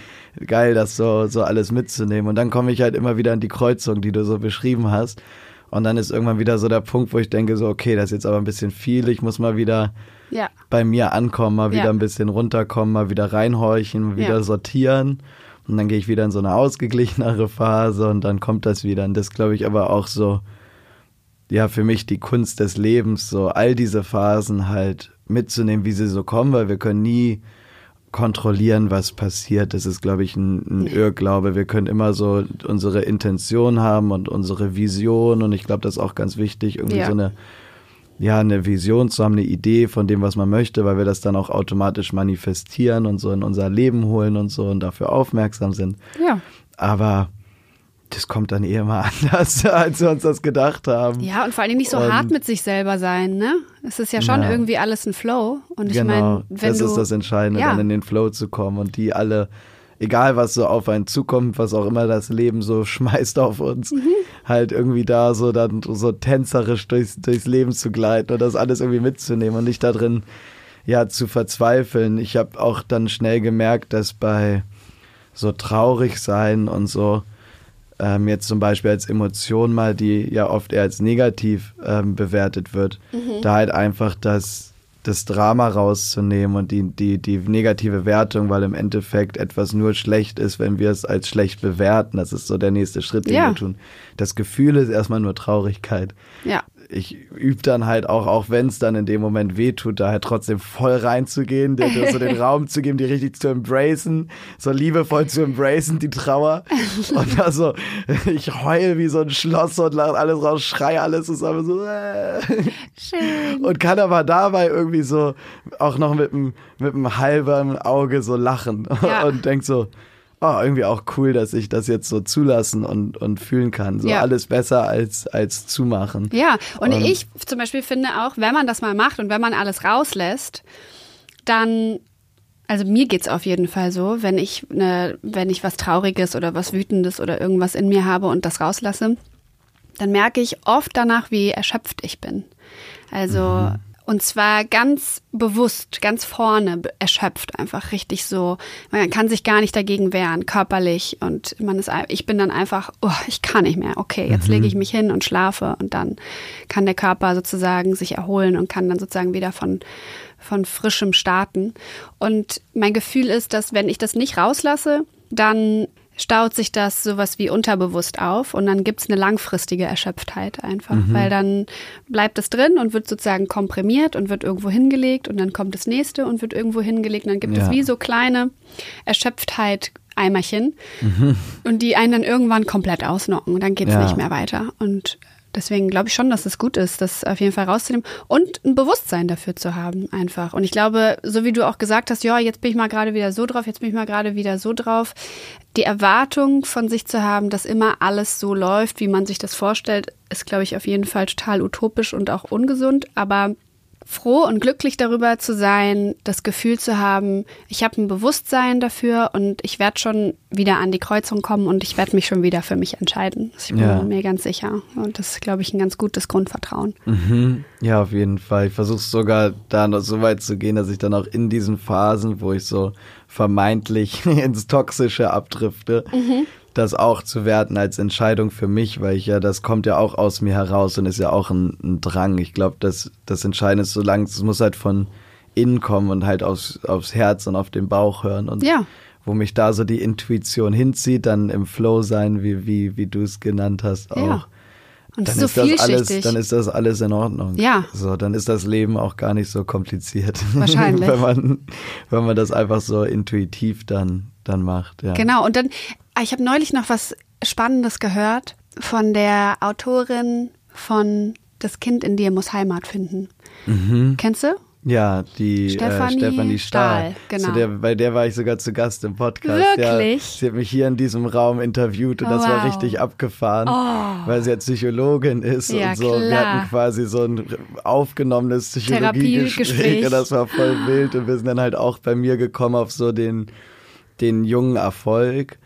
geil, 0.46 0.74
das 0.74 0.96
so, 0.96 1.26
so 1.26 1.42
alles 1.42 1.72
mitzunehmen. 1.72 2.28
Und 2.28 2.36
dann 2.36 2.48
komme 2.48 2.72
ich 2.72 2.80
halt 2.80 2.94
immer 2.94 3.18
wieder 3.18 3.32
an 3.32 3.40
die 3.40 3.48
Kreuzung, 3.48 4.00
die 4.00 4.12
du 4.12 4.24
so 4.24 4.38
beschrieben 4.38 4.90
hast. 4.90 5.22
Und 5.68 5.84
dann 5.84 5.98
ist 5.98 6.10
irgendwann 6.10 6.38
wieder 6.38 6.56
so 6.56 6.68
der 6.68 6.80
Punkt, 6.80 7.12
wo 7.12 7.18
ich 7.18 7.28
denke, 7.28 7.56
so, 7.56 7.68
okay, 7.68 7.96
das 7.96 8.06
ist 8.06 8.12
jetzt 8.12 8.26
aber 8.26 8.38
ein 8.38 8.44
bisschen 8.44 8.70
viel. 8.70 9.08
Ich 9.08 9.20
muss 9.20 9.38
mal 9.38 9.58
wieder 9.58 9.92
ja. 10.30 10.48
bei 10.70 10.84
mir 10.84 11.12
ankommen, 11.12 11.56
mal 11.56 11.70
wieder 11.70 11.84
ja. 11.84 11.90
ein 11.90 11.98
bisschen 11.98 12.30
runterkommen, 12.30 12.92
mal 12.92 13.10
wieder 13.10 13.32
reinhorchen, 13.32 14.02
mal 14.02 14.16
wieder 14.16 14.36
ja. 14.36 14.42
sortieren. 14.42 15.22
Und 15.68 15.76
dann 15.76 15.88
gehe 15.88 15.98
ich 15.98 16.08
wieder 16.08 16.24
in 16.24 16.30
so 16.30 16.38
eine 16.38 16.54
ausgeglichenere 16.54 17.48
Phase 17.48 18.08
und 18.08 18.22
dann 18.22 18.40
kommt 18.40 18.64
das 18.64 18.84
wieder. 18.84 19.04
Und 19.04 19.14
das 19.14 19.30
glaube 19.30 19.54
ich 19.54 19.66
aber 19.66 19.90
auch 19.90 20.06
so 20.06 20.40
ja 21.50 21.68
für 21.68 21.84
mich 21.84 22.06
die 22.06 22.18
Kunst 22.18 22.60
des 22.60 22.76
Lebens, 22.76 23.28
so 23.28 23.48
all 23.48 23.74
diese 23.74 24.04
Phasen 24.04 24.68
halt 24.68 25.12
mitzunehmen, 25.28 25.84
wie 25.84 25.92
sie 25.92 26.08
so 26.08 26.24
kommen, 26.24 26.52
weil 26.52 26.68
wir 26.68 26.76
können 26.76 27.02
nie 27.02 27.42
kontrollieren, 28.12 28.90
was 28.90 29.12
passiert. 29.12 29.74
Das 29.74 29.84
ist, 29.84 30.00
glaube 30.00 30.24
ich, 30.24 30.36
ein, 30.36 30.82
ein 30.84 30.86
Irrglaube. 30.86 31.54
Wir 31.54 31.66
können 31.66 31.86
immer 31.86 32.14
so 32.14 32.44
unsere 32.66 33.02
Intention 33.02 33.80
haben 33.80 34.10
und 34.10 34.28
unsere 34.28 34.74
Vision 34.74 35.42
und 35.42 35.52
ich 35.52 35.64
glaube, 35.64 35.82
das 35.82 35.96
ist 35.96 36.02
auch 36.02 36.14
ganz 36.14 36.36
wichtig, 36.36 36.78
irgendwie 36.78 36.98
ja. 36.98 37.06
so 37.06 37.12
eine 37.12 37.32
ja, 38.18 38.40
eine 38.40 38.64
Vision 38.64 39.10
zu 39.10 39.22
haben, 39.22 39.34
eine 39.34 39.42
Idee 39.42 39.88
von 39.88 40.06
dem, 40.06 40.22
was 40.22 40.36
man 40.36 40.48
möchte, 40.48 40.84
weil 40.84 40.96
wir 40.96 41.04
das 41.04 41.20
dann 41.20 41.36
auch 41.36 41.50
automatisch 41.50 42.12
manifestieren 42.12 43.04
und 43.04 43.18
so 43.18 43.30
in 43.30 43.42
unser 43.42 43.68
Leben 43.68 44.06
holen 44.06 44.36
und 44.36 44.48
so 44.48 44.70
und 44.70 44.80
dafür 44.80 45.12
aufmerksam 45.12 45.74
sind. 45.74 45.98
Ja. 46.18 46.40
Aber 46.78 47.28
das 48.10 48.28
kommt 48.28 48.52
dann 48.52 48.64
eh 48.64 48.76
immer 48.76 49.04
anders, 49.22 49.64
als 49.64 50.00
wir 50.00 50.10
uns 50.10 50.22
das 50.22 50.42
gedacht 50.42 50.86
haben. 50.88 51.20
Ja, 51.20 51.44
und 51.44 51.54
vor 51.54 51.64
allem 51.64 51.76
nicht 51.76 51.90
so 51.90 51.98
und, 51.98 52.12
hart 52.12 52.30
mit 52.30 52.44
sich 52.44 52.62
selber 52.62 52.98
sein, 52.98 53.36
ne? 53.36 53.56
Es 53.82 53.98
ist 53.98 54.12
ja 54.12 54.22
schon 54.22 54.42
ja. 54.42 54.50
irgendwie 54.50 54.78
alles 54.78 55.06
ein 55.06 55.12
Flow. 55.12 55.58
Und 55.76 55.88
ich 55.88 55.94
genau, 55.94 56.12
meine, 56.12 56.44
wenn 56.48 56.68
das 56.70 56.78
du, 56.78 56.86
ist 56.86 56.96
das 56.96 57.10
Entscheidende, 57.10 57.60
ja. 57.60 57.70
dann 57.70 57.80
in 57.80 57.88
den 57.88 58.02
Flow 58.02 58.30
zu 58.30 58.48
kommen 58.48 58.78
und 58.78 58.96
die 58.96 59.12
alle, 59.12 59.48
egal 59.98 60.36
was 60.36 60.54
so 60.54 60.66
auf 60.66 60.88
einen 60.88 61.06
zukommt, 61.06 61.58
was 61.58 61.74
auch 61.74 61.86
immer 61.86 62.06
das 62.06 62.28
Leben 62.28 62.62
so 62.62 62.84
schmeißt 62.86 63.38
auf 63.38 63.60
uns, 63.60 63.92
mhm. 63.92 64.02
halt 64.44 64.72
irgendwie 64.72 65.04
da 65.04 65.34
so 65.34 65.52
dann 65.52 65.82
so 65.82 66.12
tänzerisch 66.12 66.88
durchs, 66.88 67.16
durchs 67.16 67.46
Leben 67.46 67.72
zu 67.72 67.90
gleiten 67.90 68.32
und 68.32 68.40
das 68.40 68.56
alles 68.56 68.80
irgendwie 68.80 69.00
mitzunehmen 69.00 69.58
und 69.58 69.64
nicht 69.64 69.82
da 69.82 69.92
drin, 69.92 70.22
ja, 70.84 71.08
zu 71.08 71.26
verzweifeln. 71.26 72.18
Ich 72.18 72.36
habe 72.36 72.60
auch 72.60 72.82
dann 72.82 73.08
schnell 73.08 73.40
gemerkt, 73.40 73.92
dass 73.92 74.12
bei 74.12 74.62
so 75.34 75.52
traurig 75.52 76.18
sein 76.18 76.68
und 76.68 76.86
so, 76.86 77.22
ähm, 77.98 78.28
jetzt 78.28 78.46
zum 78.46 78.60
Beispiel 78.60 78.90
als 78.90 79.08
Emotion 79.08 79.72
mal, 79.72 79.94
die 79.94 80.32
ja 80.32 80.48
oft 80.48 80.72
eher 80.72 80.82
als 80.82 81.00
negativ 81.00 81.74
ähm, 81.84 82.14
bewertet 82.14 82.74
wird, 82.74 82.98
mhm. 83.12 83.42
da 83.42 83.54
halt 83.54 83.70
einfach 83.70 84.14
das, 84.14 84.72
das 85.02 85.24
Drama 85.24 85.68
rauszunehmen 85.68 86.56
und 86.56 86.70
die, 86.70 86.82
die, 86.82 87.18
die 87.18 87.38
negative 87.38 88.04
Wertung, 88.04 88.50
weil 88.50 88.62
im 88.62 88.74
Endeffekt 88.74 89.36
etwas 89.36 89.72
nur 89.72 89.94
schlecht 89.94 90.38
ist, 90.38 90.58
wenn 90.58 90.78
wir 90.78 90.90
es 90.90 91.04
als 91.04 91.28
schlecht 91.28 91.60
bewerten. 91.60 92.18
Das 92.18 92.32
ist 92.32 92.46
so 92.46 92.58
der 92.58 92.70
nächste 92.70 93.02
Schritt, 93.02 93.26
den 93.26 93.34
ja. 93.34 93.48
wir 93.48 93.54
tun. 93.54 93.76
Das 94.16 94.34
Gefühl 94.34 94.76
ist 94.76 94.88
erstmal 94.88 95.20
nur 95.20 95.34
Traurigkeit. 95.34 96.14
Ja 96.44 96.62
ich 96.88 97.16
übe 97.32 97.62
dann 97.62 97.86
halt 97.86 98.08
auch, 98.08 98.26
auch 98.26 98.48
wenn 98.48 98.66
es 98.66 98.78
dann 98.78 98.94
in 98.94 99.06
dem 99.06 99.20
Moment 99.20 99.56
wehtut, 99.56 100.00
da 100.00 100.10
halt 100.10 100.24
trotzdem 100.24 100.58
voll 100.58 100.96
reinzugehen, 100.96 101.76
dir 101.76 102.10
so 102.10 102.18
den 102.18 102.36
Raum 102.40 102.68
zu 102.68 102.82
geben, 102.82 102.98
die 102.98 103.04
richtig 103.04 103.38
zu 103.38 103.48
embracen, 103.48 104.30
so 104.58 104.70
liebevoll 104.70 105.26
zu 105.26 105.42
embracen, 105.42 105.98
die 105.98 106.10
Trauer. 106.10 106.64
Und 107.14 107.38
da 107.38 107.50
so, 107.50 107.74
ich 108.26 108.62
heul 108.62 108.98
wie 108.98 109.08
so 109.08 109.20
ein 109.20 109.30
Schloss 109.30 109.78
und 109.78 109.94
lache 109.94 110.16
alles 110.16 110.42
raus, 110.42 110.62
schrei 110.62 111.00
alles 111.00 111.26
zusammen 111.26 111.64
so. 111.64 111.84
Äh. 111.84 112.40
Schön. 112.98 113.64
Und 113.64 113.80
kann 113.80 113.98
aber 113.98 114.24
dabei 114.24 114.68
irgendwie 114.68 115.02
so 115.02 115.34
auch 115.78 115.98
noch 115.98 116.14
mit 116.14 116.32
einem 116.32 116.54
mit 116.78 116.94
einem 116.94 117.18
halben 117.18 117.78
Auge 117.78 118.22
so 118.22 118.36
lachen 118.36 118.86
ja. 119.02 119.24
und 119.24 119.44
denk 119.44 119.64
so, 119.64 119.88
oh, 120.40 120.58
irgendwie 120.62 120.84
auch 120.84 121.04
cool, 121.16 121.32
dass 121.32 121.54
ich 121.54 121.68
das 121.68 121.86
jetzt 121.86 122.08
so 122.08 122.20
zulassen 122.20 122.84
und, 122.84 123.16
und 123.16 123.40
fühlen 123.40 123.70
kann. 123.70 124.00
So 124.00 124.08
ja. 124.08 124.20
alles 124.20 124.46
besser 124.46 124.86
als, 124.86 125.26
als 125.26 125.66
zumachen. 125.66 126.28
Ja, 126.32 126.58
und, 126.78 126.92
und 126.92 127.04
ich 127.04 127.26
zum 127.44 127.58
Beispiel 127.58 127.82
finde 127.82 128.08
auch, 128.20 128.36
wenn 128.36 128.52
man 128.52 128.66
das 128.66 128.82
mal 128.82 128.94
macht 128.94 129.18
und 129.18 129.28
wenn 129.28 129.40
man 129.40 129.54
alles 129.54 129.84
rauslässt, 129.84 130.62
dann 131.44 132.00
also 132.68 132.84
mir 132.84 133.06
geht's 133.06 133.28
auf 133.28 133.46
jeden 133.46 133.68
Fall 133.68 133.92
so, 133.92 134.22
wenn 134.22 134.38
ich 134.38 134.66
ne, 134.70 135.18
wenn 135.22 135.50
ich 135.50 135.62
was 135.62 135.76
Trauriges 135.76 136.34
oder 136.34 136.54
was 136.54 136.72
Wütendes 136.72 137.20
oder 137.20 137.40
irgendwas 137.40 137.76
in 137.76 137.88
mir 137.88 138.04
habe 138.04 138.26
und 138.26 138.44
das 138.44 138.60
rauslasse, 138.60 139.16
dann 139.98 140.10
merke 140.10 140.40
ich 140.40 140.66
oft 140.66 140.90
danach, 140.96 141.30
wie 141.30 141.50
erschöpft 141.50 142.04
ich 142.04 142.20
bin. 142.20 142.44
Also 143.10 143.40
mhm. 143.40 143.78
Und 144.06 144.22
zwar 144.22 144.64
ganz 144.64 145.20
bewusst, 145.32 146.00
ganz 146.00 146.24
vorne 146.24 146.80
erschöpft, 147.00 147.58
einfach 147.58 147.90
richtig 147.90 148.24
so. 148.24 148.56
Man 148.92 149.10
kann 149.10 149.28
sich 149.28 149.42
gar 149.42 149.60
nicht 149.60 149.74
dagegen 149.74 150.12
wehren, 150.12 150.46
körperlich. 150.46 151.18
Und 151.20 151.60
man 151.60 151.76
ist, 151.78 151.90
ich 152.06 152.24
bin 152.24 152.38
dann 152.38 152.52
einfach, 152.52 152.92
oh, 153.02 153.10
ich 153.26 153.42
kann 153.42 153.64
nicht 153.64 153.76
mehr. 153.76 153.96
Okay, 153.96 154.28
jetzt 154.30 154.46
mhm. 154.46 154.54
lege 154.54 154.66
ich 154.68 154.76
mich 154.76 154.90
hin 154.90 155.10
und 155.10 155.24
schlafe. 155.24 155.76
Und 155.80 155.92
dann 155.92 156.16
kann 156.68 156.86
der 156.86 156.94
Körper 156.94 157.34
sozusagen 157.34 157.96
sich 157.96 158.12
erholen 158.12 158.56
und 158.56 158.68
kann 158.68 158.88
dann 158.88 159.00
sozusagen 159.00 159.34
wieder 159.34 159.50
von, 159.50 159.80
von 160.38 160.64
frischem 160.64 161.12
starten. 161.12 161.74
Und 162.18 162.60
mein 162.74 162.92
Gefühl 162.92 163.26
ist, 163.26 163.54
dass 163.54 163.74
wenn 163.74 163.88
ich 163.88 163.98
das 163.98 164.14
nicht 164.14 164.38
rauslasse, 164.38 165.02
dann 165.30 165.88
staut 166.16 166.54
sich 166.54 166.72
das 166.72 167.02
sowas 167.02 167.38
wie 167.38 167.50
unterbewusst 167.50 168.20
auf 168.20 168.54
und 168.54 168.66
dann 168.66 168.84
gibt's 168.84 169.08
eine 169.10 169.20
langfristige 169.20 169.84
Erschöpftheit 169.84 170.64
einfach, 170.64 170.94
Mhm. 170.94 171.12
weil 171.14 171.28
dann 171.30 171.66
bleibt 172.08 172.38
es 172.38 172.48
drin 172.50 172.78
und 172.78 172.92
wird 172.94 173.06
sozusagen 173.06 173.48
komprimiert 173.48 174.16
und 174.16 174.28
wird 174.30 174.42
irgendwo 174.42 174.70
hingelegt 174.70 175.28
und 175.28 175.36
dann 175.38 175.52
kommt 175.52 175.74
das 175.74 175.86
nächste 175.86 176.26
und 176.26 176.40
wird 176.42 176.54
irgendwo 176.54 176.80
hingelegt 176.80 177.26
und 177.26 177.32
dann 177.32 177.40
gibt 177.40 177.56
Ja. 177.56 177.64
es 177.64 177.70
wie 177.70 177.82
so 177.82 177.96
kleine 177.96 178.50
Erschöpftheit 179.04 179.92
Eimerchen 180.18 180.74
Mhm. 181.02 181.36
und 181.64 181.80
die 181.82 181.94
einen 181.96 182.12
dann 182.12 182.22
irgendwann 182.22 182.64
komplett 182.64 183.04
ausnocken 183.04 183.52
und 183.54 183.62
dann 183.62 183.74
geht's 183.74 183.92
Ja. 183.92 184.02
nicht 184.02 184.16
mehr 184.16 184.30
weiter 184.30 184.72
und 184.78 185.18
Deswegen 185.56 185.88
glaube 185.88 186.08
ich 186.08 186.14
schon, 186.14 186.28
dass 186.28 186.44
es 186.44 186.58
gut 186.58 186.76
ist, 186.76 187.00
das 187.00 187.24
auf 187.24 187.40
jeden 187.40 187.52
Fall 187.52 187.64
rauszunehmen 187.64 188.04
und 188.28 188.62
ein 188.64 188.74
Bewusstsein 188.74 189.26
dafür 189.26 189.56
zu 189.56 189.74
haben, 189.74 190.12
einfach. 190.12 190.52
Und 190.52 190.62
ich 190.64 190.70
glaube, 190.70 191.16
so 191.22 191.44
wie 191.44 191.52
du 191.52 191.66
auch 191.66 191.78
gesagt 191.78 192.10
hast, 192.10 192.22
ja, 192.22 192.38
jetzt 192.38 192.60
bin 192.60 192.70
ich 192.70 192.76
mal 192.76 192.88
gerade 192.88 193.14
wieder 193.14 193.32
so 193.32 193.46
drauf, 193.46 193.66
jetzt 193.66 193.80
bin 193.80 193.88
ich 193.88 193.94
mal 193.94 194.06
gerade 194.06 194.34
wieder 194.34 194.58
so 194.58 194.74
drauf. 194.74 195.14
Die 195.76 195.82
Erwartung 195.82 196.64
von 196.66 196.88
sich 196.88 197.06
zu 197.06 197.22
haben, 197.22 197.48
dass 197.48 197.64
immer 197.64 197.96
alles 198.00 198.38
so 198.38 198.54
läuft, 198.54 199.00
wie 199.00 199.08
man 199.08 199.24
sich 199.24 199.38
das 199.38 199.54
vorstellt, 199.54 200.12
ist, 200.30 200.44
glaube 200.44 200.62
ich, 200.62 200.76
auf 200.76 200.86
jeden 200.86 201.04
Fall 201.04 201.26
total 201.26 201.62
utopisch 201.62 202.12
und 202.12 202.28
auch 202.30 202.44
ungesund. 202.44 203.06
Aber 203.14 203.54
froh 204.08 204.44
und 204.46 204.60
glücklich 204.60 204.96
darüber 204.96 205.36
zu 205.38 205.54
sein, 205.54 206.14
das 206.22 206.44
Gefühl 206.44 206.78
zu 206.78 206.96
haben, 206.98 207.44
ich 207.68 207.82
habe 207.82 208.00
ein 208.00 208.06
Bewusstsein 208.06 208.78
dafür 208.78 209.30
und 209.34 209.60
ich 209.64 209.78
werde 209.80 209.98
schon 209.98 210.34
wieder 210.48 210.76
an 210.76 210.92
die 210.92 211.00
Kreuzung 211.00 211.42
kommen 211.42 211.66
und 211.66 211.82
ich 211.82 211.96
werde 211.98 212.14
mich 212.14 212.26
schon 212.26 212.42
wieder 212.44 212.62
für 212.62 212.76
mich 212.76 212.94
entscheiden. 213.00 213.50
Ich 213.58 213.68
bin 213.68 213.78
Ja. 213.80 214.02
mir 214.02 214.22
ganz 214.22 214.44
sicher. 214.44 214.80
Und 214.94 215.18
das 215.18 215.32
ist, 215.32 215.40
glaube 215.40 215.62
ich, 215.62 215.74
ein 215.74 215.80
ganz 215.80 215.98
gutes 215.98 216.28
Grundvertrauen. 216.28 216.94
Mhm. 217.04 217.64
Ja, 217.80 218.00
auf 218.00 218.12
jeden 218.12 218.38
Fall. 218.38 218.68
Ich 218.68 218.72
versuche 218.74 219.00
sogar 219.00 219.52
da 219.68 219.88
noch 219.88 220.00
so 220.00 220.22
weit 220.22 220.40
zu 220.40 220.56
gehen, 220.56 220.76
dass 220.76 220.88
ich 220.88 220.98
dann 220.98 221.12
auch 221.12 221.26
in 221.26 221.50
diesen 221.50 221.76
Phasen, 221.76 222.40
wo 222.40 222.52
ich 222.52 222.64
so 222.64 222.92
vermeintlich 223.26 224.24
ins 224.26 224.66
Toxische 224.66 225.30
abdrifte, 225.32 226.04
das 226.78 226.94
auch 226.94 227.22
zu 227.22 227.44
werten 227.44 227.76
als 227.76 227.98
Entscheidung 227.98 228.50
für 228.50 228.68
mich, 228.68 229.00
weil 229.00 229.16
ich 229.16 229.26
ja, 229.26 229.40
das 229.40 229.62
kommt 229.62 229.86
ja 229.86 229.96
auch 229.98 230.14
aus 230.14 230.40
mir 230.40 230.54
heraus 230.54 230.98
und 230.98 231.06
ist 231.06 231.18
ja 231.18 231.30
auch 231.30 231.50
ein, 231.50 231.76
ein 231.82 232.00
Drang. 232.00 232.38
Ich 232.38 232.52
glaube, 232.52 232.76
dass 232.80 233.10
das 233.24 233.44
Entscheidende 233.44 233.82
ist, 233.82 233.92
solange 233.92 234.24
es 234.24 234.42
muss 234.42 234.60
halt 234.60 234.76
von 234.76 235.06
innen 235.54 235.80
kommen 235.80 236.10
und 236.10 236.26
halt 236.26 236.42
aufs, 236.42 236.80
aufs 236.84 237.14
Herz 237.14 237.46
und 237.46 237.56
auf 237.56 237.70
den 237.70 237.88
Bauch 237.88 238.24
hören 238.24 238.48
und 238.48 238.62
Ja. 238.62 238.84
wo 239.24 239.32
mich 239.34 239.54
da 239.54 239.72
so 239.72 239.84
die 239.84 240.02
Intuition 240.02 240.72
hinzieht, 240.72 241.24
dann 241.26 241.48
im 241.48 241.64
Flow 241.66 242.02
sein, 242.02 242.42
wie, 242.42 242.66
wie, 242.66 242.96
wie 242.96 243.06
du 243.06 243.22
es 243.22 243.40
genannt 243.40 243.82
hast, 243.82 244.12
auch. 244.12 244.16
Ja. 244.26 244.46
Und 245.16 245.28
Dann 245.28 245.34
so 245.34 245.44
ist 245.46 245.56
das 245.56 245.80
alles, 245.80 246.20
dann 246.20 246.36
ist 246.36 246.52
das 246.52 246.68
alles 246.68 247.00
in 247.00 247.10
Ordnung. 247.10 247.54
Ja. 247.56 247.86
So, 247.94 248.16
dann 248.16 248.34
ist 248.34 248.50
das 248.50 248.66
Leben 248.66 248.98
auch 248.98 249.16
gar 249.16 249.32
nicht 249.32 249.48
so 249.50 249.64
kompliziert. 249.64 250.38
Wahrscheinlich. 250.54 251.08
wenn 251.08 251.20
man, 251.20 251.58
wenn 252.10 252.26
man 252.26 252.36
das 252.36 252.52
einfach 252.52 252.82
so 252.82 253.02
intuitiv 253.02 253.86
dann, 253.86 254.26
dann 254.48 254.62
macht, 254.62 255.02
ja. 255.02 255.12
Genau, 255.14 255.44
und 255.44 255.56
dann, 255.56 255.68
ah, 256.14 256.22
ich 256.22 256.32
habe 256.32 256.42
neulich 256.42 256.72
noch 256.72 256.88
was 256.88 257.14
Spannendes 257.44 257.98
gehört 257.98 258.56
von 258.78 259.12
der 259.14 259.56
Autorin 259.60 260.50
von 260.68 261.34
Das 261.58 261.80
Kind 261.80 262.04
in 262.04 262.16
dir 262.16 262.30
muss 262.30 262.52
Heimat 262.52 262.86
finden. 262.86 263.28
Kennst 264.18 264.42
du? 264.42 264.54
Ja, 264.88 265.24
die 265.38 265.70
Stefanie 265.70 266.14
äh, 266.14 266.18
Stefanie 266.18 266.58
Stahl. 266.60 267.14
Stahl, 267.28 267.38
genau. 267.40 267.52
Der, 267.54 267.66
bei 267.68 267.94
der 267.96 268.14
war 268.14 268.26
ich 268.26 268.36
sogar 268.36 268.56
zu 268.58 268.72
Gast 268.72 269.02
im 269.02 269.16
Podcast. 269.16 269.78
Wirklich? 269.78 270.22
Ja, 270.22 270.38
sie 270.38 270.46
hat 270.46 270.54
mich 270.54 270.70
hier 270.70 270.86
in 270.86 270.96
diesem 270.96 271.26
Raum 271.26 271.60
interviewt 271.60 272.22
und 272.22 272.30
das 272.30 272.42
war 272.42 272.58
Wow. 272.58 272.62
Oh. 272.62 272.68
richtig 272.68 273.00
abgefahren, 273.00 273.68
weil 274.28 274.42
sie 274.42 274.50
ja 274.50 274.56
Psychologin 274.56 275.42
ist 275.42 275.72
Ja, 275.72 275.88
und 275.90 275.96
so. 275.96 276.12
Wir 276.20 276.28
klar. 276.28 276.44
hatten 276.58 276.68
quasi 276.68 277.06
so 277.06 277.24
ein 277.24 277.44
aufgenommenes 277.82 278.68
Psychologiegespräch 278.68 280.04
und 280.04 280.12
das 280.12 280.30
war 280.30 280.46
voll 280.46 280.76
wild 280.86 281.16
und 281.16 281.26
wir 281.26 281.36
sind 281.36 281.46
dann 281.46 281.58
halt 281.60 281.74
auch 281.74 281.98
bei 281.98 282.14
mir 282.14 282.36
gekommen 282.36 282.76
auf 282.76 282.92
so 282.92 283.10
den, 283.10 283.46
den 284.20 284.44
jungen 284.44 284.76
Erfolg. 284.76 285.58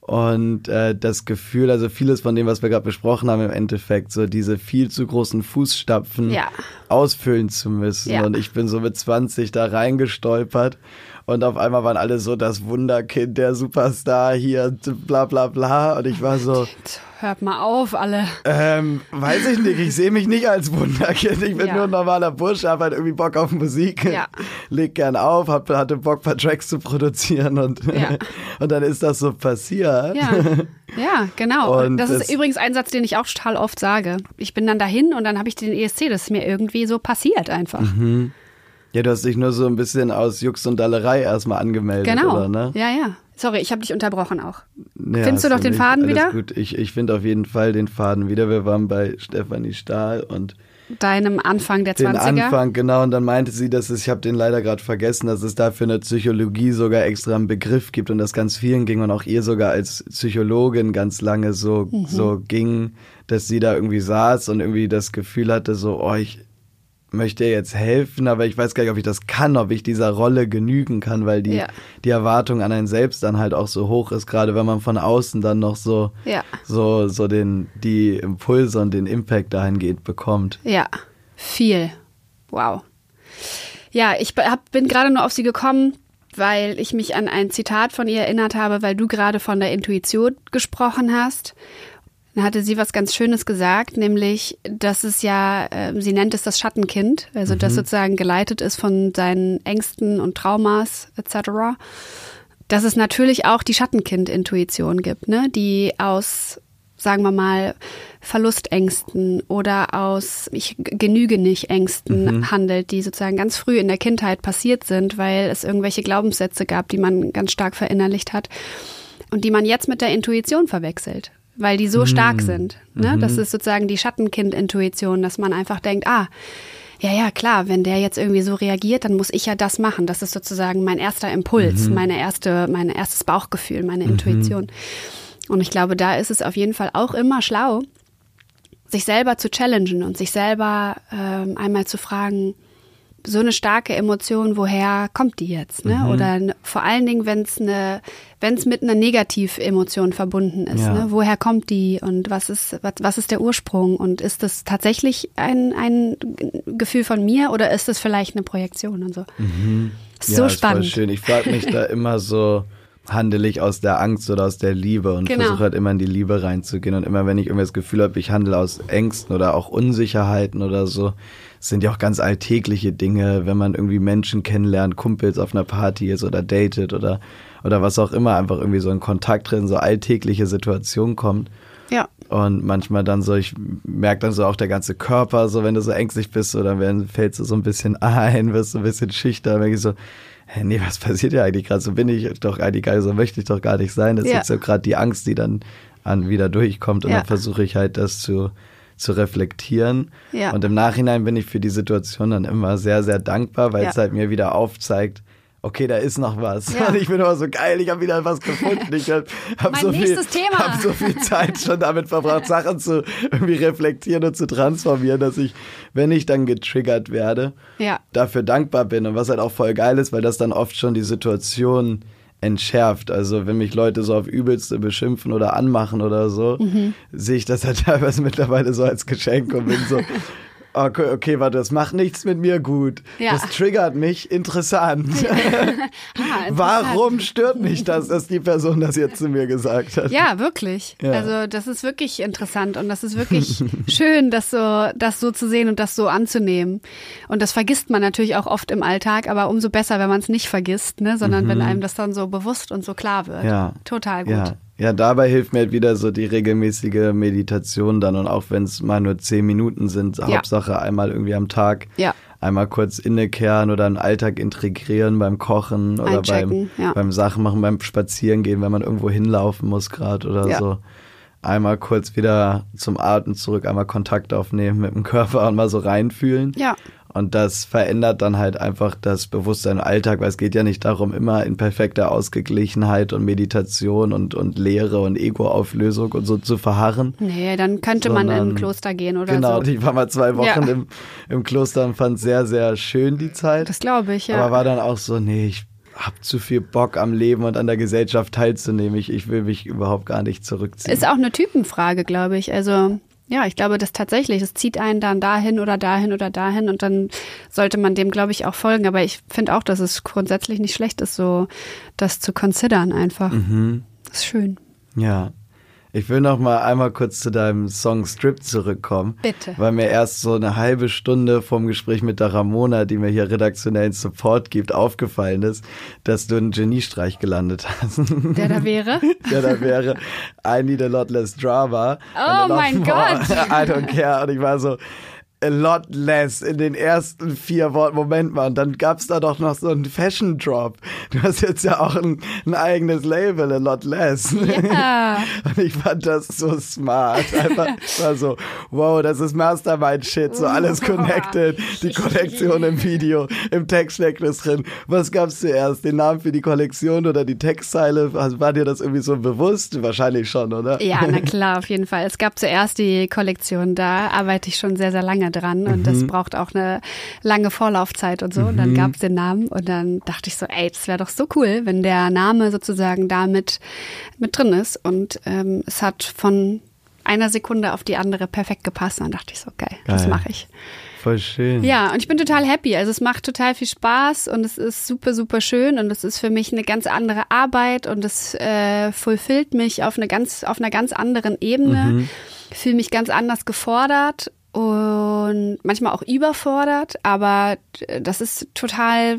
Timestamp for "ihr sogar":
59.24-59.70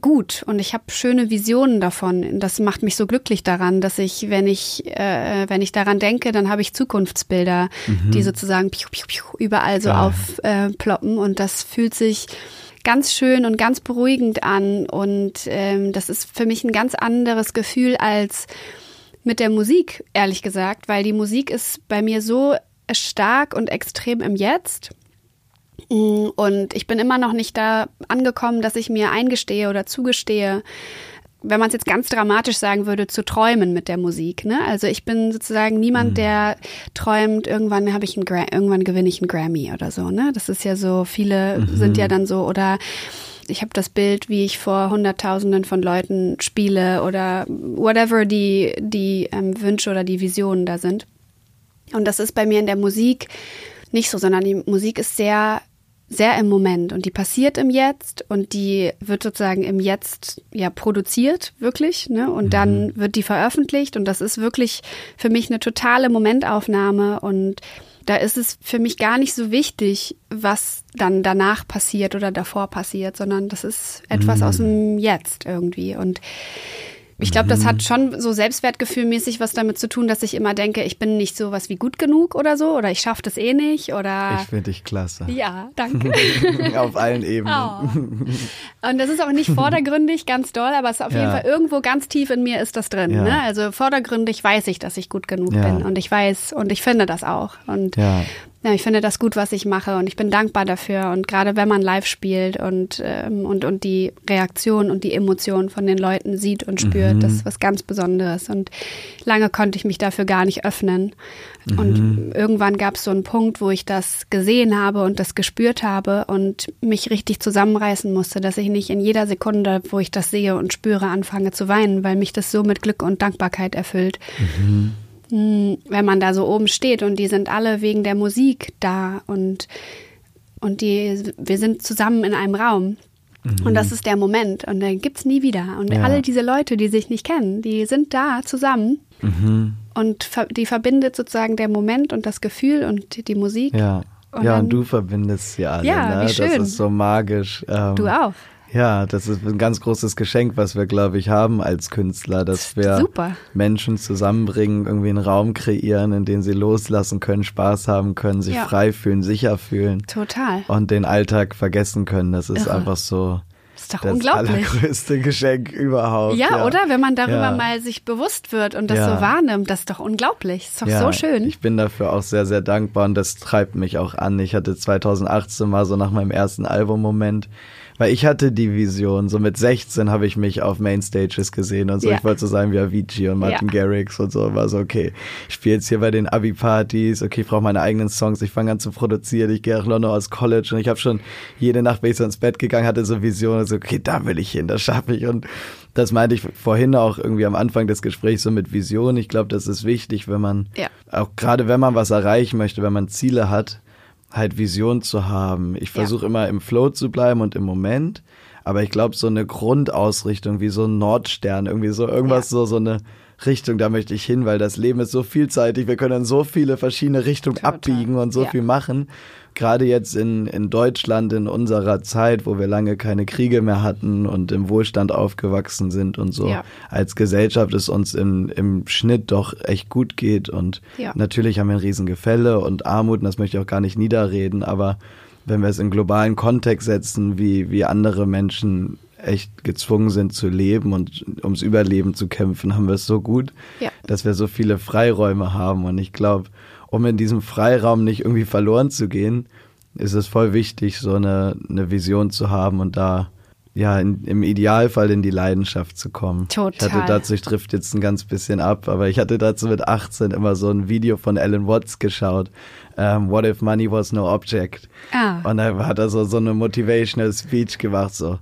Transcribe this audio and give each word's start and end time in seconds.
gut 0.00 0.42
und 0.46 0.58
ich 0.58 0.74
habe 0.74 0.84
schöne 0.88 1.30
Visionen 1.30 1.80
davon. 1.80 2.40
Das 2.40 2.58
macht 2.58 2.82
mich 2.82 2.96
so 2.96 3.06
glücklich 3.06 3.44
daran, 3.44 3.80
dass 3.80 3.98
ich, 3.98 4.30
wenn 4.30 4.48
ich, 4.48 4.84
äh, 4.86 5.48
wenn 5.48 5.62
ich 5.62 5.70
daran 5.70 6.00
denke, 6.00 6.32
dann 6.32 6.48
habe 6.48 6.60
ich 6.60 6.74
Zukunftsbilder, 6.74 7.68
die 8.12 8.22
sozusagen 8.24 8.70
piu, 8.70 8.88
piu, 8.90 9.04
piu, 9.06 9.22
überall 9.38 9.80
so 9.80 9.90
Geil. 9.90 10.12
aufploppen 10.42 11.16
äh, 11.18 11.20
und 11.20 11.38
das 11.38 11.62
fühlt 11.62 11.94
sich 11.94 12.26
ganz 12.82 13.12
schön 13.12 13.44
und 13.44 13.56
ganz 13.56 13.78
beruhigend 13.78 14.42
an 14.42 14.88
und 14.88 15.42
ähm, 15.46 15.92
das 15.92 16.08
ist 16.08 16.36
für 16.36 16.46
mich 16.46 16.64
ein 16.64 16.72
ganz 16.72 16.96
anderes 16.96 17.52
Gefühl 17.52 17.96
als 17.96 18.48
mit 19.22 19.38
der 19.38 19.50
Musik, 19.50 20.02
ehrlich 20.14 20.42
gesagt, 20.42 20.88
weil 20.88 21.04
die 21.04 21.12
Musik 21.12 21.50
ist 21.50 21.86
bei 21.86 22.02
mir 22.02 22.22
so 22.22 22.56
stark 22.90 23.54
und 23.54 23.68
extrem 23.70 24.20
im 24.20 24.36
Jetzt. 24.36 24.90
Mm, 25.90 26.28
Und 26.36 26.74
ich 26.74 26.86
bin 26.86 26.98
immer 26.98 27.18
noch 27.18 27.32
nicht 27.32 27.56
da 27.56 27.88
angekommen, 28.08 28.62
dass 28.62 28.76
ich 28.76 28.90
mir 28.90 29.10
eingestehe 29.10 29.68
oder 29.68 29.86
zugestehe, 29.86 30.62
wenn 31.42 31.58
man 31.58 31.68
es 31.68 31.72
jetzt 31.72 31.86
ganz 31.86 32.08
dramatisch 32.08 32.56
sagen 32.56 32.86
würde, 32.86 33.08
zu 33.08 33.24
träumen 33.24 33.72
mit 33.72 33.88
der 33.88 33.96
Musik. 33.96 34.44
Ne? 34.44 34.60
Also 34.66 34.86
ich 34.86 35.04
bin 35.04 35.32
sozusagen 35.32 35.80
niemand, 35.80 36.16
der 36.16 36.56
träumt, 36.94 37.46
irgendwann 37.46 37.92
habe 37.92 38.04
ich 38.04 38.16
einen 38.16 38.24
Gra 38.24 38.46
irgendwann 38.52 38.84
gewinne 38.84 39.08
ich 39.08 39.20
einen 39.20 39.28
Grammy 39.28 39.72
oder 39.72 39.90
so. 39.90 40.10
Ne? 40.10 40.30
Das 40.34 40.48
ist 40.48 40.64
ja 40.64 40.76
so, 40.76 41.04
viele 41.04 41.66
sind 41.74 41.96
ja 41.96 42.06
dann 42.06 42.26
so 42.26 42.46
oder 42.46 42.78
ich 43.48 43.60
habe 43.60 43.70
das 43.72 43.88
Bild, 43.88 44.28
wie 44.28 44.44
ich 44.44 44.58
vor 44.58 44.90
Hunderttausenden 44.90 45.64
von 45.64 45.82
Leuten 45.82 46.36
spiele 46.40 47.02
oder 47.02 47.44
whatever 47.48 48.24
die, 48.24 48.74
die 48.78 49.28
ähm, 49.32 49.60
Wünsche 49.60 49.90
oder 49.90 50.04
die 50.04 50.20
Visionen 50.20 50.64
da 50.64 50.78
sind. 50.78 51.06
Und 51.92 52.04
das 52.06 52.20
ist 52.20 52.32
bei 52.32 52.46
mir 52.46 52.58
in 52.58 52.66
der 52.66 52.76
Musik 52.76 53.28
nicht 53.90 54.10
so, 54.10 54.18
sondern 54.18 54.44
die 54.44 54.54
Musik 54.54 54.98
ist 54.98 55.16
sehr 55.16 55.60
sehr 56.12 56.38
im 56.38 56.48
Moment 56.48 56.92
und 56.92 57.04
die 57.06 57.10
passiert 57.10 57.56
im 57.56 57.70
Jetzt 57.70 58.24
und 58.28 58.52
die 58.52 58.92
wird 59.00 59.22
sozusagen 59.22 59.62
im 59.62 59.80
Jetzt 59.80 60.42
ja 60.52 60.68
produziert, 60.68 61.54
wirklich, 61.58 62.10
ne? 62.10 62.30
Und 62.30 62.46
mhm. 62.46 62.50
dann 62.50 62.96
wird 62.96 63.14
die 63.14 63.22
veröffentlicht 63.22 63.96
und 63.96 64.04
das 64.04 64.20
ist 64.20 64.38
wirklich 64.38 64.82
für 65.16 65.30
mich 65.30 65.48
eine 65.48 65.58
totale 65.58 66.10
Momentaufnahme 66.10 67.20
und 67.20 67.60
da 68.04 68.16
ist 68.16 68.36
es 68.36 68.58
für 68.60 68.78
mich 68.78 68.98
gar 68.98 69.16
nicht 69.16 69.32
so 69.32 69.50
wichtig, 69.50 70.16
was 70.28 70.82
dann 70.94 71.22
danach 71.22 71.66
passiert 71.66 72.14
oder 72.14 72.30
davor 72.30 72.66
passiert, 72.68 73.16
sondern 73.16 73.48
das 73.48 73.64
ist 73.64 74.02
etwas 74.08 74.40
mhm. 74.40 74.46
aus 74.46 74.56
dem 74.58 74.98
Jetzt 74.98 75.46
irgendwie 75.46 75.96
und 75.96 76.20
ich 77.22 77.32
glaube, 77.32 77.48
das 77.48 77.64
hat 77.64 77.76
mhm. 77.76 77.80
schon 77.80 78.20
so 78.20 78.32
selbstwertgefühlmäßig 78.32 79.40
was 79.40 79.52
damit 79.52 79.78
zu 79.78 79.88
tun, 79.88 80.08
dass 80.08 80.22
ich 80.22 80.34
immer 80.34 80.54
denke, 80.54 80.82
ich 80.82 80.98
bin 80.98 81.16
nicht 81.16 81.36
so 81.36 81.52
was 81.52 81.68
wie 81.68 81.76
gut 81.76 81.98
genug 81.98 82.34
oder 82.34 82.56
so 82.56 82.76
oder 82.76 82.90
ich 82.90 83.00
schaffe 83.00 83.22
das 83.22 83.36
eh 83.36 83.54
nicht 83.54 83.94
oder. 83.94 84.38
Ich 84.40 84.48
finde 84.48 84.64
dich 84.64 84.84
klasse. 84.84 85.26
Ja, 85.28 85.70
danke. 85.76 86.12
auf 86.76 86.96
allen 86.96 87.22
Ebenen. 87.22 87.54
Oh. 87.54 88.88
Und 88.88 88.98
das 88.98 89.08
ist 89.08 89.22
auch 89.22 89.32
nicht 89.32 89.50
vordergründig 89.50 90.26
ganz 90.26 90.52
doll, 90.52 90.72
aber 90.76 90.90
es 90.90 91.00
ist 91.00 91.06
auf 91.06 91.12
ja. 91.12 91.20
jeden 91.20 91.32
Fall 91.32 91.44
irgendwo 91.44 91.80
ganz 91.80 92.08
tief 92.08 92.30
in 92.30 92.42
mir 92.42 92.60
ist 92.60 92.76
das 92.76 92.88
drin. 92.88 93.10
Ja. 93.10 93.22
Ne? 93.22 93.40
Also 93.42 93.72
vordergründig 93.72 94.42
weiß 94.42 94.66
ich, 94.66 94.78
dass 94.78 94.96
ich 94.96 95.08
gut 95.08 95.28
genug 95.28 95.54
ja. 95.54 95.62
bin 95.62 95.82
und 95.82 95.98
ich 95.98 96.10
weiß 96.10 96.52
und 96.52 96.72
ich 96.72 96.82
finde 96.82 97.06
das 97.06 97.24
auch. 97.24 97.56
Und 97.66 97.96
ja, 98.64 98.72
ich 98.72 98.82
finde 98.82 99.00
das 99.00 99.18
gut, 99.18 99.34
was 99.34 99.50
ich 99.50 99.66
mache 99.66 99.96
und 99.96 100.06
ich 100.06 100.14
bin 100.14 100.30
dankbar 100.30 100.64
dafür. 100.64 101.10
Und 101.10 101.26
gerade 101.26 101.56
wenn 101.56 101.68
man 101.68 101.82
live 101.82 102.06
spielt 102.06 102.58
und, 102.58 103.02
ähm, 103.04 103.44
und, 103.44 103.64
und 103.64 103.82
die 103.82 104.12
Reaktion 104.30 104.90
und 104.90 105.02
die 105.02 105.14
Emotion 105.14 105.68
von 105.68 105.84
den 105.84 105.98
Leuten 105.98 106.38
sieht 106.38 106.62
und 106.62 106.80
spürt, 106.80 107.16
mhm. 107.16 107.20
das 107.20 107.32
ist 107.32 107.44
was 107.44 107.58
ganz 107.58 107.82
Besonderes. 107.82 108.48
Und 108.48 108.70
lange 109.24 109.50
konnte 109.50 109.76
ich 109.76 109.84
mich 109.84 109.98
dafür 109.98 110.24
gar 110.24 110.44
nicht 110.44 110.64
öffnen. 110.64 111.12
Mhm. 111.64 111.78
Und 111.78 112.32
irgendwann 112.36 112.76
gab 112.76 112.94
es 112.94 113.02
so 113.02 113.10
einen 113.10 113.24
Punkt, 113.24 113.60
wo 113.60 113.70
ich 113.70 113.84
das 113.84 114.30
gesehen 114.30 114.78
habe 114.78 115.02
und 115.02 115.18
das 115.18 115.34
gespürt 115.34 115.82
habe 115.82 116.26
und 116.26 116.72
mich 116.80 117.10
richtig 117.10 117.40
zusammenreißen 117.40 118.12
musste, 118.12 118.40
dass 118.40 118.58
ich 118.58 118.68
nicht 118.68 118.90
in 118.90 119.00
jeder 119.00 119.26
Sekunde, 119.26 119.82
wo 119.90 119.98
ich 119.98 120.12
das 120.12 120.30
sehe 120.30 120.54
und 120.56 120.72
spüre, 120.72 121.06
anfange 121.06 121.50
zu 121.50 121.66
weinen, 121.66 122.04
weil 122.04 122.14
mich 122.14 122.32
das 122.32 122.52
so 122.52 122.62
mit 122.62 122.80
Glück 122.80 123.02
und 123.02 123.22
Dankbarkeit 123.22 123.74
erfüllt. 123.74 124.20
Mhm. 124.38 124.92
Wenn 125.32 126.04
man 126.04 126.20
da 126.20 126.34
so 126.34 126.46
oben 126.46 126.68
steht 126.68 127.02
und 127.02 127.16
die 127.16 127.26
sind 127.26 127.48
alle 127.50 127.80
wegen 127.80 128.04
der 128.04 128.14
Musik 128.14 128.74
da 128.80 129.22
und, 129.26 129.66
und 130.60 130.82
die, 130.82 131.22
wir 131.38 131.56
sind 131.56 131.82
zusammen 131.82 132.22
in 132.22 132.34
einem 132.34 132.54
Raum. 132.54 132.96
Mhm. 133.44 133.66
Und 133.66 133.74
das 133.74 133.92
ist 133.92 134.04
der 134.04 134.16
Moment. 134.16 134.64
Und 134.64 134.80
den 134.80 135.00
gibt 135.00 135.18
es 135.18 135.24
nie 135.24 135.42
wieder. 135.42 135.78
Und 135.78 135.92
ja. 135.92 136.02
alle 136.02 136.20
diese 136.20 136.42
Leute, 136.42 136.76
die 136.76 136.88
sich 136.88 137.08
nicht 137.08 137.24
kennen, 137.24 137.62
die 137.62 137.86
sind 137.86 138.12
da 138.12 138.40
zusammen. 138.44 139.00
Mhm. 139.22 139.74
Und 139.94 140.28
die 140.50 140.66
verbindet 140.66 141.16
sozusagen 141.16 141.56
der 141.56 141.68
Moment 141.68 142.12
und 142.12 142.26
das 142.26 142.40
Gefühl 142.40 142.84
und 142.84 143.26
die 143.28 143.34
Musik. 143.34 143.74
Ja. 143.74 144.02
Und 144.32 144.44
ja, 144.44 144.56
dann, 144.56 144.64
und 144.64 144.70
du 144.70 144.82
verbindest 144.82 145.54
sie 145.54 145.66
alle. 145.66 145.86
Ja, 145.86 146.16
ne? 146.16 146.26
wie 146.26 146.32
schön. 146.32 146.58
Das 146.58 146.68
ist 146.68 146.76
so 146.76 146.88
magisch. 146.88 147.64
Ähm, 147.68 147.96
du 147.96 148.06
auch. 148.06 148.34
Ja, 148.72 149.04
das 149.06 149.28
ist 149.28 149.44
ein 149.46 149.58
ganz 149.58 149.80
großes 149.80 150.16
Geschenk, 150.16 150.56
was 150.56 150.74
wir, 150.74 150.86
glaube 150.86 151.18
ich, 151.18 151.28
haben 151.28 151.60
als 151.60 151.90
Künstler, 151.90 152.44
dass 152.44 152.74
wir 152.74 152.96
Super. 152.98 153.36
Menschen 153.52 153.98
zusammenbringen, 153.98 154.86
irgendwie 154.86 155.10
einen 155.10 155.18
Raum 155.18 155.52
kreieren, 155.52 156.12
in 156.12 156.24
den 156.24 156.42
sie 156.42 156.52
loslassen 156.52 157.20
können, 157.20 157.44
Spaß 157.44 157.88
haben 157.88 158.14
können, 158.14 158.40
sich 158.40 158.54
ja. 158.54 158.64
frei 158.64 158.92
fühlen, 158.92 159.22
sicher 159.22 159.58
fühlen. 159.58 160.06
Total. 160.06 160.62
Und 160.68 160.90
den 160.90 161.04
Alltag 161.04 161.54
vergessen 161.54 162.06
können. 162.06 162.32
Das 162.32 162.48
ist 162.48 162.66
Irre. 162.66 162.76
einfach 162.76 162.96
so. 162.96 163.42
Das 163.74 163.82
ist 163.82 163.94
doch 163.94 164.00
das 164.00 164.12
unglaublich. 164.12 164.50
allergrößte 164.50 165.20
Geschenk 165.20 165.70
überhaupt. 165.72 166.36
Ja, 166.36 166.58
ja. 166.58 166.64
oder? 166.64 166.78
Wenn 166.88 167.00
man 167.00 167.14
darüber 167.14 167.50
ja. 167.50 167.56
mal 167.56 167.80
sich 167.80 168.04
bewusst 168.04 168.52
wird 168.52 168.74
und 168.74 168.90
das 168.90 168.98
ja. 168.98 169.16
so 169.16 169.20
wahrnimmt, 169.20 169.68
das 169.68 169.80
ist 169.80 169.90
doch 169.90 169.98
unglaublich. 169.98 170.70
Das 170.78 170.88
ist 170.88 171.00
doch 171.00 171.12
so 171.12 171.12
schön. 171.12 171.46
Ich 171.46 171.58
bin 171.58 171.76
dafür 171.76 172.12
auch 172.12 172.22
sehr, 172.22 172.46
sehr 172.46 172.62
dankbar 172.62 173.04
und 173.04 173.14
das 173.14 173.34
treibt 173.34 173.74
mich 173.74 173.98
auch 173.98 174.14
an. 174.14 174.38
Ich 174.38 174.54
hatte 174.54 174.76
2018 174.76 175.68
mal 175.68 175.84
so 175.84 175.96
nach 175.96 176.10
meinem 176.10 176.30
ersten 176.30 176.64
Album-Moment 176.64 177.48
weil 177.98 178.12
ich 178.12 178.24
hatte 178.24 178.52
die 178.52 178.74
Vision, 178.74 179.28
so 179.28 179.38
mit 179.38 179.56
16 179.56 180.10
habe 180.10 180.26
ich 180.26 180.36
mich 180.36 180.62
auf 180.62 180.78
Mainstages 180.78 181.52
gesehen 181.52 181.90
und 181.90 182.00
so. 182.00 182.10
Ja. 182.10 182.16
Ich 182.16 182.24
wollte 182.24 182.40
so 182.40 182.46
sein 182.46 182.72
wie 182.72 182.78
Avicii 182.78 183.28
und 183.28 183.38
Martin 183.38 183.68
ja. 183.68 183.82
Garrix 183.82 184.18
und 184.20 184.32
so. 184.32 184.54
War 184.54 184.68
so, 184.68 184.78
okay, 184.78 185.12
ich 185.48 185.54
spiele 185.54 185.76
jetzt 185.76 185.88
hier 185.88 185.98
bei 186.00 186.10
den 186.10 186.28
Abi-Partys, 186.28 187.22
okay, 187.22 187.42
ich 187.42 187.46
brauche 187.46 187.62
meine 187.62 187.80
eigenen 187.80 188.08
Songs, 188.08 188.42
ich 188.42 188.50
fange 188.50 188.72
an 188.72 188.80
zu 188.80 188.90
produzieren, 188.90 189.50
ich 189.50 189.62
gehe 189.62 189.76
nach 189.76 189.86
London 189.86 190.10
aus 190.10 190.30
College 190.30 190.70
und 190.72 190.80
ich 190.80 190.88
habe 190.88 190.98
schon 190.98 191.20
jede 191.58 191.82
Nacht, 191.82 192.02
bin 192.02 192.10
ich 192.10 192.16
so 192.16 192.24
ins 192.24 192.36
Bett 192.36 192.58
gegangen, 192.58 192.86
hatte 192.86 193.04
so 193.04 193.22
Visionen, 193.22 193.66
so, 193.66 193.76
okay, 193.76 194.00
da 194.02 194.24
will 194.24 194.38
ich 194.38 194.50
hin, 194.50 194.68
das 194.68 194.82
schaffe 194.82 195.14
ich. 195.14 195.26
Und 195.26 195.46
das 195.94 196.12
meinte 196.12 196.34
ich 196.34 196.42
vorhin 196.42 196.94
auch 196.94 197.18
irgendwie 197.18 197.46
am 197.46 197.54
Anfang 197.54 197.86
des 197.86 198.02
Gesprächs 198.02 198.42
so 198.42 198.50
mit 198.50 198.72
Vision. 198.72 199.16
Ich 199.16 199.28
glaube, 199.28 199.48
das 199.48 199.66
ist 199.66 199.84
wichtig, 199.84 200.28
wenn 200.28 200.40
man, 200.40 200.68
ja. 200.76 200.88
auch 201.10 201.30
gerade 201.36 201.68
wenn 201.68 201.80
man 201.80 201.94
was 201.94 202.10
erreichen 202.10 202.56
möchte, 202.56 202.82
wenn 202.82 202.92
man 202.92 203.08
Ziele 203.08 203.50
hat, 203.50 203.80
halt 204.32 204.58
Vision 204.58 205.02
zu 205.02 205.28
haben. 205.28 205.76
Ich 205.78 205.90
versuche 205.90 206.22
ja. 206.22 206.28
immer 206.28 206.48
im 206.48 206.60
Flow 206.60 206.90
zu 206.90 207.10
bleiben 207.10 207.40
und 207.40 207.54
im 207.54 207.64
Moment. 207.64 208.22
Aber 208.64 208.82
ich 208.82 208.90
glaube, 208.90 209.16
so 209.16 209.26
eine 209.26 209.44
Grundausrichtung 209.44 210.60
wie 210.60 210.68
so 210.68 210.84
ein 210.84 210.98
Nordstern, 210.98 211.66
irgendwie 211.66 211.90
so 211.90 212.06
irgendwas, 212.08 212.50
ja. 212.50 212.58
so, 212.58 212.66
so 212.66 212.76
eine 212.76 212.98
Richtung, 213.44 213.76
da 213.76 213.88
möchte 213.88 214.14
ich 214.14 214.24
hin, 214.24 214.44
weil 214.44 214.58
das 214.58 214.76
Leben 214.76 215.00
ist 215.00 215.10
so 215.10 215.22
vielseitig. 215.22 215.88
Wir 215.88 215.96
können 215.96 216.18
in 216.18 216.24
so 216.24 216.44
viele 216.44 216.76
verschiedene 216.76 217.26
Richtungen 217.26 217.56
Total. 217.56 217.74
abbiegen 217.74 218.16
und 218.16 218.32
so 218.32 218.44
ja. 218.44 218.50
viel 218.50 218.62
machen 218.62 219.08
gerade 219.54 219.84
jetzt 219.84 220.16
in, 220.16 220.46
in 220.46 220.70
Deutschland 220.70 221.32
in 221.32 221.48
unserer 221.48 222.02
Zeit, 222.02 222.46
wo 222.46 222.58
wir 222.58 222.66
lange 222.66 222.96
keine 222.96 223.26
Kriege 223.26 223.62
mehr 223.62 223.82
hatten 223.82 224.26
und 224.26 224.52
im 224.52 224.68
Wohlstand 224.68 225.12
aufgewachsen 225.12 225.90
sind 225.90 226.18
und 226.18 226.32
so, 226.32 226.48
ja. 226.48 226.64
als 226.90 227.16
Gesellschaft 227.16 227.74
es 227.74 227.88
uns 227.88 228.14
im, 228.14 228.48
im 228.48 228.86
Schnitt 228.86 229.30
doch 229.30 229.54
echt 229.64 229.88
gut 229.88 230.16
geht. 230.16 230.48
Und 230.48 230.82
ja. 230.98 231.12
natürlich 231.14 231.58
haben 231.58 231.68
wir 231.68 231.76
ein 231.76 231.80
Riesengefälle 231.80 232.60
und 232.60 232.86
Armut, 232.86 233.20
und 233.20 233.24
das 233.24 233.38
möchte 233.38 233.56
ich 233.56 233.62
auch 233.62 233.66
gar 233.66 233.80
nicht 233.80 233.98
niederreden, 233.98 234.62
aber 234.62 234.98
wenn 235.44 235.60
wir 235.60 235.68
es 235.68 235.78
in 235.78 235.90
globalen 235.90 236.36
Kontext 236.36 236.86
setzen, 236.86 237.38
wie, 237.38 237.70
wie 237.70 237.84
andere 237.84 238.26
Menschen 238.26 238.98
echt 239.22 239.64
gezwungen 239.64 240.10
sind 240.10 240.32
zu 240.32 240.48
leben 240.48 240.92
und 240.92 241.24
ums 241.42 241.62
Überleben 241.62 242.14
zu 242.14 242.26
kämpfen, 242.26 242.74
haben 242.74 242.86
wir 242.86 242.94
es 242.94 243.06
so 243.06 243.20
gut, 243.20 243.52
ja. 243.80 243.90
dass 244.06 244.24
wir 244.24 244.34
so 244.34 244.46
viele 244.46 244.78
Freiräume 244.78 245.54
haben. 245.54 245.84
Und 245.84 245.98
ich 245.98 246.12
glaube, 246.12 246.50
um 246.92 247.06
in 247.06 247.16
diesem 247.16 247.40
Freiraum 247.40 248.04
nicht 248.04 248.20
irgendwie 248.20 248.44
verloren 248.44 248.90
zu 248.90 249.08
gehen, 249.08 249.46
ist 249.94 250.12
es 250.12 250.26
voll 250.26 250.52
wichtig, 250.52 250.98
so 250.98 251.14
eine, 251.14 251.56
eine 251.68 251.90
Vision 251.90 252.30
zu 252.30 252.50
haben 252.50 252.80
und 252.80 252.98
da 252.98 253.30
ja 253.72 253.98
in, 253.98 254.24
im 254.24 254.42
Idealfall 254.42 255.10
in 255.10 255.22
die 255.22 255.30
Leidenschaft 255.30 255.96
zu 255.96 256.10
kommen. 256.10 256.48
Total. 256.48 256.88
Ich 256.88 256.94
hatte 256.94 257.06
dazu, 257.06 257.32
ich 257.32 257.40
trifft 257.40 257.72
jetzt 257.72 257.94
ein 257.94 258.02
ganz 258.02 258.24
bisschen 258.24 258.60
ab, 258.60 258.88
aber 258.88 259.08
ich 259.08 259.18
hatte 259.18 259.38
dazu 259.38 259.68
mit 259.68 259.88
18 259.88 260.32
immer 260.32 260.54
so 260.54 260.70
ein 260.70 260.90
Video 260.90 261.16
von 261.16 261.38
Alan 261.38 261.66
Watts 261.66 261.98
geschaut. 261.98 262.50
Um, 262.94 263.04
ähm, 263.04 263.30
What 263.30 263.46
if 263.46 263.62
money 263.62 263.90
was 263.90 264.12
no 264.12 264.30
object? 264.30 264.90
Ah. 265.12 265.40
Und 265.48 265.56
da 265.56 265.86
hat 265.86 265.98
er 265.98 266.10
so, 266.10 266.24
so 266.24 266.36
eine 266.36 266.52
motivational 266.52 267.32
Speech 267.32 267.78
gemacht, 267.78 268.14
so 268.14 268.38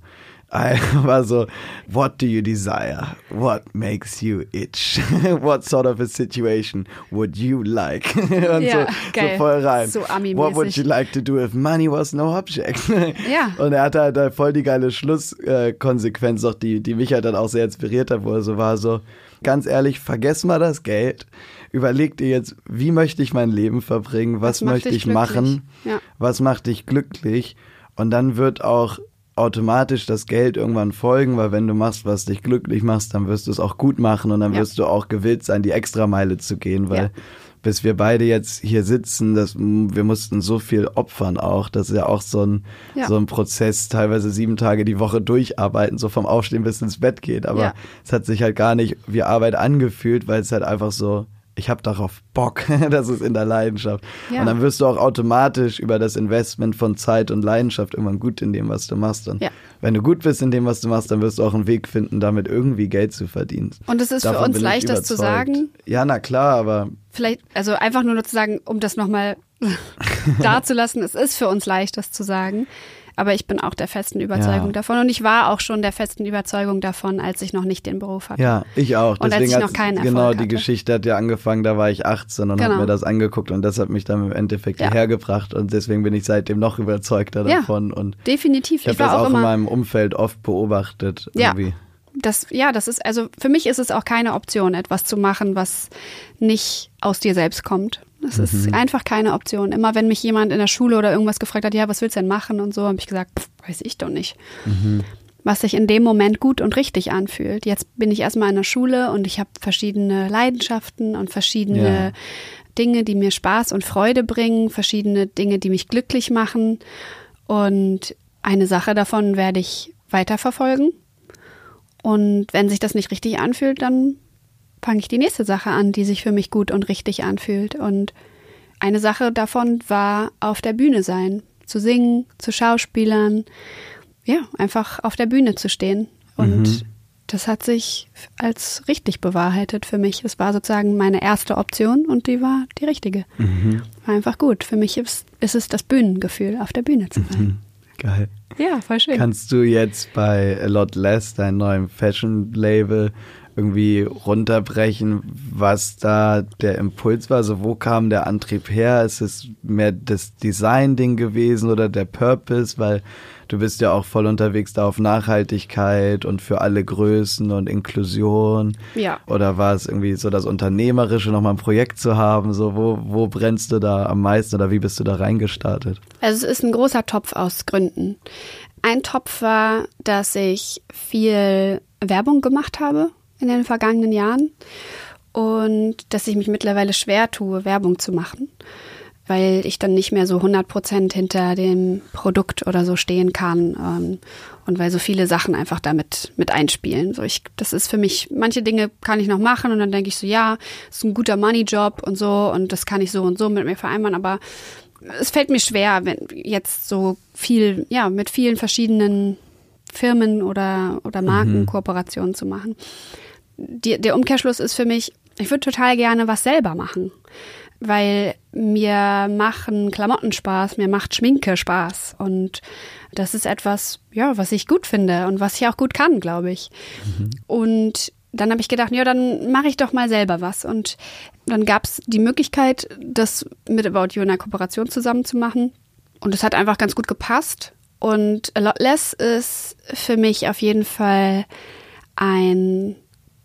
I 0.53 0.79
war 1.05 1.25
so, 1.25 1.47
what 1.87 2.19
do 2.19 2.27
you 2.27 2.43
desire? 2.43 3.17
What 3.31 3.73
makes 3.75 4.21
you 4.21 4.47
itch? 4.53 4.99
what 5.41 5.65
sort 5.65 5.87
of 5.87 6.01
a 6.01 6.07
situation 6.07 6.87
would 7.11 7.37
you 7.37 7.63
like? 7.63 8.15
Und 8.17 8.63
ja, 8.63 8.87
so, 8.87 8.93
geil. 9.13 9.31
so 9.33 9.39
voll 9.39 9.65
rein. 9.65 9.89
So 9.89 10.01
What 10.01 10.55
would 10.55 10.77
you 10.77 10.83
like 10.83 11.13
to 11.13 11.21
do 11.21 11.39
if 11.39 11.55
money 11.55 11.89
was 11.89 12.13
no 12.13 12.37
object? 12.37 12.89
ja. 12.89 13.53
Und 13.59 13.73
er 13.73 13.83
hatte 13.83 14.01
halt 14.01 14.35
voll 14.35 14.53
die 14.53 14.63
geile 14.63 14.91
Schlusskonsequenz, 14.91 16.45
auch 16.45 16.55
die, 16.55 16.81
die 16.83 16.95
mich 16.95 17.13
halt 17.13 17.25
dann 17.25 17.37
auch 17.37 17.49
sehr 17.49 17.65
inspiriert 17.65 18.11
hat, 18.11 18.25
wo 18.25 18.33
er 18.33 18.43
so 18.43 18.57
war, 18.57 18.77
so, 18.77 19.01
ganz 19.43 19.67
ehrlich, 19.67 20.01
vergess 20.01 20.45
mal 20.45 20.59
das 20.59 20.83
Geld. 20.83 21.27
Überleg 21.73 22.17
dir 22.17 22.29
jetzt, 22.29 22.57
wie 22.69 22.91
möchte 22.91 23.23
ich 23.23 23.33
mein 23.33 23.51
Leben 23.51 23.83
verbringen? 23.83 24.41
Was, 24.41 24.63
was 24.63 24.69
möchte 24.69 24.89
ich 24.89 25.05
glücklich? 25.05 25.15
machen? 25.15 25.69
Ja. 25.85 26.01
Was 26.19 26.41
macht 26.41 26.67
dich 26.67 26.87
glücklich? 26.87 27.57
Und 27.95 28.11
dann 28.11 28.37
wird 28.37 28.65
auch 28.65 28.99
automatisch 29.41 30.07
das 30.07 30.27
Geld 30.27 30.57
irgendwann 30.57 30.93
folgen, 30.93 31.37
weil 31.37 31.51
wenn 31.53 31.67
du 31.67 31.75
machst, 31.75 32.05
was 32.05 32.27
dich 32.27 32.43
glücklich 32.43 32.83
machst, 32.83 33.15
dann 33.15 33.27
wirst 33.27 33.47
du 33.47 33.51
es 33.51 33.59
auch 33.59 33.79
gut 33.79 33.99
machen 33.99 34.31
und 34.31 34.41
dann 34.41 34.53
ja. 34.53 34.61
wirst 34.61 34.79
du 34.79 34.85
auch 34.85 35.09
gewillt 35.09 35.43
sein, 35.43 35.63
die 35.63 35.71
Extrameile 35.71 36.37
zu 36.37 36.57
gehen, 36.57 36.91
weil 36.91 37.03
ja. 37.05 37.11
bis 37.63 37.83
wir 37.83 37.97
beide 37.97 38.25
jetzt 38.25 38.61
hier 38.63 38.85
sitzen, 38.85 39.35
das, 39.35 39.57
wir 39.59 40.05
mussten 40.05 40.41
so 40.41 40.59
viel 40.59 40.87
opfern 40.87 41.39
auch. 41.39 41.69
Das 41.69 41.91
ist 41.91 41.97
ja 41.97 42.07
auch 42.07 42.21
so 42.21 42.45
ein, 42.45 42.65
ja. 42.95 43.09
so 43.09 43.17
ein 43.17 43.27
Prozess, 43.27 43.89
teilweise 43.89 44.31
sieben 44.31 44.57
Tage 44.57 44.85
die 44.85 44.99
Woche 44.99 45.21
durcharbeiten, 45.21 45.99
so 45.99 46.09
vom 46.09 46.27
Aufstehen 46.27 46.63
bis 46.63 46.83
ins 46.83 47.01
Bett 47.01 47.23
geht. 47.23 47.47
Aber 47.47 47.75
es 48.05 48.13
hat 48.13 48.27
sich 48.27 48.43
halt 48.43 48.57
gar 48.57 48.75
nicht 48.75 48.97
wie 49.07 49.23
Arbeit 49.23 49.55
angefühlt, 49.55 50.29
weil 50.29 50.43
es 50.43 50.53
halt 50.53 50.63
einfach 50.63 50.93
so 50.93 51.27
ich 51.61 51.69
habe 51.69 51.83
darauf 51.83 52.23
Bock, 52.35 52.65
das 52.91 53.09
ist 53.09 53.21
in 53.21 53.35
der 53.35 53.45
Leidenschaft. 53.45 54.03
Ja. 54.31 54.41
Und 54.41 54.47
dann 54.47 54.61
wirst 54.61 54.81
du 54.81 54.87
auch 54.87 54.97
automatisch 54.97 55.79
über 55.79 55.99
das 55.99 56.17
Investment 56.17 56.75
von 56.75 56.97
Zeit 56.97 57.31
und 57.31 57.43
Leidenschaft 57.43 57.95
irgendwann 57.95 58.19
gut 58.19 58.43
in 58.43 58.53
dem, 58.53 58.69
was 58.69 58.87
du 58.87 58.97
machst. 58.97 59.29
Und 59.29 59.43
ja. 59.43 59.51
wenn 59.81 59.95
du 59.95 60.03
gut 60.03 60.25
bist 60.25 60.43
in 60.43 60.51
dem, 60.51 60.65
was 60.65 60.81
du 60.81 60.89
machst, 60.89 61.11
dann 61.11 61.21
wirst 61.21 61.39
du 61.39 61.45
auch 61.45 61.55
einen 61.55 61.67
Weg 61.67 61.87
finden, 61.87 62.19
damit 62.19 62.49
irgendwie 62.49 62.89
Geld 62.89 63.13
zu 63.13 63.29
verdienen. 63.29 63.71
Und 63.87 64.01
es 64.01 64.11
ist 64.11 64.25
Davon 64.25 64.41
für 64.41 64.49
uns 64.49 64.61
leicht, 64.61 64.89
das 64.89 65.03
zu 65.03 65.17
sagen. 65.17 65.69
Ja, 65.85 66.05
na 66.05 66.19
klar, 66.19 66.57
aber. 66.57 66.89
Vielleicht, 67.11 67.43
also 67.55 67.75
einfach 67.75 68.03
nur 68.03 68.23
zu 68.25 68.35
sagen, 68.35 68.61
um 68.65 68.81
das 68.81 68.97
nochmal 68.97 69.37
dazulassen, 70.41 71.03
es 71.03 71.15
ist 71.15 71.37
für 71.37 71.49
uns 71.49 71.67
leicht, 71.67 71.97
das 71.99 72.11
zu 72.11 72.23
sagen. 72.23 72.67
Aber 73.21 73.35
ich 73.35 73.47
bin 73.47 73.61
auch 73.61 73.75
der 73.75 73.87
festen 73.87 74.21
Überzeugung 74.21 74.69
Ja. 74.69 74.73
davon. 74.73 74.99
Und 74.99 75.09
ich 75.11 75.23
war 75.23 75.51
auch 75.51 75.61
schon 75.61 75.83
der 75.83 75.93
festen 75.93 76.25
Überzeugung 76.25 76.81
davon, 76.81 77.21
als 77.21 77.43
ich 77.43 77.53
noch 77.53 77.65
nicht 77.65 77.85
den 77.85 77.99
Beruf 77.99 78.31
hatte. 78.31 78.43
Ja, 78.43 78.65
ich 78.77 78.97
auch. 78.97 79.13
Und 79.21 79.23
als 79.25 79.35
Deswegen 79.35 79.51
ich 79.53 79.59
noch 79.59 79.73
keinen 79.75 79.99
Erfolg 79.99 80.15
Genau, 80.15 80.31
die 80.33 80.39
hatte. 80.39 80.49
Geschichte 80.49 80.95
hat 80.95 81.05
ja 81.05 81.17
angefangen, 81.17 81.63
da 81.63 81.77
war 81.77 81.91
ich 81.91 82.07
18 82.07 82.51
und 82.51 82.57
Genau. 82.57 82.71
habe 82.71 82.81
mir 82.81 82.87
das 82.87 83.05
angeguckt 83.05 83.51
und 83.51 83.61
das 83.63 83.79
hat 83.79 83.91
mich 83.91 84.05
dann 84.05 84.25
im 84.25 84.33
Endeffekt 84.33 84.81
Ja. 84.81 84.89
hierher 84.91 85.07
gebracht 85.07 85.53
und 85.53 85.73
deswegen 85.73 86.03
bin 86.03 86.15
ich 86.15 86.25
seitdem 86.25 86.59
noch 86.59 86.79
überzeugter 86.79 87.47
Ja. 87.47 87.57
davon 87.59 87.93
und 87.93 88.17
Definitiv. 88.27 88.81
ich 88.83 88.89
habe 88.89 88.97
das 88.99 89.13
auch, 89.13 89.27
auch 89.27 89.31
in 89.31 89.41
meinem 89.41 89.69
Umfeld 89.69 90.15
oft 90.15 90.43
beobachtet 90.43 91.31
Ja. 91.35 91.49
irgendwie. 91.49 91.75
Das, 92.17 92.47
ja, 92.51 92.73
das 92.73 92.89
ist, 92.89 93.05
also 93.07 93.29
für 93.39 93.49
mich 93.49 93.67
ist 93.67 93.79
es 93.79 93.91
auch 93.91 94.05
keine 94.05 94.35
Option, 94.35 94.75
etwas 94.75 95.05
zu 95.05 95.17
machen, 95.17 95.55
was 95.55 95.91
nicht 96.39 96.91
aus 97.01 97.21
dir 97.21 97.35
selbst 97.35 97.65
kommt. 97.65 98.01
Das 98.23 98.37
Mhm. 98.39 98.45
ist 98.45 98.75
einfach 98.75 99.05
keine 99.05 99.33
Option. 99.33 99.73
Immer 99.73 99.95
wenn 99.95 100.07
mich 100.09 100.23
jemand 100.23 100.53
in 100.53 100.59
der 100.59 100.67
Schule 100.67 100.99
oder 100.99 101.11
irgendwas 101.13 101.39
gefragt 101.39 101.65
hat, 101.65 101.75
ja, 101.75 101.89
was 101.89 102.01
willst 102.03 102.17
du 102.17 102.21
denn 102.21 102.29
machen 102.29 102.61
und 102.61 102.75
so, 102.75 102.83
habe 102.83 102.99
ich 102.99 103.07
gesagt, 103.07 103.31
pff, 103.39 103.49
weiß 103.67 103.81
ich 103.83 103.97
doch 103.99 104.09
nicht. 104.11 104.37
Mhm. 104.67 105.03
Was 105.43 105.63
sich 105.63 105.73
in 105.75 105.87
dem 105.87 106.03
Moment 106.03 106.39
gut 106.39 106.61
und 106.61 106.77
richtig 106.77 107.13
anfühlt. 107.13 107.65
Jetzt 107.65 107.87
bin 107.97 108.11
ich 108.11 108.21
erstmal 108.21 108.51
in 108.51 108.57
der 108.57 108.63
Schule 108.65 109.11
und 109.11 109.27
ich 109.27 109.41
habe 109.41 109.49
verschiedene 109.59 110.29
Leidenschaften 110.29 111.17
und 111.17 111.31
verschiedene 111.31 111.83
Ja. 112.09 112.13
Dinge, 112.79 113.05
die 113.05 113.15
mir 113.15 113.31
Spaß 113.31 113.73
und 113.73 113.83
Freude 113.85 114.23
bringen, 114.23 114.69
verschiedene 114.69 115.27
Dinge, 115.27 115.59
die 115.59 115.71
mich 115.71 115.89
glücklich 115.89 116.31
machen. 116.31 116.79
Und 117.47 118.15
eine 118.43 118.67
Sache 118.67 118.95
davon 118.95 119.37
werde 119.37 119.61
ich 119.61 119.95
weiterverfolgen. 120.11 120.93
Und 122.03 122.47
wenn 122.53 122.69
sich 122.69 122.79
das 122.79 122.95
nicht 122.95 123.11
richtig 123.11 123.39
anfühlt, 123.39 123.83
dann 123.83 124.17
fange 124.83 125.01
ich 125.01 125.09
die 125.09 125.19
nächste 125.19 125.45
Sache 125.45 125.71
an, 125.71 125.93
die 125.93 126.05
sich 126.05 126.23
für 126.23 126.33
mich 126.33 126.51
gut 126.51 126.71
und 126.71 126.89
richtig 126.89 127.25
anfühlt. 127.25 127.75
Und 127.75 128.13
eine 128.79 129.01
Sache 129.01 129.33
davon 129.33 129.81
war 129.89 130.33
auf 130.41 130.63
der 130.63 130.73
Bühne 130.73 131.03
sein, 131.03 131.43
zu 131.67 131.79
singen, 131.81 132.27
zu 132.39 132.53
Schauspielern, 132.53 133.45
ja, 134.25 134.41
einfach 134.59 135.03
auf 135.05 135.17
der 135.17 135.27
Bühne 135.27 135.55
zu 135.55 135.69
stehen. 135.69 136.09
Und 136.37 136.85
das 137.27 137.47
hat 137.47 137.63
sich 137.63 138.09
als 138.39 138.83
richtig 138.89 139.21
bewahrheitet 139.21 139.87
für 139.87 139.99
mich. 139.99 140.25
Es 140.25 140.39
war 140.39 140.53
sozusagen 140.53 140.97
meine 140.97 141.23
erste 141.23 141.59
Option 141.59 142.07
und 142.07 142.27
die 142.27 142.41
war 142.41 142.67
die 142.79 142.87
richtige. 142.87 143.25
War 144.07 144.15
einfach 144.15 144.39
gut. 144.39 144.65
Für 144.65 144.77
mich 144.77 144.99
ist, 144.99 145.27
ist 145.41 145.55
es 145.55 145.69
das 145.69 145.83
Bühnengefühl, 145.83 146.59
auf 146.61 146.73
der 146.73 146.83
Bühne 146.83 147.09
zu 147.09 147.21
sein. 147.31 147.59
Geil. 147.99 148.29
Ja, 148.59 148.81
voll 148.81 148.99
schön. 148.99 149.17
Kannst 149.19 149.53
du 149.53 149.63
jetzt 149.63 150.13
bei 150.13 150.61
A 150.61 150.67
Lot 150.67 150.95
Less, 150.97 151.35
deinem 151.35 151.59
neuen 151.59 151.89
Fashion-Label, 151.89 153.13
irgendwie 153.57 154.03
runterbrechen, 154.03 155.23
was 155.53 155.97
da 155.97 156.43
der 156.61 156.79
Impuls 156.79 157.31
war? 157.31 157.39
Also 157.39 157.63
wo 157.63 157.75
kam 157.75 158.11
der 158.11 158.27
Antrieb 158.27 158.71
her? 158.71 159.05
Ist 159.05 159.21
es 159.21 159.49
mehr 159.63 159.93
das 159.93 160.35
Design-Ding 160.37 161.17
gewesen 161.17 161.71
oder 161.71 161.89
der 161.89 162.05
Purpose? 162.05 162.79
Weil 162.79 163.03
du 163.49 163.59
bist 163.59 163.81
ja 163.81 163.93
auch 163.93 164.05
voll 164.05 164.27
unterwegs 164.27 164.73
da 164.73 164.87
auf 164.87 164.99
Nachhaltigkeit 164.99 166.25
und 166.25 166.41
für 166.41 166.61
alle 166.61 166.85
Größen 166.85 167.51
und 167.51 167.69
Inklusion. 167.69 168.77
Ja. 168.95 169.19
Oder 169.27 169.59
war 169.59 169.75
es 169.75 169.87
irgendwie 169.87 170.15
so 170.15 170.31
das 170.31 170.45
Unternehmerische, 170.47 171.31
nochmal 171.31 171.55
ein 171.55 171.59
Projekt 171.59 171.99
zu 171.99 172.17
haben? 172.17 172.55
So, 172.55 172.77
wo, 172.77 172.99
wo 173.03 173.27
brennst 173.27 173.73
du 173.73 173.79
da 173.79 174.07
am 174.07 174.21
meisten 174.21 174.55
oder 174.55 174.71
wie 174.71 174.79
bist 174.79 175.01
du 175.01 175.05
da 175.05 175.17
reingestartet? 175.17 176.01
Also 176.21 176.47
es 176.47 176.59
ist 176.59 176.65
ein 176.65 176.73
großer 176.73 177.05
Topf 177.05 177.33
aus 177.35 177.67
Gründen. 177.67 178.17
Ein 178.83 179.03
Topf 179.03 179.43
war, 179.43 179.85
dass 180.05 180.35
ich 180.35 180.83
viel 180.93 181.83
Werbung 182.03 182.41
gemacht 182.41 182.81
habe 182.81 183.11
in 183.41 183.49
den 183.49 183.65
vergangenen 183.65 184.13
Jahren 184.13 184.51
und 185.33 185.97
dass 186.11 186.27
ich 186.27 186.37
mich 186.37 186.49
mittlerweile 186.49 186.93
schwer 186.93 187.31
tue, 187.31 187.65
Werbung 187.65 187.99
zu 187.99 188.13
machen, 188.13 188.49
weil 189.27 189.63
ich 189.65 189.79
dann 189.79 189.95
nicht 189.95 190.13
mehr 190.13 190.27
so 190.27 190.37
100 190.37 190.67
Prozent 190.67 191.13
hinter 191.13 191.55
dem 191.55 192.03
Produkt 192.13 192.67
oder 192.67 192.85
so 192.85 192.97
stehen 192.97 193.33
kann 193.33 193.77
ähm, 193.79 194.19
und 194.67 194.79
weil 194.79 194.91
so 194.91 194.99
viele 194.99 195.27
Sachen 195.27 195.55
einfach 195.55 195.79
damit 195.79 196.33
mit 196.37 196.51
einspielen. 196.51 197.15
So 197.15 197.23
ich, 197.23 197.43
das 197.57 197.73
ist 197.73 197.89
für 197.89 197.99
mich, 197.99 198.29
manche 198.35 198.63
Dinge 198.63 198.91
kann 199.01 199.21
ich 199.21 199.29
noch 199.29 199.39
machen 199.39 199.71
und 199.73 199.79
dann 199.79 199.93
denke 199.93 200.09
ich 200.09 200.17
so, 200.17 200.27
ja, 200.27 200.59
ist 200.91 201.05
ein 201.05 201.15
guter 201.15 201.37
Money-Job 201.37 202.03
und 202.05 202.17
so 202.17 202.51
und 202.53 202.73
das 202.73 202.87
kann 202.87 203.01
ich 203.01 203.13
so 203.13 203.23
und 203.23 203.39
so 203.39 203.49
mit 203.49 203.65
mir 203.65 203.77
vereinbaren, 203.77 204.17
aber 204.17 204.41
es 205.21 205.31
fällt 205.31 205.49
mir 205.49 205.61
schwer, 205.61 206.05
wenn 206.05 206.19
jetzt 206.35 206.89
so 206.89 207.17
viel, 207.35 207.87
ja, 207.89 208.11
mit 208.11 208.31
vielen 208.31 208.57
verschiedenen 208.57 209.39
Firmen 209.93 210.43
oder, 210.43 211.01
oder 211.05 211.23
Marken 211.23 211.67
Kooperationen 211.67 212.35
zu 212.35 212.47
machen. 212.47 212.77
Die, 213.61 214.01
der 214.01 214.15
Umkehrschluss 214.15 214.61
ist 214.61 214.75
für 214.75 214.87
mich, 214.87 215.13
ich 215.39 215.51
würde 215.51 215.61
total 215.61 215.97
gerne 215.97 216.29
was 216.29 216.43
selber 216.43 216.75
machen. 216.75 217.13
Weil 217.79 218.35
mir 218.53 219.29
machen 219.31 219.91
Klamotten 219.91 220.33
Spaß, 220.33 220.77
mir 220.77 220.89
macht 220.89 221.15
Schminke 221.15 221.57
Spaß. 221.57 222.17
Und 222.19 222.61
das 223.13 223.35
ist 223.35 223.47
etwas, 223.47 224.01
ja, 224.13 224.37
was 224.37 224.53
ich 224.53 224.67
gut 224.67 224.87
finde 224.87 225.27
und 225.27 225.41
was 225.41 225.61
ich 225.61 225.67
auch 225.67 225.77
gut 225.77 225.95
kann, 225.95 226.21
glaube 226.21 226.51
ich. 226.51 226.71
Und 227.47 228.13
dann 228.33 228.51
habe 228.51 228.61
ich 228.61 228.69
gedacht, 228.69 228.93
ja, 228.93 229.05
dann 229.05 229.51
mache 229.51 229.69
ich 229.69 229.77
doch 229.77 229.93
mal 229.93 230.09
selber 230.09 230.41
was. 230.41 230.65
Und 230.65 230.97
dann 231.47 231.65
gab 231.65 231.85
es 231.85 232.01
die 232.07 232.19
Möglichkeit, 232.19 232.89
das 233.01 233.47
mit 233.69 233.87
About 233.87 234.15
You 234.15 234.23
in 234.23 234.29
einer 234.29 234.39
Kooperation 234.39 234.89
zusammen 234.89 235.25
zu 235.25 235.37
machen. 235.37 235.73
Und 236.21 236.35
es 236.35 236.43
hat 236.43 236.55
einfach 236.55 236.79
ganz 236.79 236.95
gut 236.95 237.09
gepasst. 237.09 237.73
Und 237.99 238.53
A 238.55 238.61
Lot 238.61 238.79
Less 238.79 239.13
ist 239.13 239.77
für 239.93 240.17
mich 240.17 240.49
auf 240.49 240.61
jeden 240.63 240.85
Fall 240.85 241.45
ein 242.17 242.97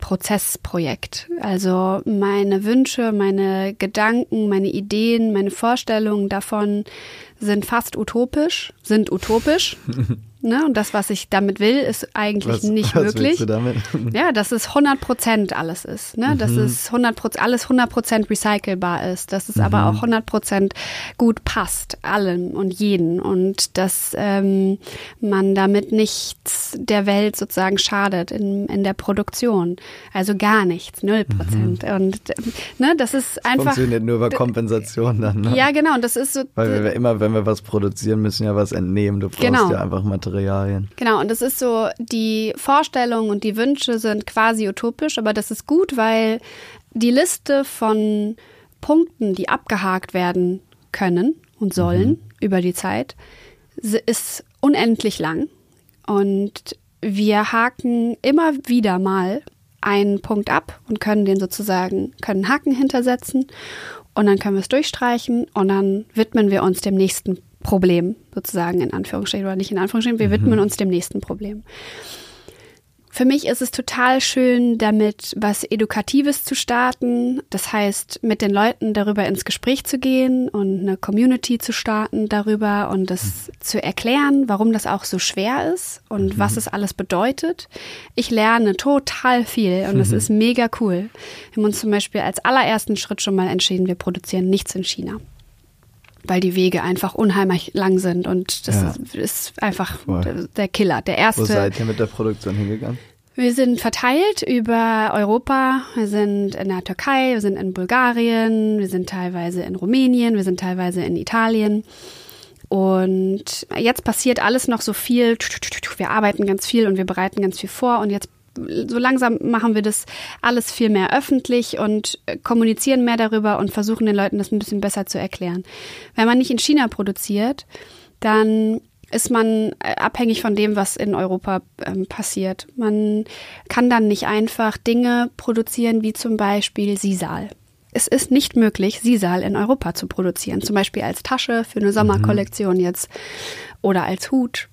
Prozessprojekt. 0.05 1.27
Also 1.41 2.03
meine 2.05 2.63
Wünsche, 2.63 3.11
meine 3.11 3.73
Gedanken, 3.73 4.47
meine 4.49 4.67
Ideen, 4.67 5.33
meine 5.33 5.49
Vorstellungen 5.49 6.29
davon 6.29 6.83
sind 7.45 7.65
fast 7.65 7.97
utopisch, 7.97 8.73
sind 8.83 9.11
utopisch. 9.11 9.77
ne? 10.45 10.63
Und 10.65 10.75
das, 10.77 10.93
was 10.93 11.09
ich 11.09 11.27
damit 11.29 11.59
will, 11.59 11.79
ist 11.79 12.07
eigentlich 12.13 12.63
nicht 12.63 12.95
was 12.95 13.15
möglich. 13.15 13.39
du 13.39 13.45
damit? 13.45 13.77
Ja, 14.13 14.31
dass 14.31 14.51
es 14.51 14.69
100 14.69 15.01
Prozent 15.01 15.53
alles 15.53 15.83
ist, 15.83 16.17
ne? 16.17 16.35
Dass 16.37 16.51
es 16.51 16.87
100 16.87 17.15
Prozent, 17.15 17.43
alles 17.43 17.63
100 17.63 17.89
Prozent 17.89 18.29
recycelbar 18.29 19.09
ist, 19.11 19.33
dass 19.33 19.49
es 19.49 19.59
aber 19.59 19.87
auch 19.87 19.95
100 19.95 20.25
Prozent 20.25 20.73
gut 21.17 21.43
passt, 21.43 21.97
allem 22.03 22.51
und 22.51 22.73
jeden 22.73 23.19
und 23.19 23.77
dass 23.77 24.15
ähm, 24.17 24.77
man 25.19 25.55
damit 25.55 25.91
nichts 25.91 26.75
der 26.77 27.05
Welt 27.05 27.35
sozusagen 27.35 27.77
schadet 27.77 28.31
in, 28.31 28.67
in 28.67 28.83
der 28.83 28.93
Produktion. 28.93 29.77
Also 30.13 30.35
gar 30.37 30.65
nichts, 30.65 31.03
null 31.03 31.25
Prozent. 31.25 31.83
Und 31.83 32.29
äh, 32.29 32.33
ne, 32.77 32.93
das 32.97 33.13
ist 33.13 33.43
einfach. 33.45 33.73
Funktioniert 33.73 34.03
nur 34.03 34.17
über 34.17 34.29
Kompensation 34.29 35.21
dann, 35.21 35.41
ne? 35.41 35.55
Ja, 35.55 35.71
genau. 35.71 35.95
Und 35.95 36.03
das 36.03 36.15
ist 36.15 36.33
so. 36.33 36.43
Weil 36.55 36.83
wir 36.83 36.93
immer, 36.93 37.19
wenn 37.19 37.33
wir 37.35 37.45
was 37.45 37.61
produzieren, 37.61 38.21
müssen 38.21 38.45
ja 38.45 38.55
was 38.55 38.71
entnehmen. 38.71 39.19
Du 39.19 39.27
brauchst 39.29 39.41
Genau. 39.41 39.69
ja 39.71 39.81
einfach 39.81 40.03
Materialien. 40.03 40.89
Genau, 40.95 41.19
und 41.19 41.29
das 41.29 41.41
ist 41.41 41.59
so, 41.59 41.87
die 41.99 42.53
Vorstellungen 42.55 43.29
und 43.29 43.43
die 43.43 43.55
Wünsche 43.57 43.99
sind 43.99 44.25
quasi 44.25 44.67
utopisch, 44.67 45.17
aber 45.19 45.33
das 45.33 45.51
ist 45.51 45.67
gut, 45.67 45.95
weil 45.97 46.39
die 46.91 47.11
Liste 47.11 47.63
von 47.65 48.35
Punkten, 48.81 49.35
die 49.35 49.49
abgehakt 49.49 50.13
werden 50.13 50.61
können 50.91 51.35
und 51.59 51.73
sollen 51.73 52.21
über 52.41 52.61
die 52.61 52.73
Zeit, 52.73 53.15
ist 53.75 54.43
unendlich 54.61 55.19
lang. 55.19 55.47
Und 56.07 56.75
wir 57.01 57.51
haken 57.51 58.15
immer 58.21 58.53
wieder 58.65 58.99
mal 58.99 59.41
einen 59.81 60.21
Punkt 60.21 60.49
ab 60.49 60.79
und 60.89 60.99
können 60.99 61.25
den 61.25 61.39
sozusagen, 61.39 62.13
können 62.21 62.47
Haken 62.49 62.73
hintersetzen 62.73 63.45
und 64.15 64.25
dann 64.25 64.39
können 64.39 64.55
wir 64.55 64.61
es 64.61 64.69
durchstreichen 64.69 65.47
und 65.53 65.67
dann 65.67 66.05
widmen 66.13 66.49
wir 66.49 66.63
uns 66.63 66.81
dem 66.81 66.95
nächsten 66.95 67.37
Problem, 67.61 68.15
sozusagen 68.33 68.81
in 68.81 68.93
Anführungsstrichen 68.93 69.45
oder 69.45 69.55
nicht 69.55 69.71
in 69.71 69.77
Anführungsstrichen, 69.77 70.19
wir 70.19 70.31
widmen 70.31 70.59
uns 70.59 70.77
dem 70.77 70.89
nächsten 70.89 71.19
Problem. 71.19 71.63
Für 73.15 73.23
mich 73.23 73.47
ist 73.47 73.61
es 73.61 73.71
total 73.71 74.19
schön, 74.19 74.77
damit 74.77 75.35
was 75.37 75.63
Edukatives 75.63 76.43
zu 76.43 76.53
starten. 76.53 77.41
Das 77.49 77.71
heißt, 77.71 78.19
mit 78.23 78.41
den 78.41 78.51
Leuten 78.51 78.93
darüber 78.93 79.25
ins 79.25 79.45
Gespräch 79.45 79.85
zu 79.85 79.99
gehen 79.99 80.49
und 80.49 80.81
eine 80.81 80.97
Community 80.97 81.57
zu 81.57 81.71
starten 81.71 82.27
darüber 82.27 82.89
und 82.89 83.09
das 83.09 83.49
zu 83.61 83.81
erklären, 83.81 84.49
warum 84.49 84.73
das 84.73 84.85
auch 84.85 85.05
so 85.05 85.17
schwer 85.17 85.73
ist 85.73 86.01
und 86.09 86.37
was 86.37 86.57
es 86.57 86.67
alles 86.67 86.93
bedeutet. 86.93 87.69
Ich 88.15 88.31
lerne 88.31 88.75
total 88.75 89.45
viel 89.45 89.87
und 89.89 89.97
das 89.97 90.11
ist 90.11 90.29
mega 90.29 90.67
cool. 90.81 91.09
Wir 91.53 91.55
haben 91.55 91.63
uns 91.63 91.79
zum 91.79 91.91
Beispiel 91.91 92.19
als 92.19 92.43
allerersten 92.43 92.97
Schritt 92.97 93.21
schon 93.21 93.35
mal 93.35 93.47
entschieden, 93.47 93.87
wir 93.87 93.95
produzieren 93.95 94.49
nichts 94.49 94.75
in 94.75 94.83
China. 94.83 95.21
Weil 96.27 96.39
die 96.39 96.55
Wege 96.55 96.81
einfach 96.83 97.15
unheimlich 97.15 97.71
lang 97.73 97.99
sind 97.99 98.27
und 98.27 98.67
das 98.67 98.75
Ja. 98.75 98.89
ist, 99.03 99.15
ist 99.15 99.63
einfach 99.63 99.99
Voll. 99.99 100.49
der 100.55 100.67
Killer. 100.67 101.01
Der 101.01 101.17
erste. 101.17 101.41
Wo 101.41 101.45
seid 101.45 101.79
ihr 101.79 101.85
mit 101.85 101.99
der 101.99 102.05
Produktion 102.07 102.55
hingegangen? 102.55 102.97
Wir 103.37 103.53
sind 103.53 103.81
verteilt 103.81 104.43
über 104.47 105.11
Europa. 105.13 105.81
Wir 105.95 106.07
sind 106.07 106.55
in 106.55 106.69
der 106.69 106.83
Türkei, 106.85 107.33
wir 107.33 107.41
sind 107.41 107.57
in 107.57 107.73
Bulgarien, 107.73 108.79
wir 108.79 108.87
sind 108.87 109.09
teilweise 109.09 109.61
in 109.63 109.75
Rumänien, 109.75 110.35
wir 110.35 110.43
sind 110.45 110.59
teilweise 110.61 111.03
in 111.03 111.17
Italien. 111.17 111.83
Und 112.69 113.67
jetzt 113.77 114.03
passiert 114.03 114.41
alles 114.41 114.67
noch 114.67 114.81
so 114.81 114.93
viel. 114.93 115.37
Wir 115.97 116.09
arbeiten 116.09 116.45
ganz 116.45 116.65
viel 116.65 116.87
und 116.87 116.97
wir 116.97 117.05
bereiten 117.05 117.41
ganz 117.41 117.59
viel 117.59 117.69
vor. 117.69 117.99
Und 117.99 118.09
jetzt 118.09 118.29
so 118.55 118.97
langsam 118.97 119.37
machen 119.41 119.75
wir 119.75 119.81
das 119.81 120.05
alles 120.41 120.71
viel 120.71 120.89
mehr 120.89 121.15
öffentlich 121.15 121.79
und 121.79 122.19
äh, 122.25 122.37
kommunizieren 122.37 123.05
mehr 123.05 123.17
darüber 123.17 123.59
und 123.59 123.71
versuchen 123.71 124.05
den 124.05 124.15
Leuten 124.15 124.37
das 124.37 124.51
ein 124.51 124.59
bisschen 124.59 124.81
besser 124.81 125.05
zu 125.05 125.19
erklären. 125.19 125.63
Wenn 126.15 126.25
man 126.25 126.37
nicht 126.37 126.51
in 126.51 126.59
China 126.59 126.87
produziert, 126.87 127.65
dann 128.19 128.81
ist 129.11 129.29
man 129.29 129.73
äh, 129.83 129.95
abhängig 129.97 130.41
von 130.41 130.55
dem, 130.55 130.75
was 130.75 130.95
in 130.95 131.15
Europa 131.15 131.61
ähm, 131.85 132.05
passiert. 132.07 132.67
Man 132.75 133.25
kann 133.69 133.89
dann 133.89 134.07
nicht 134.07 134.27
einfach 134.27 134.77
Dinge 134.77 135.29
produzieren, 135.37 136.01
wie 136.01 136.13
zum 136.13 136.37
Beispiel 136.37 136.97
Sisal. 136.97 137.49
Es 137.91 138.07
ist 138.07 138.29
nicht 138.29 138.57
möglich, 138.57 138.99
Sisal 138.99 139.41
in 139.41 139.55
Europa 139.55 139.93
zu 139.93 140.07
produzieren, 140.07 140.61
zum 140.61 140.75
Beispiel 140.75 141.03
als 141.03 141.23
Tasche 141.23 141.63
für 141.63 141.79
eine 141.79 141.93
Sommerkollektion 141.93 142.77
jetzt 142.77 143.07
oder 143.81 144.03
als 144.03 144.31
Hut. 144.31 144.67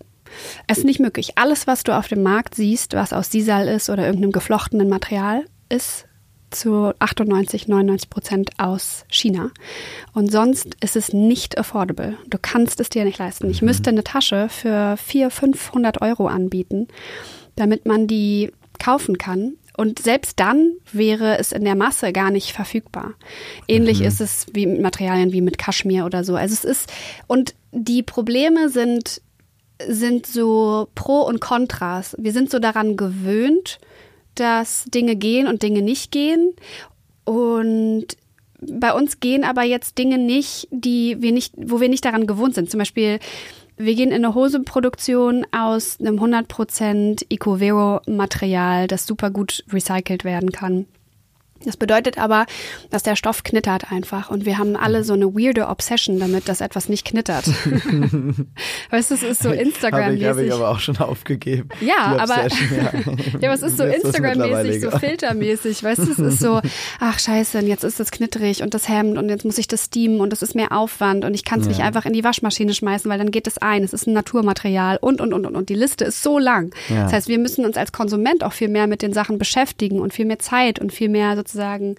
Es 0.67 0.79
ist 0.79 0.85
nicht 0.85 1.01
möglich. 1.01 1.37
Alles, 1.37 1.67
was 1.67 1.83
du 1.83 1.97
auf 1.97 2.09
dem 2.09 2.23
Markt 2.23 2.55
siehst, 2.55 2.95
was 2.95 3.13
aus 3.13 3.31
Sisal 3.31 3.69
ist 3.69 3.91
oder 3.91 4.07
irgendeinem 4.07 4.33
geflochtenen 4.33 4.89
Material, 4.89 5.45
ist 5.69 6.07
zu 6.53 6.93
98, 6.99 7.69
99 7.69 8.11
Prozent 8.11 8.51
aus 8.59 9.05
China. 9.09 9.51
Und 10.13 10.31
sonst 10.31 10.77
ist 10.81 10.97
es 10.97 11.13
nicht 11.13 11.59
affordable. 11.59 12.17
Du 12.29 12.39
kannst 12.41 12.81
es 12.81 12.89
dir 12.89 13.05
nicht 13.05 13.19
leisten. 13.19 13.51
Ich 13.51 13.63
müsste 13.63 13.91
eine 13.91 14.05
Tasche 14.05 14.49
für 14.49 14.97
400, 14.99 15.33
500 15.33 16.03
Euro 16.03 16.27
anbieten, 16.27 16.89
damit 17.57 17.87
man 17.87 18.07
die 18.07 18.53
kaufen 18.79 19.19
kann. 19.19 19.55
Und 19.77 20.01
selbst 20.01 20.39
dann 20.39 20.75
wäre 20.93 21.39
es 21.39 21.51
in 21.53 21.65
der 21.65 21.75
Masse 21.75 22.13
gar 22.13 22.31
nicht 22.31 22.53
verfügbar. 22.53 23.15
Ähnlich 23.69 24.01
mhm. 24.01 24.07
ist 24.07 24.21
es 24.21 24.47
wie 24.53 24.67
mit 24.67 24.83
Materialien 24.83 25.33
wie 25.33 25.41
mit 25.41 25.57
Kaschmir 25.57 26.05
oder 26.05 26.25
so. 26.25 26.37
Also 26.37 26.55
es 26.55 26.65
ist, 26.65 26.93
und 27.27 27.55
die 27.73 28.03
Probleme 28.03 28.69
sind, 28.69 29.23
sind 29.89 30.27
so 30.27 30.89
Pro 30.95 31.23
und 31.23 31.41
Kontras. 31.41 32.17
Wir 32.19 32.33
sind 32.33 32.51
so 32.51 32.59
daran 32.59 32.97
gewöhnt, 32.97 33.79
dass 34.35 34.85
Dinge 34.85 35.17
gehen 35.17 35.47
und 35.47 35.63
Dinge 35.63 35.83
nicht 35.83 36.11
gehen. 36.11 36.55
Und 37.25 38.07
bei 38.61 38.93
uns 38.93 39.21
gehen 39.21 39.45
aber 39.45 39.63
jetzt 39.63 39.99
Dinge 39.99 40.19
nicht, 40.19 40.69
die 40.71 41.21
wir 41.21 41.33
nicht, 41.33 41.55
wo 41.57 41.81
wir 41.81 41.89
nicht 41.89 42.05
daran 42.05 42.27
gewohnt 42.27 42.55
sind. 42.55 42.71
Zum 42.71 42.79
Beispiel, 42.79 43.19
wir 43.77 43.95
gehen 43.95 44.11
in 44.11 44.25
eine 44.25 44.35
Hoseproduktion 44.35 45.47
aus 45.51 45.99
einem 45.99 46.19
100% 46.21 47.27
Ecovero-Material, 47.31 48.87
das 48.87 49.07
super 49.07 49.31
gut 49.31 49.65
recycelt 49.73 50.25
werden 50.25 50.53
kann. 50.53 50.87
Das 51.65 51.77
bedeutet 51.77 52.19
aber, 52.19 52.47
dass 52.91 53.03
der 53.03 53.17
Stoff 53.17 53.43
knittert 53.45 53.93
einfach 53.93 54.31
und 54.31 54.45
wir 54.47 54.59
haben 54.59 54.77
alle 54.77 55.05
so 55.05 55.15
eine 55.15 55.27
weirde 55.35 55.69
Obsession 55.69 56.19
damit, 56.19 56.49
dass 56.49 56.61
etwas 56.61 56.89
nicht 56.89 57.07
knittert. 57.07 57.47
weißt 58.91 59.11
du, 59.11 59.15
es 59.15 59.23
ist 59.23 59.43
so 59.43 59.51
Instagram-mäßig. 59.51 60.29
Habe 60.29 60.45
ich 60.45 60.53
aber 60.53 60.71
auch 60.71 60.81
schon 60.81 60.97
aufgegeben. 60.99 61.69
Ja, 61.81 62.17
aber, 62.19 62.47
ja. 62.47 62.93
ja, 63.41 63.53
es 63.53 63.63
ist 63.63 63.79
so 63.79 63.85
Instagram-mäßig, 63.85 64.81
so 64.81 64.91
filtermäßig. 64.91 65.83
Weißt 65.83 66.01
du, 66.01 66.11
es 66.11 66.19
ist 66.19 66.41
so, 66.41 66.61
ach 67.01 67.19
scheiße, 67.19 67.61
jetzt 67.61 67.85
ist 67.85 68.01
das 68.01 68.11
knittrig 68.11 68.63
und 68.63 68.75
das 68.75 68.89
Hemd 68.89 69.19
und 69.19 69.29
jetzt 69.29 69.45
muss 69.45 69.59
ich 69.59 69.69
das 69.69 69.87
steamen 69.87 70.21
und 70.21 70.31
das 70.31 70.43
ist 70.43 70.55
mehr 70.55 70.73
Aufwand 70.73 71.25
und 71.25 71.35
ich 71.35 71.45
kann 71.45 71.61
es 71.61 71.67
ja. 71.67 71.73
nicht 71.73 71.83
einfach 71.83 72.05
in 72.05 72.13
die 72.13 72.25
Waschmaschine 72.25 72.75
schmeißen, 72.75 73.11
weil 73.11 73.19
dann 73.19 73.31
geht 73.31 73.47
es 73.47 73.59
ein. 73.59 73.85
Es 73.85 73.93
ist 73.93 74.07
ein 74.07 74.13
Naturmaterial 74.13 74.99
und, 75.01 75.21
und, 75.21 75.33
und, 75.33 75.47
und. 75.47 75.57
Und 75.57 75.69
die 75.69 75.75
Liste 75.75 76.05
ist 76.05 76.23
so 76.23 76.39
lang. 76.39 76.75
Ja. 76.89 77.05
Das 77.05 77.13
heißt, 77.13 77.29
wir 77.29 77.39
müssen 77.39 77.65
uns 77.65 77.77
als 77.77 77.93
Konsument 77.93 78.45
auch 78.45 78.53
viel 78.53 78.69
mehr 78.69 78.87
mit 78.87 79.03
den 79.03 79.13
Sachen 79.13 79.39
beschäftigen 79.39 80.01
und 80.01 80.13
viel 80.13 80.25
mehr 80.25 80.39
Zeit 80.39 80.79
und 80.79 80.93
viel 80.93 81.09
mehr 81.09 81.37
sozusagen 81.37 81.52
sozusagen 81.53 81.97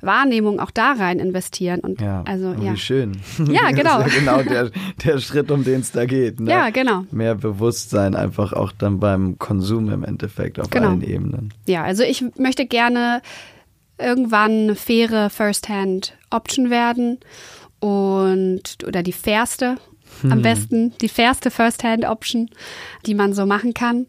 Wahrnehmung 0.00 0.60
auch 0.60 0.70
da 0.70 0.92
rein 0.92 1.18
investieren. 1.18 1.80
Und 1.80 2.00
ja, 2.00 2.22
also 2.26 2.52
ja. 2.52 2.72
Wie 2.72 2.76
schön. 2.76 3.12
Ja, 3.50 3.70
genau. 3.70 4.00
ja 4.00 4.06
genau 4.06 4.42
der, 4.42 4.70
der 5.04 5.18
Schritt, 5.18 5.50
um 5.50 5.64
den 5.64 5.80
es 5.80 5.92
da 5.92 6.04
geht. 6.06 6.40
Ne? 6.40 6.50
Ja, 6.50 6.70
genau. 6.70 7.04
Mehr 7.10 7.34
Bewusstsein 7.34 8.14
einfach 8.14 8.52
auch 8.52 8.72
dann 8.72 9.00
beim 9.00 9.38
Konsum 9.38 9.90
im 9.90 10.04
Endeffekt 10.04 10.60
auf 10.60 10.70
genau. 10.70 10.90
allen 10.90 11.02
Ebenen. 11.02 11.54
Ja, 11.66 11.84
also 11.84 12.02
ich 12.02 12.24
möchte 12.38 12.66
gerne 12.66 13.22
irgendwann 13.98 14.50
eine 14.50 14.74
faire 14.74 15.30
First-Hand-Option 15.30 16.70
werden 16.70 17.18
und 17.80 18.78
oder 18.86 19.02
die 19.02 19.12
fairste 19.12 19.76
hm. 20.20 20.32
am 20.32 20.42
besten, 20.42 20.92
die 21.00 21.08
fairste 21.08 21.50
First-Hand-Option, 21.50 22.50
die 23.06 23.14
man 23.14 23.32
so 23.32 23.46
machen 23.46 23.72
kann. 23.74 24.06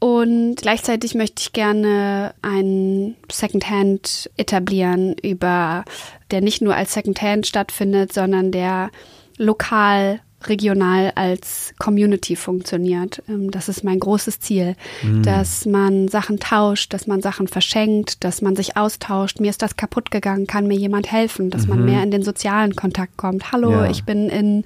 Und 0.00 0.56
gleichzeitig 0.56 1.14
möchte 1.14 1.42
ich 1.42 1.52
gerne 1.52 2.34
einen 2.40 3.16
Secondhand 3.30 4.30
etablieren, 4.38 5.14
über 5.22 5.84
der 6.30 6.40
nicht 6.40 6.62
nur 6.62 6.74
als 6.74 6.94
Secondhand 6.94 7.46
stattfindet, 7.46 8.12
sondern 8.12 8.50
der 8.50 8.90
lokal 9.36 10.20
regional 10.44 11.12
als 11.14 11.74
Community 11.78 12.36
funktioniert. 12.36 13.22
Ähm, 13.28 13.50
das 13.50 13.68
ist 13.68 13.84
mein 13.84 14.00
großes 14.00 14.40
Ziel, 14.40 14.76
mhm. 15.02 15.22
dass 15.22 15.66
man 15.66 16.08
Sachen 16.08 16.38
tauscht, 16.38 16.92
dass 16.92 17.06
man 17.06 17.20
Sachen 17.20 17.48
verschenkt, 17.48 18.24
dass 18.24 18.42
man 18.42 18.56
sich 18.56 18.76
austauscht. 18.76 19.40
Mir 19.40 19.50
ist 19.50 19.62
das 19.62 19.76
kaputt 19.76 20.10
gegangen, 20.10 20.46
kann 20.46 20.66
mir 20.66 20.76
jemand 20.76 21.10
helfen, 21.12 21.50
dass 21.50 21.64
mhm. 21.64 21.68
man 21.68 21.84
mehr 21.84 22.02
in 22.02 22.10
den 22.10 22.22
sozialen 22.22 22.74
Kontakt 22.74 23.16
kommt. 23.16 23.52
Hallo, 23.52 23.70
ja. 23.70 23.90
ich 23.90 24.04
bin 24.04 24.28
in 24.28 24.64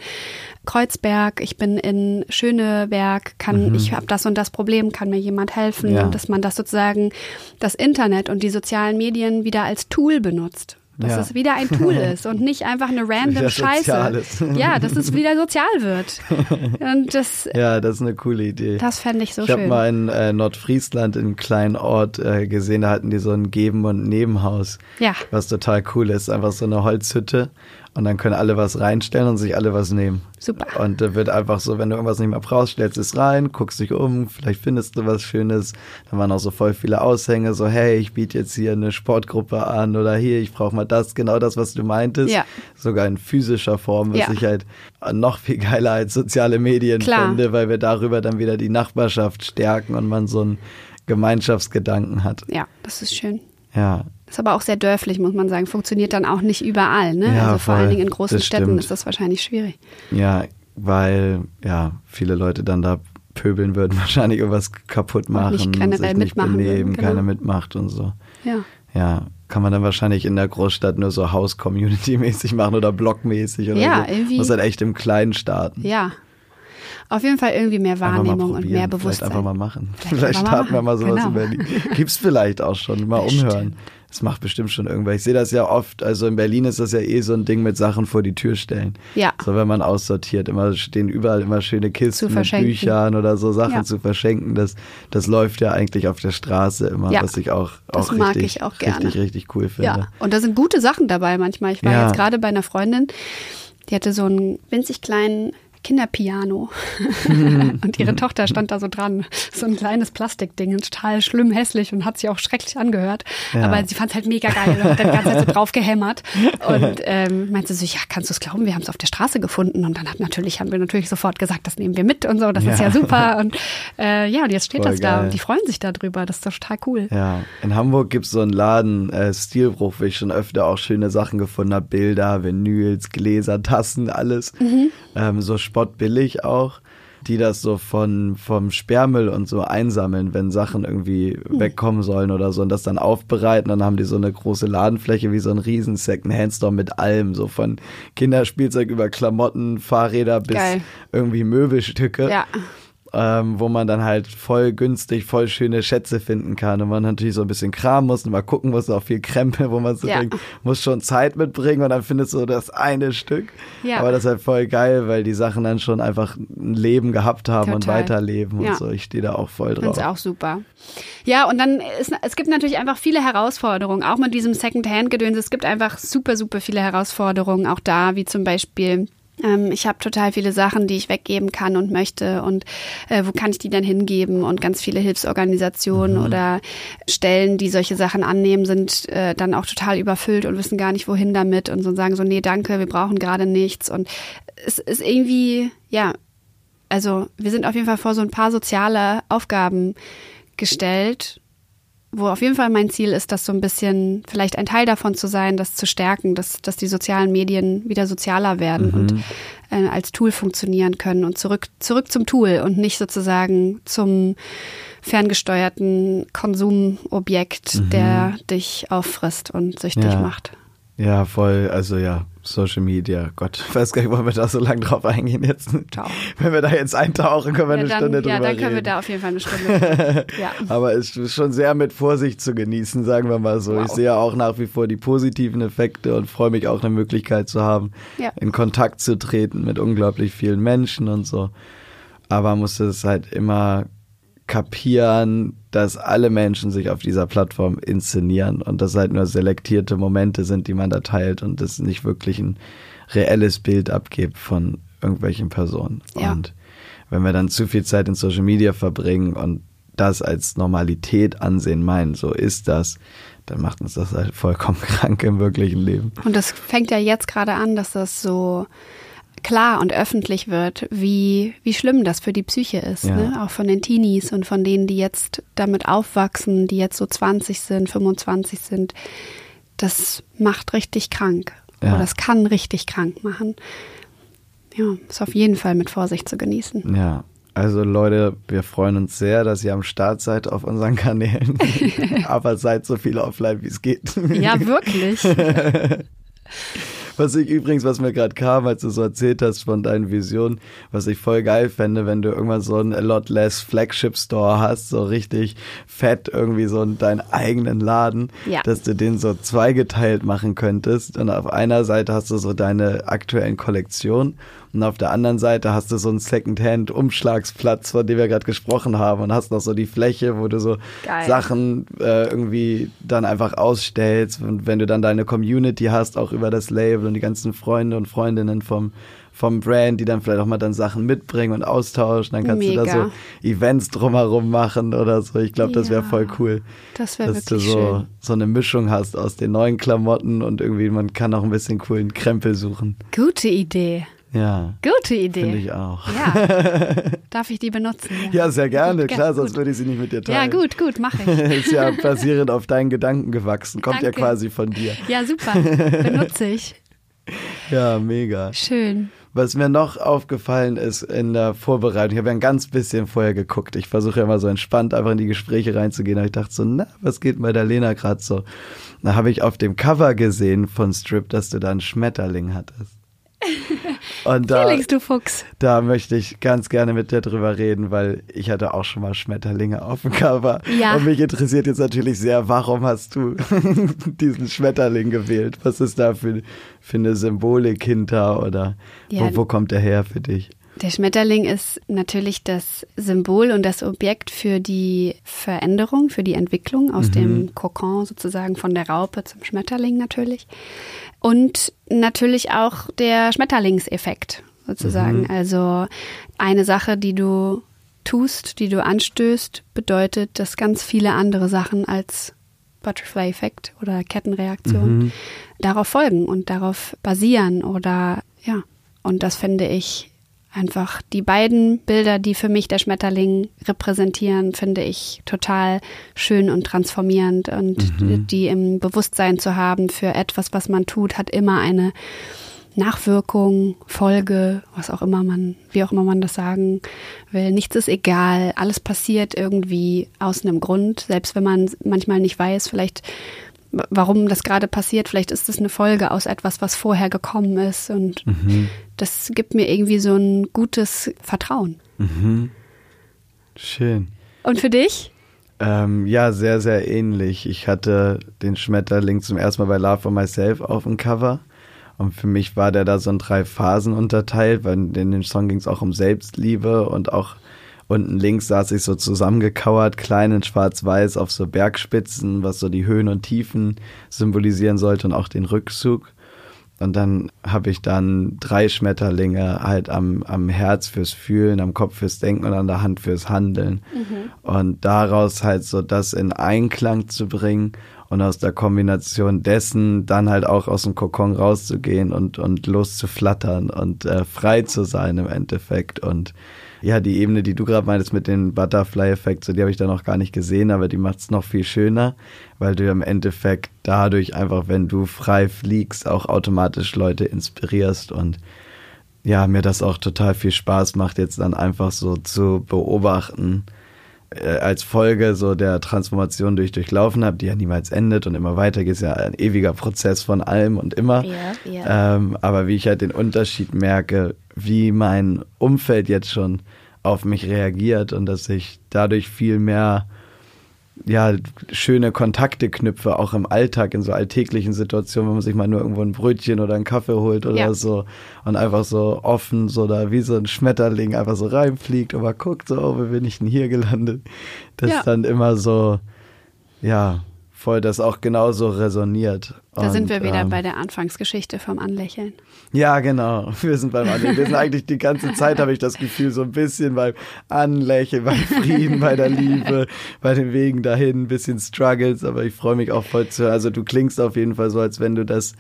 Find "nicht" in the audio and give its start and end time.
12.41-12.65, 32.19-32.29, 56.41-56.65, 65.53-65.73, 66.09-66.19, 190.93-191.09, 212.79-212.99, 224.03-224.11, 251.79-252.05, 349.85-350.01, 442.21-442.39, 500.19-500.35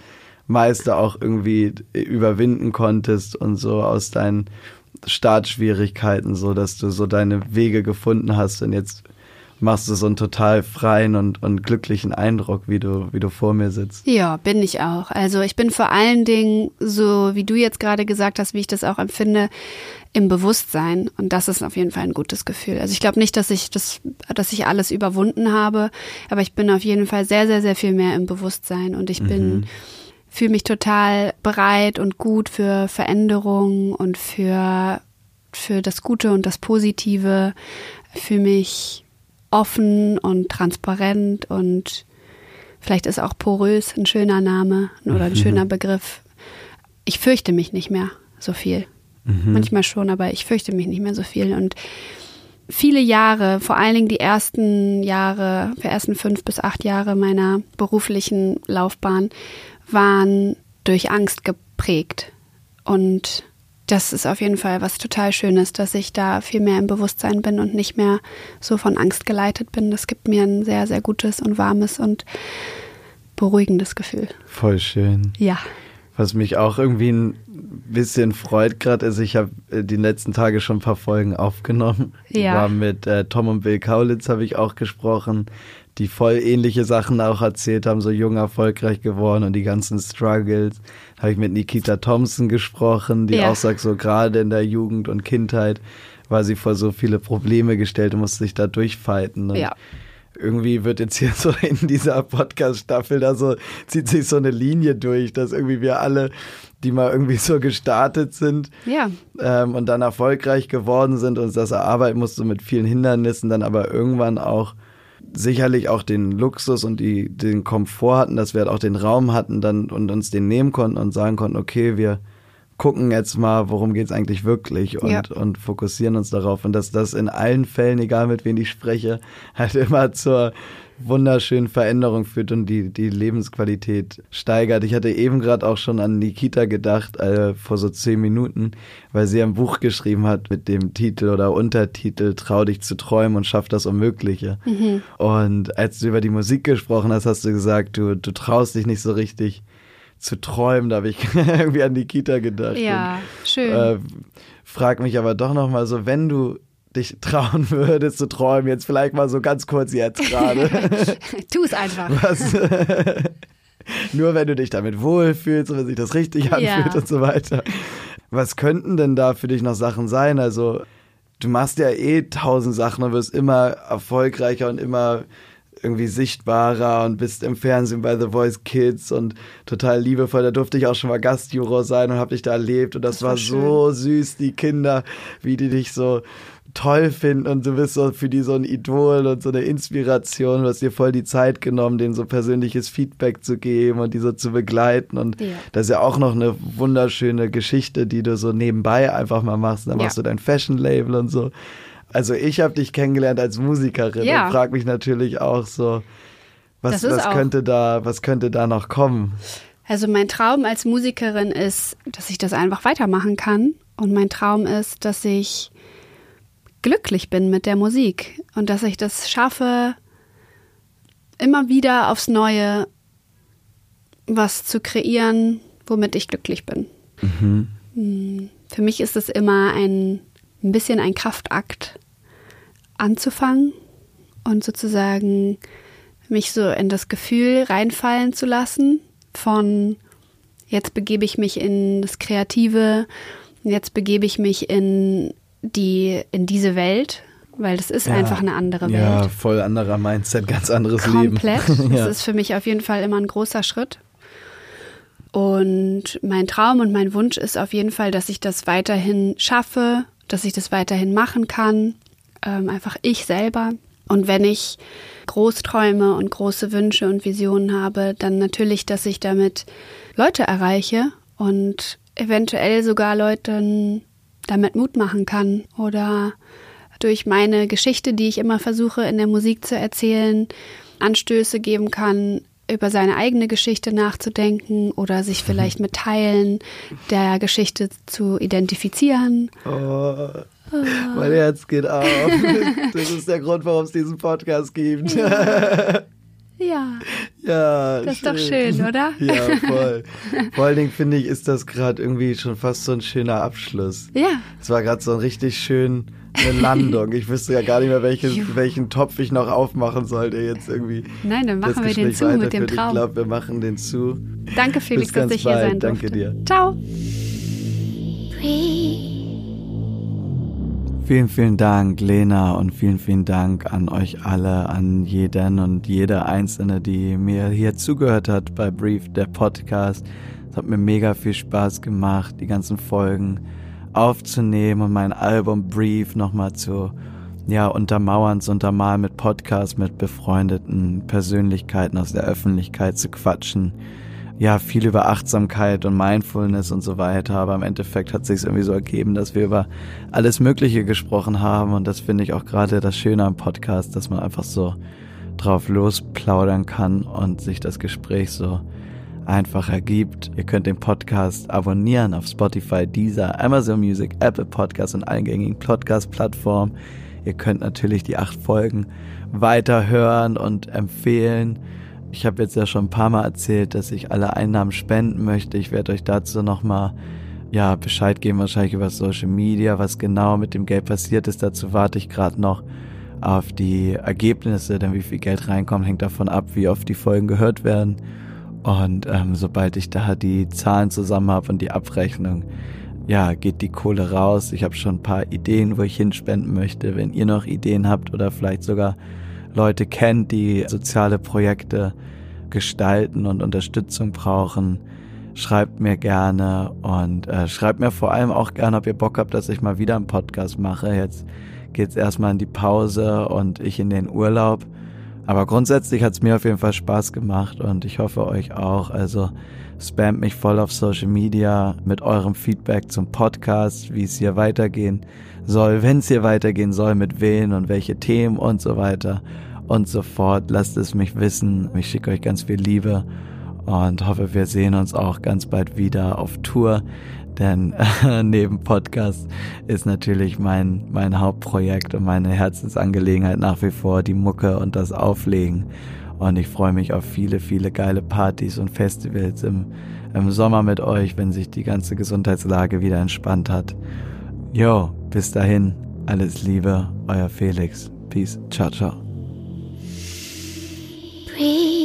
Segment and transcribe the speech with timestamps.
[0.49, 4.47] meiste auch irgendwie überwinden konntest und so aus deinen
[5.07, 9.05] Startschwierigkeiten, so dass du so deine Wege gefunden hast und jetzt
[9.61, 13.55] machst du so einen total freien und, und glücklichen Eindruck, wie du, wie du vor
[13.55, 14.07] mir sitzt.
[14.07, 15.11] Ja, bin ich auch.
[15.11, 18.67] Also ich bin vor allen Dingen so, wie du jetzt gerade gesagt hast, wie ich
[18.67, 19.49] das auch empfinde,
[20.15, 21.11] im Bewusstsein.
[21.19, 22.79] Und das ist auf jeden Fall ein gutes Gefühl.
[22.79, 24.01] Also ich glaube nicht, dass ich das,
[24.33, 25.91] dass ich alles überwunden habe,
[26.31, 29.23] aber ich bin auf jeden Fall sehr, sehr, sehr viel mehr im Bewusstsein und ich
[29.23, 29.65] bin, mhm.
[30.29, 35.01] fühle mich total bereit und gut für Veränderungen und für,
[35.53, 37.53] für das Gute und das Positive.
[38.15, 39.04] Fühle mich
[39.55, 42.05] offen und transparent und
[42.81, 45.37] vielleicht ist auch porös ein schöner Name oder ein mhm.
[45.37, 46.23] schöner Begriff.
[47.05, 48.87] Ich fürchte mich nicht mehr so viel.
[49.23, 49.53] Mhm.
[49.53, 51.55] Manchmal schon, aber ich fürchte mich nicht mehr so viel.
[51.55, 51.77] Und
[52.69, 57.63] viele Jahre, vor allen Dingen die ersten Jahre, die ersten fünf bis acht Jahre meiner
[57.77, 59.31] beruflichen Laufbahn,
[59.89, 62.33] waren durch Angst geprägt.
[62.83, 63.45] Und
[63.87, 67.43] das ist auf jeden Fall was total Schönes, dass ich da viel mehr im Bewusstsein
[67.43, 68.21] bin und nicht mehr
[68.61, 69.91] so von Angst geleitet bin.
[69.91, 72.25] Das gibt mir ein sehr, sehr gutes und warmes und
[73.37, 74.29] beruhigendes Gefühl.
[74.47, 75.33] Voll schön.
[75.37, 75.59] Ja.
[76.17, 80.61] Was mich auch irgendwie ein bisschen freut gerade ist, ich habe äh, die letzten Tage
[80.61, 82.15] schon ein paar Folgen aufgenommen.
[82.29, 82.55] Ja.
[82.55, 85.47] War mit äh, Tom und Bill Kaulitz habe ich auch gesprochen
[85.99, 90.81] die voll ähnliche Sachen auch erzählt haben, so jung erfolgreich geworden und die ganzen Struggles.
[91.19, 93.51] Habe ich mit Nikita Thompson gesprochen, die ja.
[93.51, 95.81] auch sagt, so gerade in der Jugend und Kindheit
[96.29, 99.55] war sie vor so viele Probleme gestellt und musste sich da durchfighten.
[99.55, 99.75] ja.
[100.37, 103.55] Irgendwie wird jetzt hier so in dieser Podcast-Staffel da so,
[103.87, 106.31] zieht sich so eine Linie durch, dass irgendwie wir alle
[106.85, 109.11] die mal irgendwie so gestartet sind ja.
[109.41, 113.91] ähm, und dann erfolgreich geworden sind und das erarbeiten mussten mit vielen Hindernissen, dann aber
[113.93, 114.75] irgendwann auch
[115.33, 119.33] sicherlich auch den Luxus und die, den Komfort hatten, dass wir halt auch den Raum
[119.33, 122.21] hatten dann und uns den nehmen konnten und sagen konnten, okay, wir
[122.77, 125.23] gucken jetzt mal, worum geht's eigentlich wirklich und, ja.
[125.35, 126.65] und fokussieren uns darauf.
[126.65, 129.21] Und dass das in allen Fällen, egal mit wem ich spreche,
[129.55, 130.53] halt immer zur
[130.99, 134.85] wunderschönen Veränderung führt und die, die Lebensqualität steigert.
[134.85, 138.73] Ich hatte eben gerade auch schon an Nikita gedacht, äh, vor so zehn Minuten,
[139.13, 143.37] weil sie ein Buch geschrieben hat mit dem Titel oder Untertitel Trau dich zu träumen
[143.37, 144.59] und schaff das Unmögliche.
[144.65, 145.03] Mhm.
[145.19, 148.87] Und als du über die Musik gesprochen hast, hast du gesagt, du, du traust dich
[148.87, 149.63] nicht so richtig
[150.19, 150.91] zu träumen.
[150.91, 152.79] Da habe ich irgendwie an Nikita gedacht.
[152.79, 153.73] Ja, und, schön.
[153.73, 153.99] Äh,
[154.65, 156.59] frag mich aber doch nochmal so, wenn du
[156.97, 160.69] dich trauen würdest zu träumen, jetzt vielleicht mal so ganz kurz jetzt gerade.
[161.53, 162.11] tu es einfach.
[162.23, 162.55] Was,
[164.13, 166.95] Nur wenn du dich damit wohlfühlst und wenn sich das richtig anfühlt ja.
[166.95, 167.63] und so weiter.
[168.31, 170.39] Was könnten denn da für dich noch Sachen sein?
[170.39, 170.83] Also,
[171.41, 175.25] du machst ja eh tausend Sachen und wirst immer erfolgreicher und immer
[175.83, 179.35] irgendwie sichtbarer und bist im Fernsehen bei The Voice Kids und
[179.67, 180.43] total liebevoll.
[180.43, 183.17] Da durfte ich auch schon mal Gastjuror sein und habe dich da erlebt und das,
[183.19, 185.05] das war, war so süß, die Kinder,
[185.43, 186.23] wie die dich so
[186.75, 190.63] toll finden und du bist so für die so ein Idol und so eine Inspiration.
[190.63, 194.19] Du hast dir voll die Zeit genommen, denen so persönliches Feedback zu geben und die
[194.19, 195.17] so zu begleiten.
[195.17, 195.49] Und ja.
[195.73, 199.87] das ist ja auch noch eine wunderschöne Geschichte, die du so nebenbei einfach mal machst.
[199.87, 200.05] Dann ja.
[200.05, 201.53] machst du dein Fashion-Label und so.
[202.13, 204.47] Also ich habe dich kennengelernt als Musikerin ja.
[204.47, 206.03] und frage mich natürlich auch so,
[206.83, 209.33] was, was könnte da, was könnte da noch kommen?
[209.87, 213.75] Also mein Traum als Musikerin ist, dass ich das einfach weitermachen kann.
[213.97, 215.71] Und mein Traum ist, dass ich
[216.85, 219.97] glücklich bin mit der Musik und dass ich das schaffe,
[221.39, 222.87] immer wieder aufs Neue
[224.27, 226.87] was zu kreieren, womit ich glücklich bin.
[227.23, 227.69] Mhm.
[227.95, 230.21] Hm, für mich ist es immer ein,
[230.63, 231.99] ein bisschen ein Kraftakt,
[232.99, 233.73] anzufangen
[234.45, 235.57] und sozusagen
[236.29, 239.01] mich so in das Gefühl reinfallen zu lassen
[239.33, 239.97] von
[240.67, 243.07] jetzt begebe ich mich in das Kreative,
[243.63, 245.33] jetzt begebe ich mich in
[245.73, 247.23] die in diese Welt,
[247.57, 249.03] weil das ist ja, einfach eine andere Welt.
[249.03, 251.43] Ja, voll anderer Mindset, ganz anderes Komplett.
[251.43, 251.67] Leben.
[251.67, 251.93] Komplett.
[251.99, 253.99] Das ist für mich auf jeden Fall immer ein großer Schritt.
[255.33, 260.05] Und mein Traum und mein Wunsch ist auf jeden Fall, dass ich das weiterhin schaffe,
[260.29, 261.95] dass ich das weiterhin machen kann
[262.45, 263.73] ähm, einfach ich selber.
[264.09, 264.79] Und wenn ich
[265.27, 269.65] Großträume und große Wünsche und Visionen habe, dann natürlich, dass ich damit
[270.15, 271.07] Leute erreiche
[271.37, 274.03] und eventuell sogar Leuten
[274.47, 276.33] damit Mut machen kann oder
[277.01, 280.49] durch meine Geschichte, die ich immer versuche in der Musik zu erzählen,
[281.01, 282.41] Anstöße geben kann,
[282.71, 285.47] über seine eigene Geschichte nachzudenken oder sich mhm.
[285.47, 286.61] vielleicht mit Teilen
[287.11, 289.51] der Geschichte zu identifizieren.
[289.67, 290.29] Oh,
[291.17, 292.07] mein Herz geht auf.
[292.95, 295.15] Das ist der Grund, warum es diesen Podcast gibt.
[296.59, 296.99] Ja.
[297.43, 298.03] Ja.
[298.03, 298.13] das schön.
[298.13, 299.13] ist doch schön, oder?
[299.19, 300.03] Ja, voll.
[300.55, 304.09] Vor allen Dingen finde ich, ist das gerade irgendwie schon fast so ein schöner Abschluss.
[304.15, 304.41] Ja.
[304.61, 307.13] Es war gerade so ein richtig schön eine Landung.
[307.13, 311.05] Ich wüsste ja gar nicht mehr, welches, welchen Topf ich noch aufmachen sollte jetzt irgendwie.
[311.23, 312.89] Nein, dann machen wir den zu mit dem Traum.
[312.89, 314.19] Ich glaube, wir machen den zu.
[314.57, 316.09] Danke, Felix, dass ich hier sein durfte.
[316.09, 316.35] Danke dir.
[316.45, 316.77] Ciao.
[321.07, 326.25] Vielen, vielen Dank, Lena, und vielen, vielen Dank an euch alle, an jeden und jede
[326.25, 330.07] Einzelne, die mir hier zugehört hat bei Brief, der Podcast.
[330.51, 333.41] Es hat mir mega viel Spaß gemacht, die ganzen Folgen
[333.93, 336.91] aufzunehmen und mein Album Brief nochmal zu
[337.47, 343.75] ja, untermauern, zu untermalen mit Podcasts, mit befreundeten Persönlichkeiten aus der Öffentlichkeit zu quatschen.
[344.37, 348.65] Ja, viel über Achtsamkeit und Mindfulness und so weiter, aber im Endeffekt hat sich irgendwie
[348.65, 349.69] so ergeben, dass wir über
[350.11, 354.11] alles Mögliche gesprochen haben und das finde ich auch gerade das Schöne am Podcast, dass
[354.11, 354.75] man einfach so
[355.37, 358.61] drauf losplaudern kann und sich das Gespräch so
[359.25, 360.33] einfach ergibt.
[360.37, 365.59] Ihr könnt den Podcast abonnieren auf Spotify, Deezer, Amazon Music, Apple Podcasts und allen gängigen
[365.59, 366.77] Podcast-Plattformen.
[367.25, 368.87] Ihr könnt natürlich die acht Folgen
[369.33, 371.59] weiterhören und empfehlen.
[372.15, 375.59] Ich habe jetzt ja schon ein paar Mal erzählt, dass ich alle Einnahmen spenden möchte.
[375.59, 376.95] Ich werde euch dazu nochmal
[377.51, 381.43] ja, Bescheid geben, wahrscheinlich über Social Media, was genau mit dem Geld passiert ist.
[381.43, 382.63] Dazu warte ich gerade noch
[383.21, 387.27] auf die Ergebnisse, denn wie viel Geld reinkommt, hängt davon ab, wie oft die Folgen
[387.27, 387.97] gehört werden.
[388.63, 392.45] Und ähm, sobald ich da die Zahlen zusammen habe und die Abrechnung,
[393.09, 394.53] ja, geht die Kohle raus.
[394.53, 396.95] Ich habe schon ein paar Ideen, wo ich hinspenden möchte.
[396.95, 398.97] Wenn ihr noch Ideen habt oder vielleicht sogar
[399.55, 401.95] Leute kennt, die soziale Projekte
[402.51, 404.79] gestalten und Unterstützung brauchen,
[405.35, 409.35] schreibt mir gerne und äh, schreibt mir vor allem auch gerne, ob ihr Bock habt,
[409.35, 410.95] dass ich mal wieder einen Podcast mache.
[410.95, 411.25] Jetzt
[411.73, 414.65] geht's erstmal in die Pause und ich in den Urlaub.
[415.27, 418.91] Aber grundsätzlich hat es mir auf jeden Fall Spaß gemacht und ich hoffe euch auch.
[418.91, 419.31] Also
[419.81, 425.05] spamt mich voll auf Social Media mit eurem Feedback zum Podcast, wie es hier weitergehen
[425.47, 429.23] soll, wenn es hier weitergehen soll, mit wen und welche Themen und so weiter
[429.67, 430.51] und so fort.
[430.51, 431.71] Lasst es mich wissen.
[431.75, 433.05] Ich schicke euch ganz viel Liebe
[433.67, 436.83] und hoffe, wir sehen uns auch ganz bald wieder auf Tour.
[437.39, 437.75] Denn
[438.05, 439.29] äh, neben Podcast
[439.67, 444.93] ist natürlich mein, mein Hauptprojekt und meine Herzensangelegenheit nach wie vor die Mucke und das
[444.93, 445.67] Auflegen.
[446.19, 449.67] Und ich freue mich auf viele, viele geile Partys und Festivals im,
[450.15, 453.75] im Sommer mit euch, wenn sich die ganze Gesundheitslage wieder entspannt hat.
[454.53, 455.73] Jo, bis dahin,
[456.07, 457.89] alles Liebe, euer Felix.
[458.11, 458.37] Peace.
[458.51, 458.95] Ciao, ciao.
[461.27, 461.84] Breathe.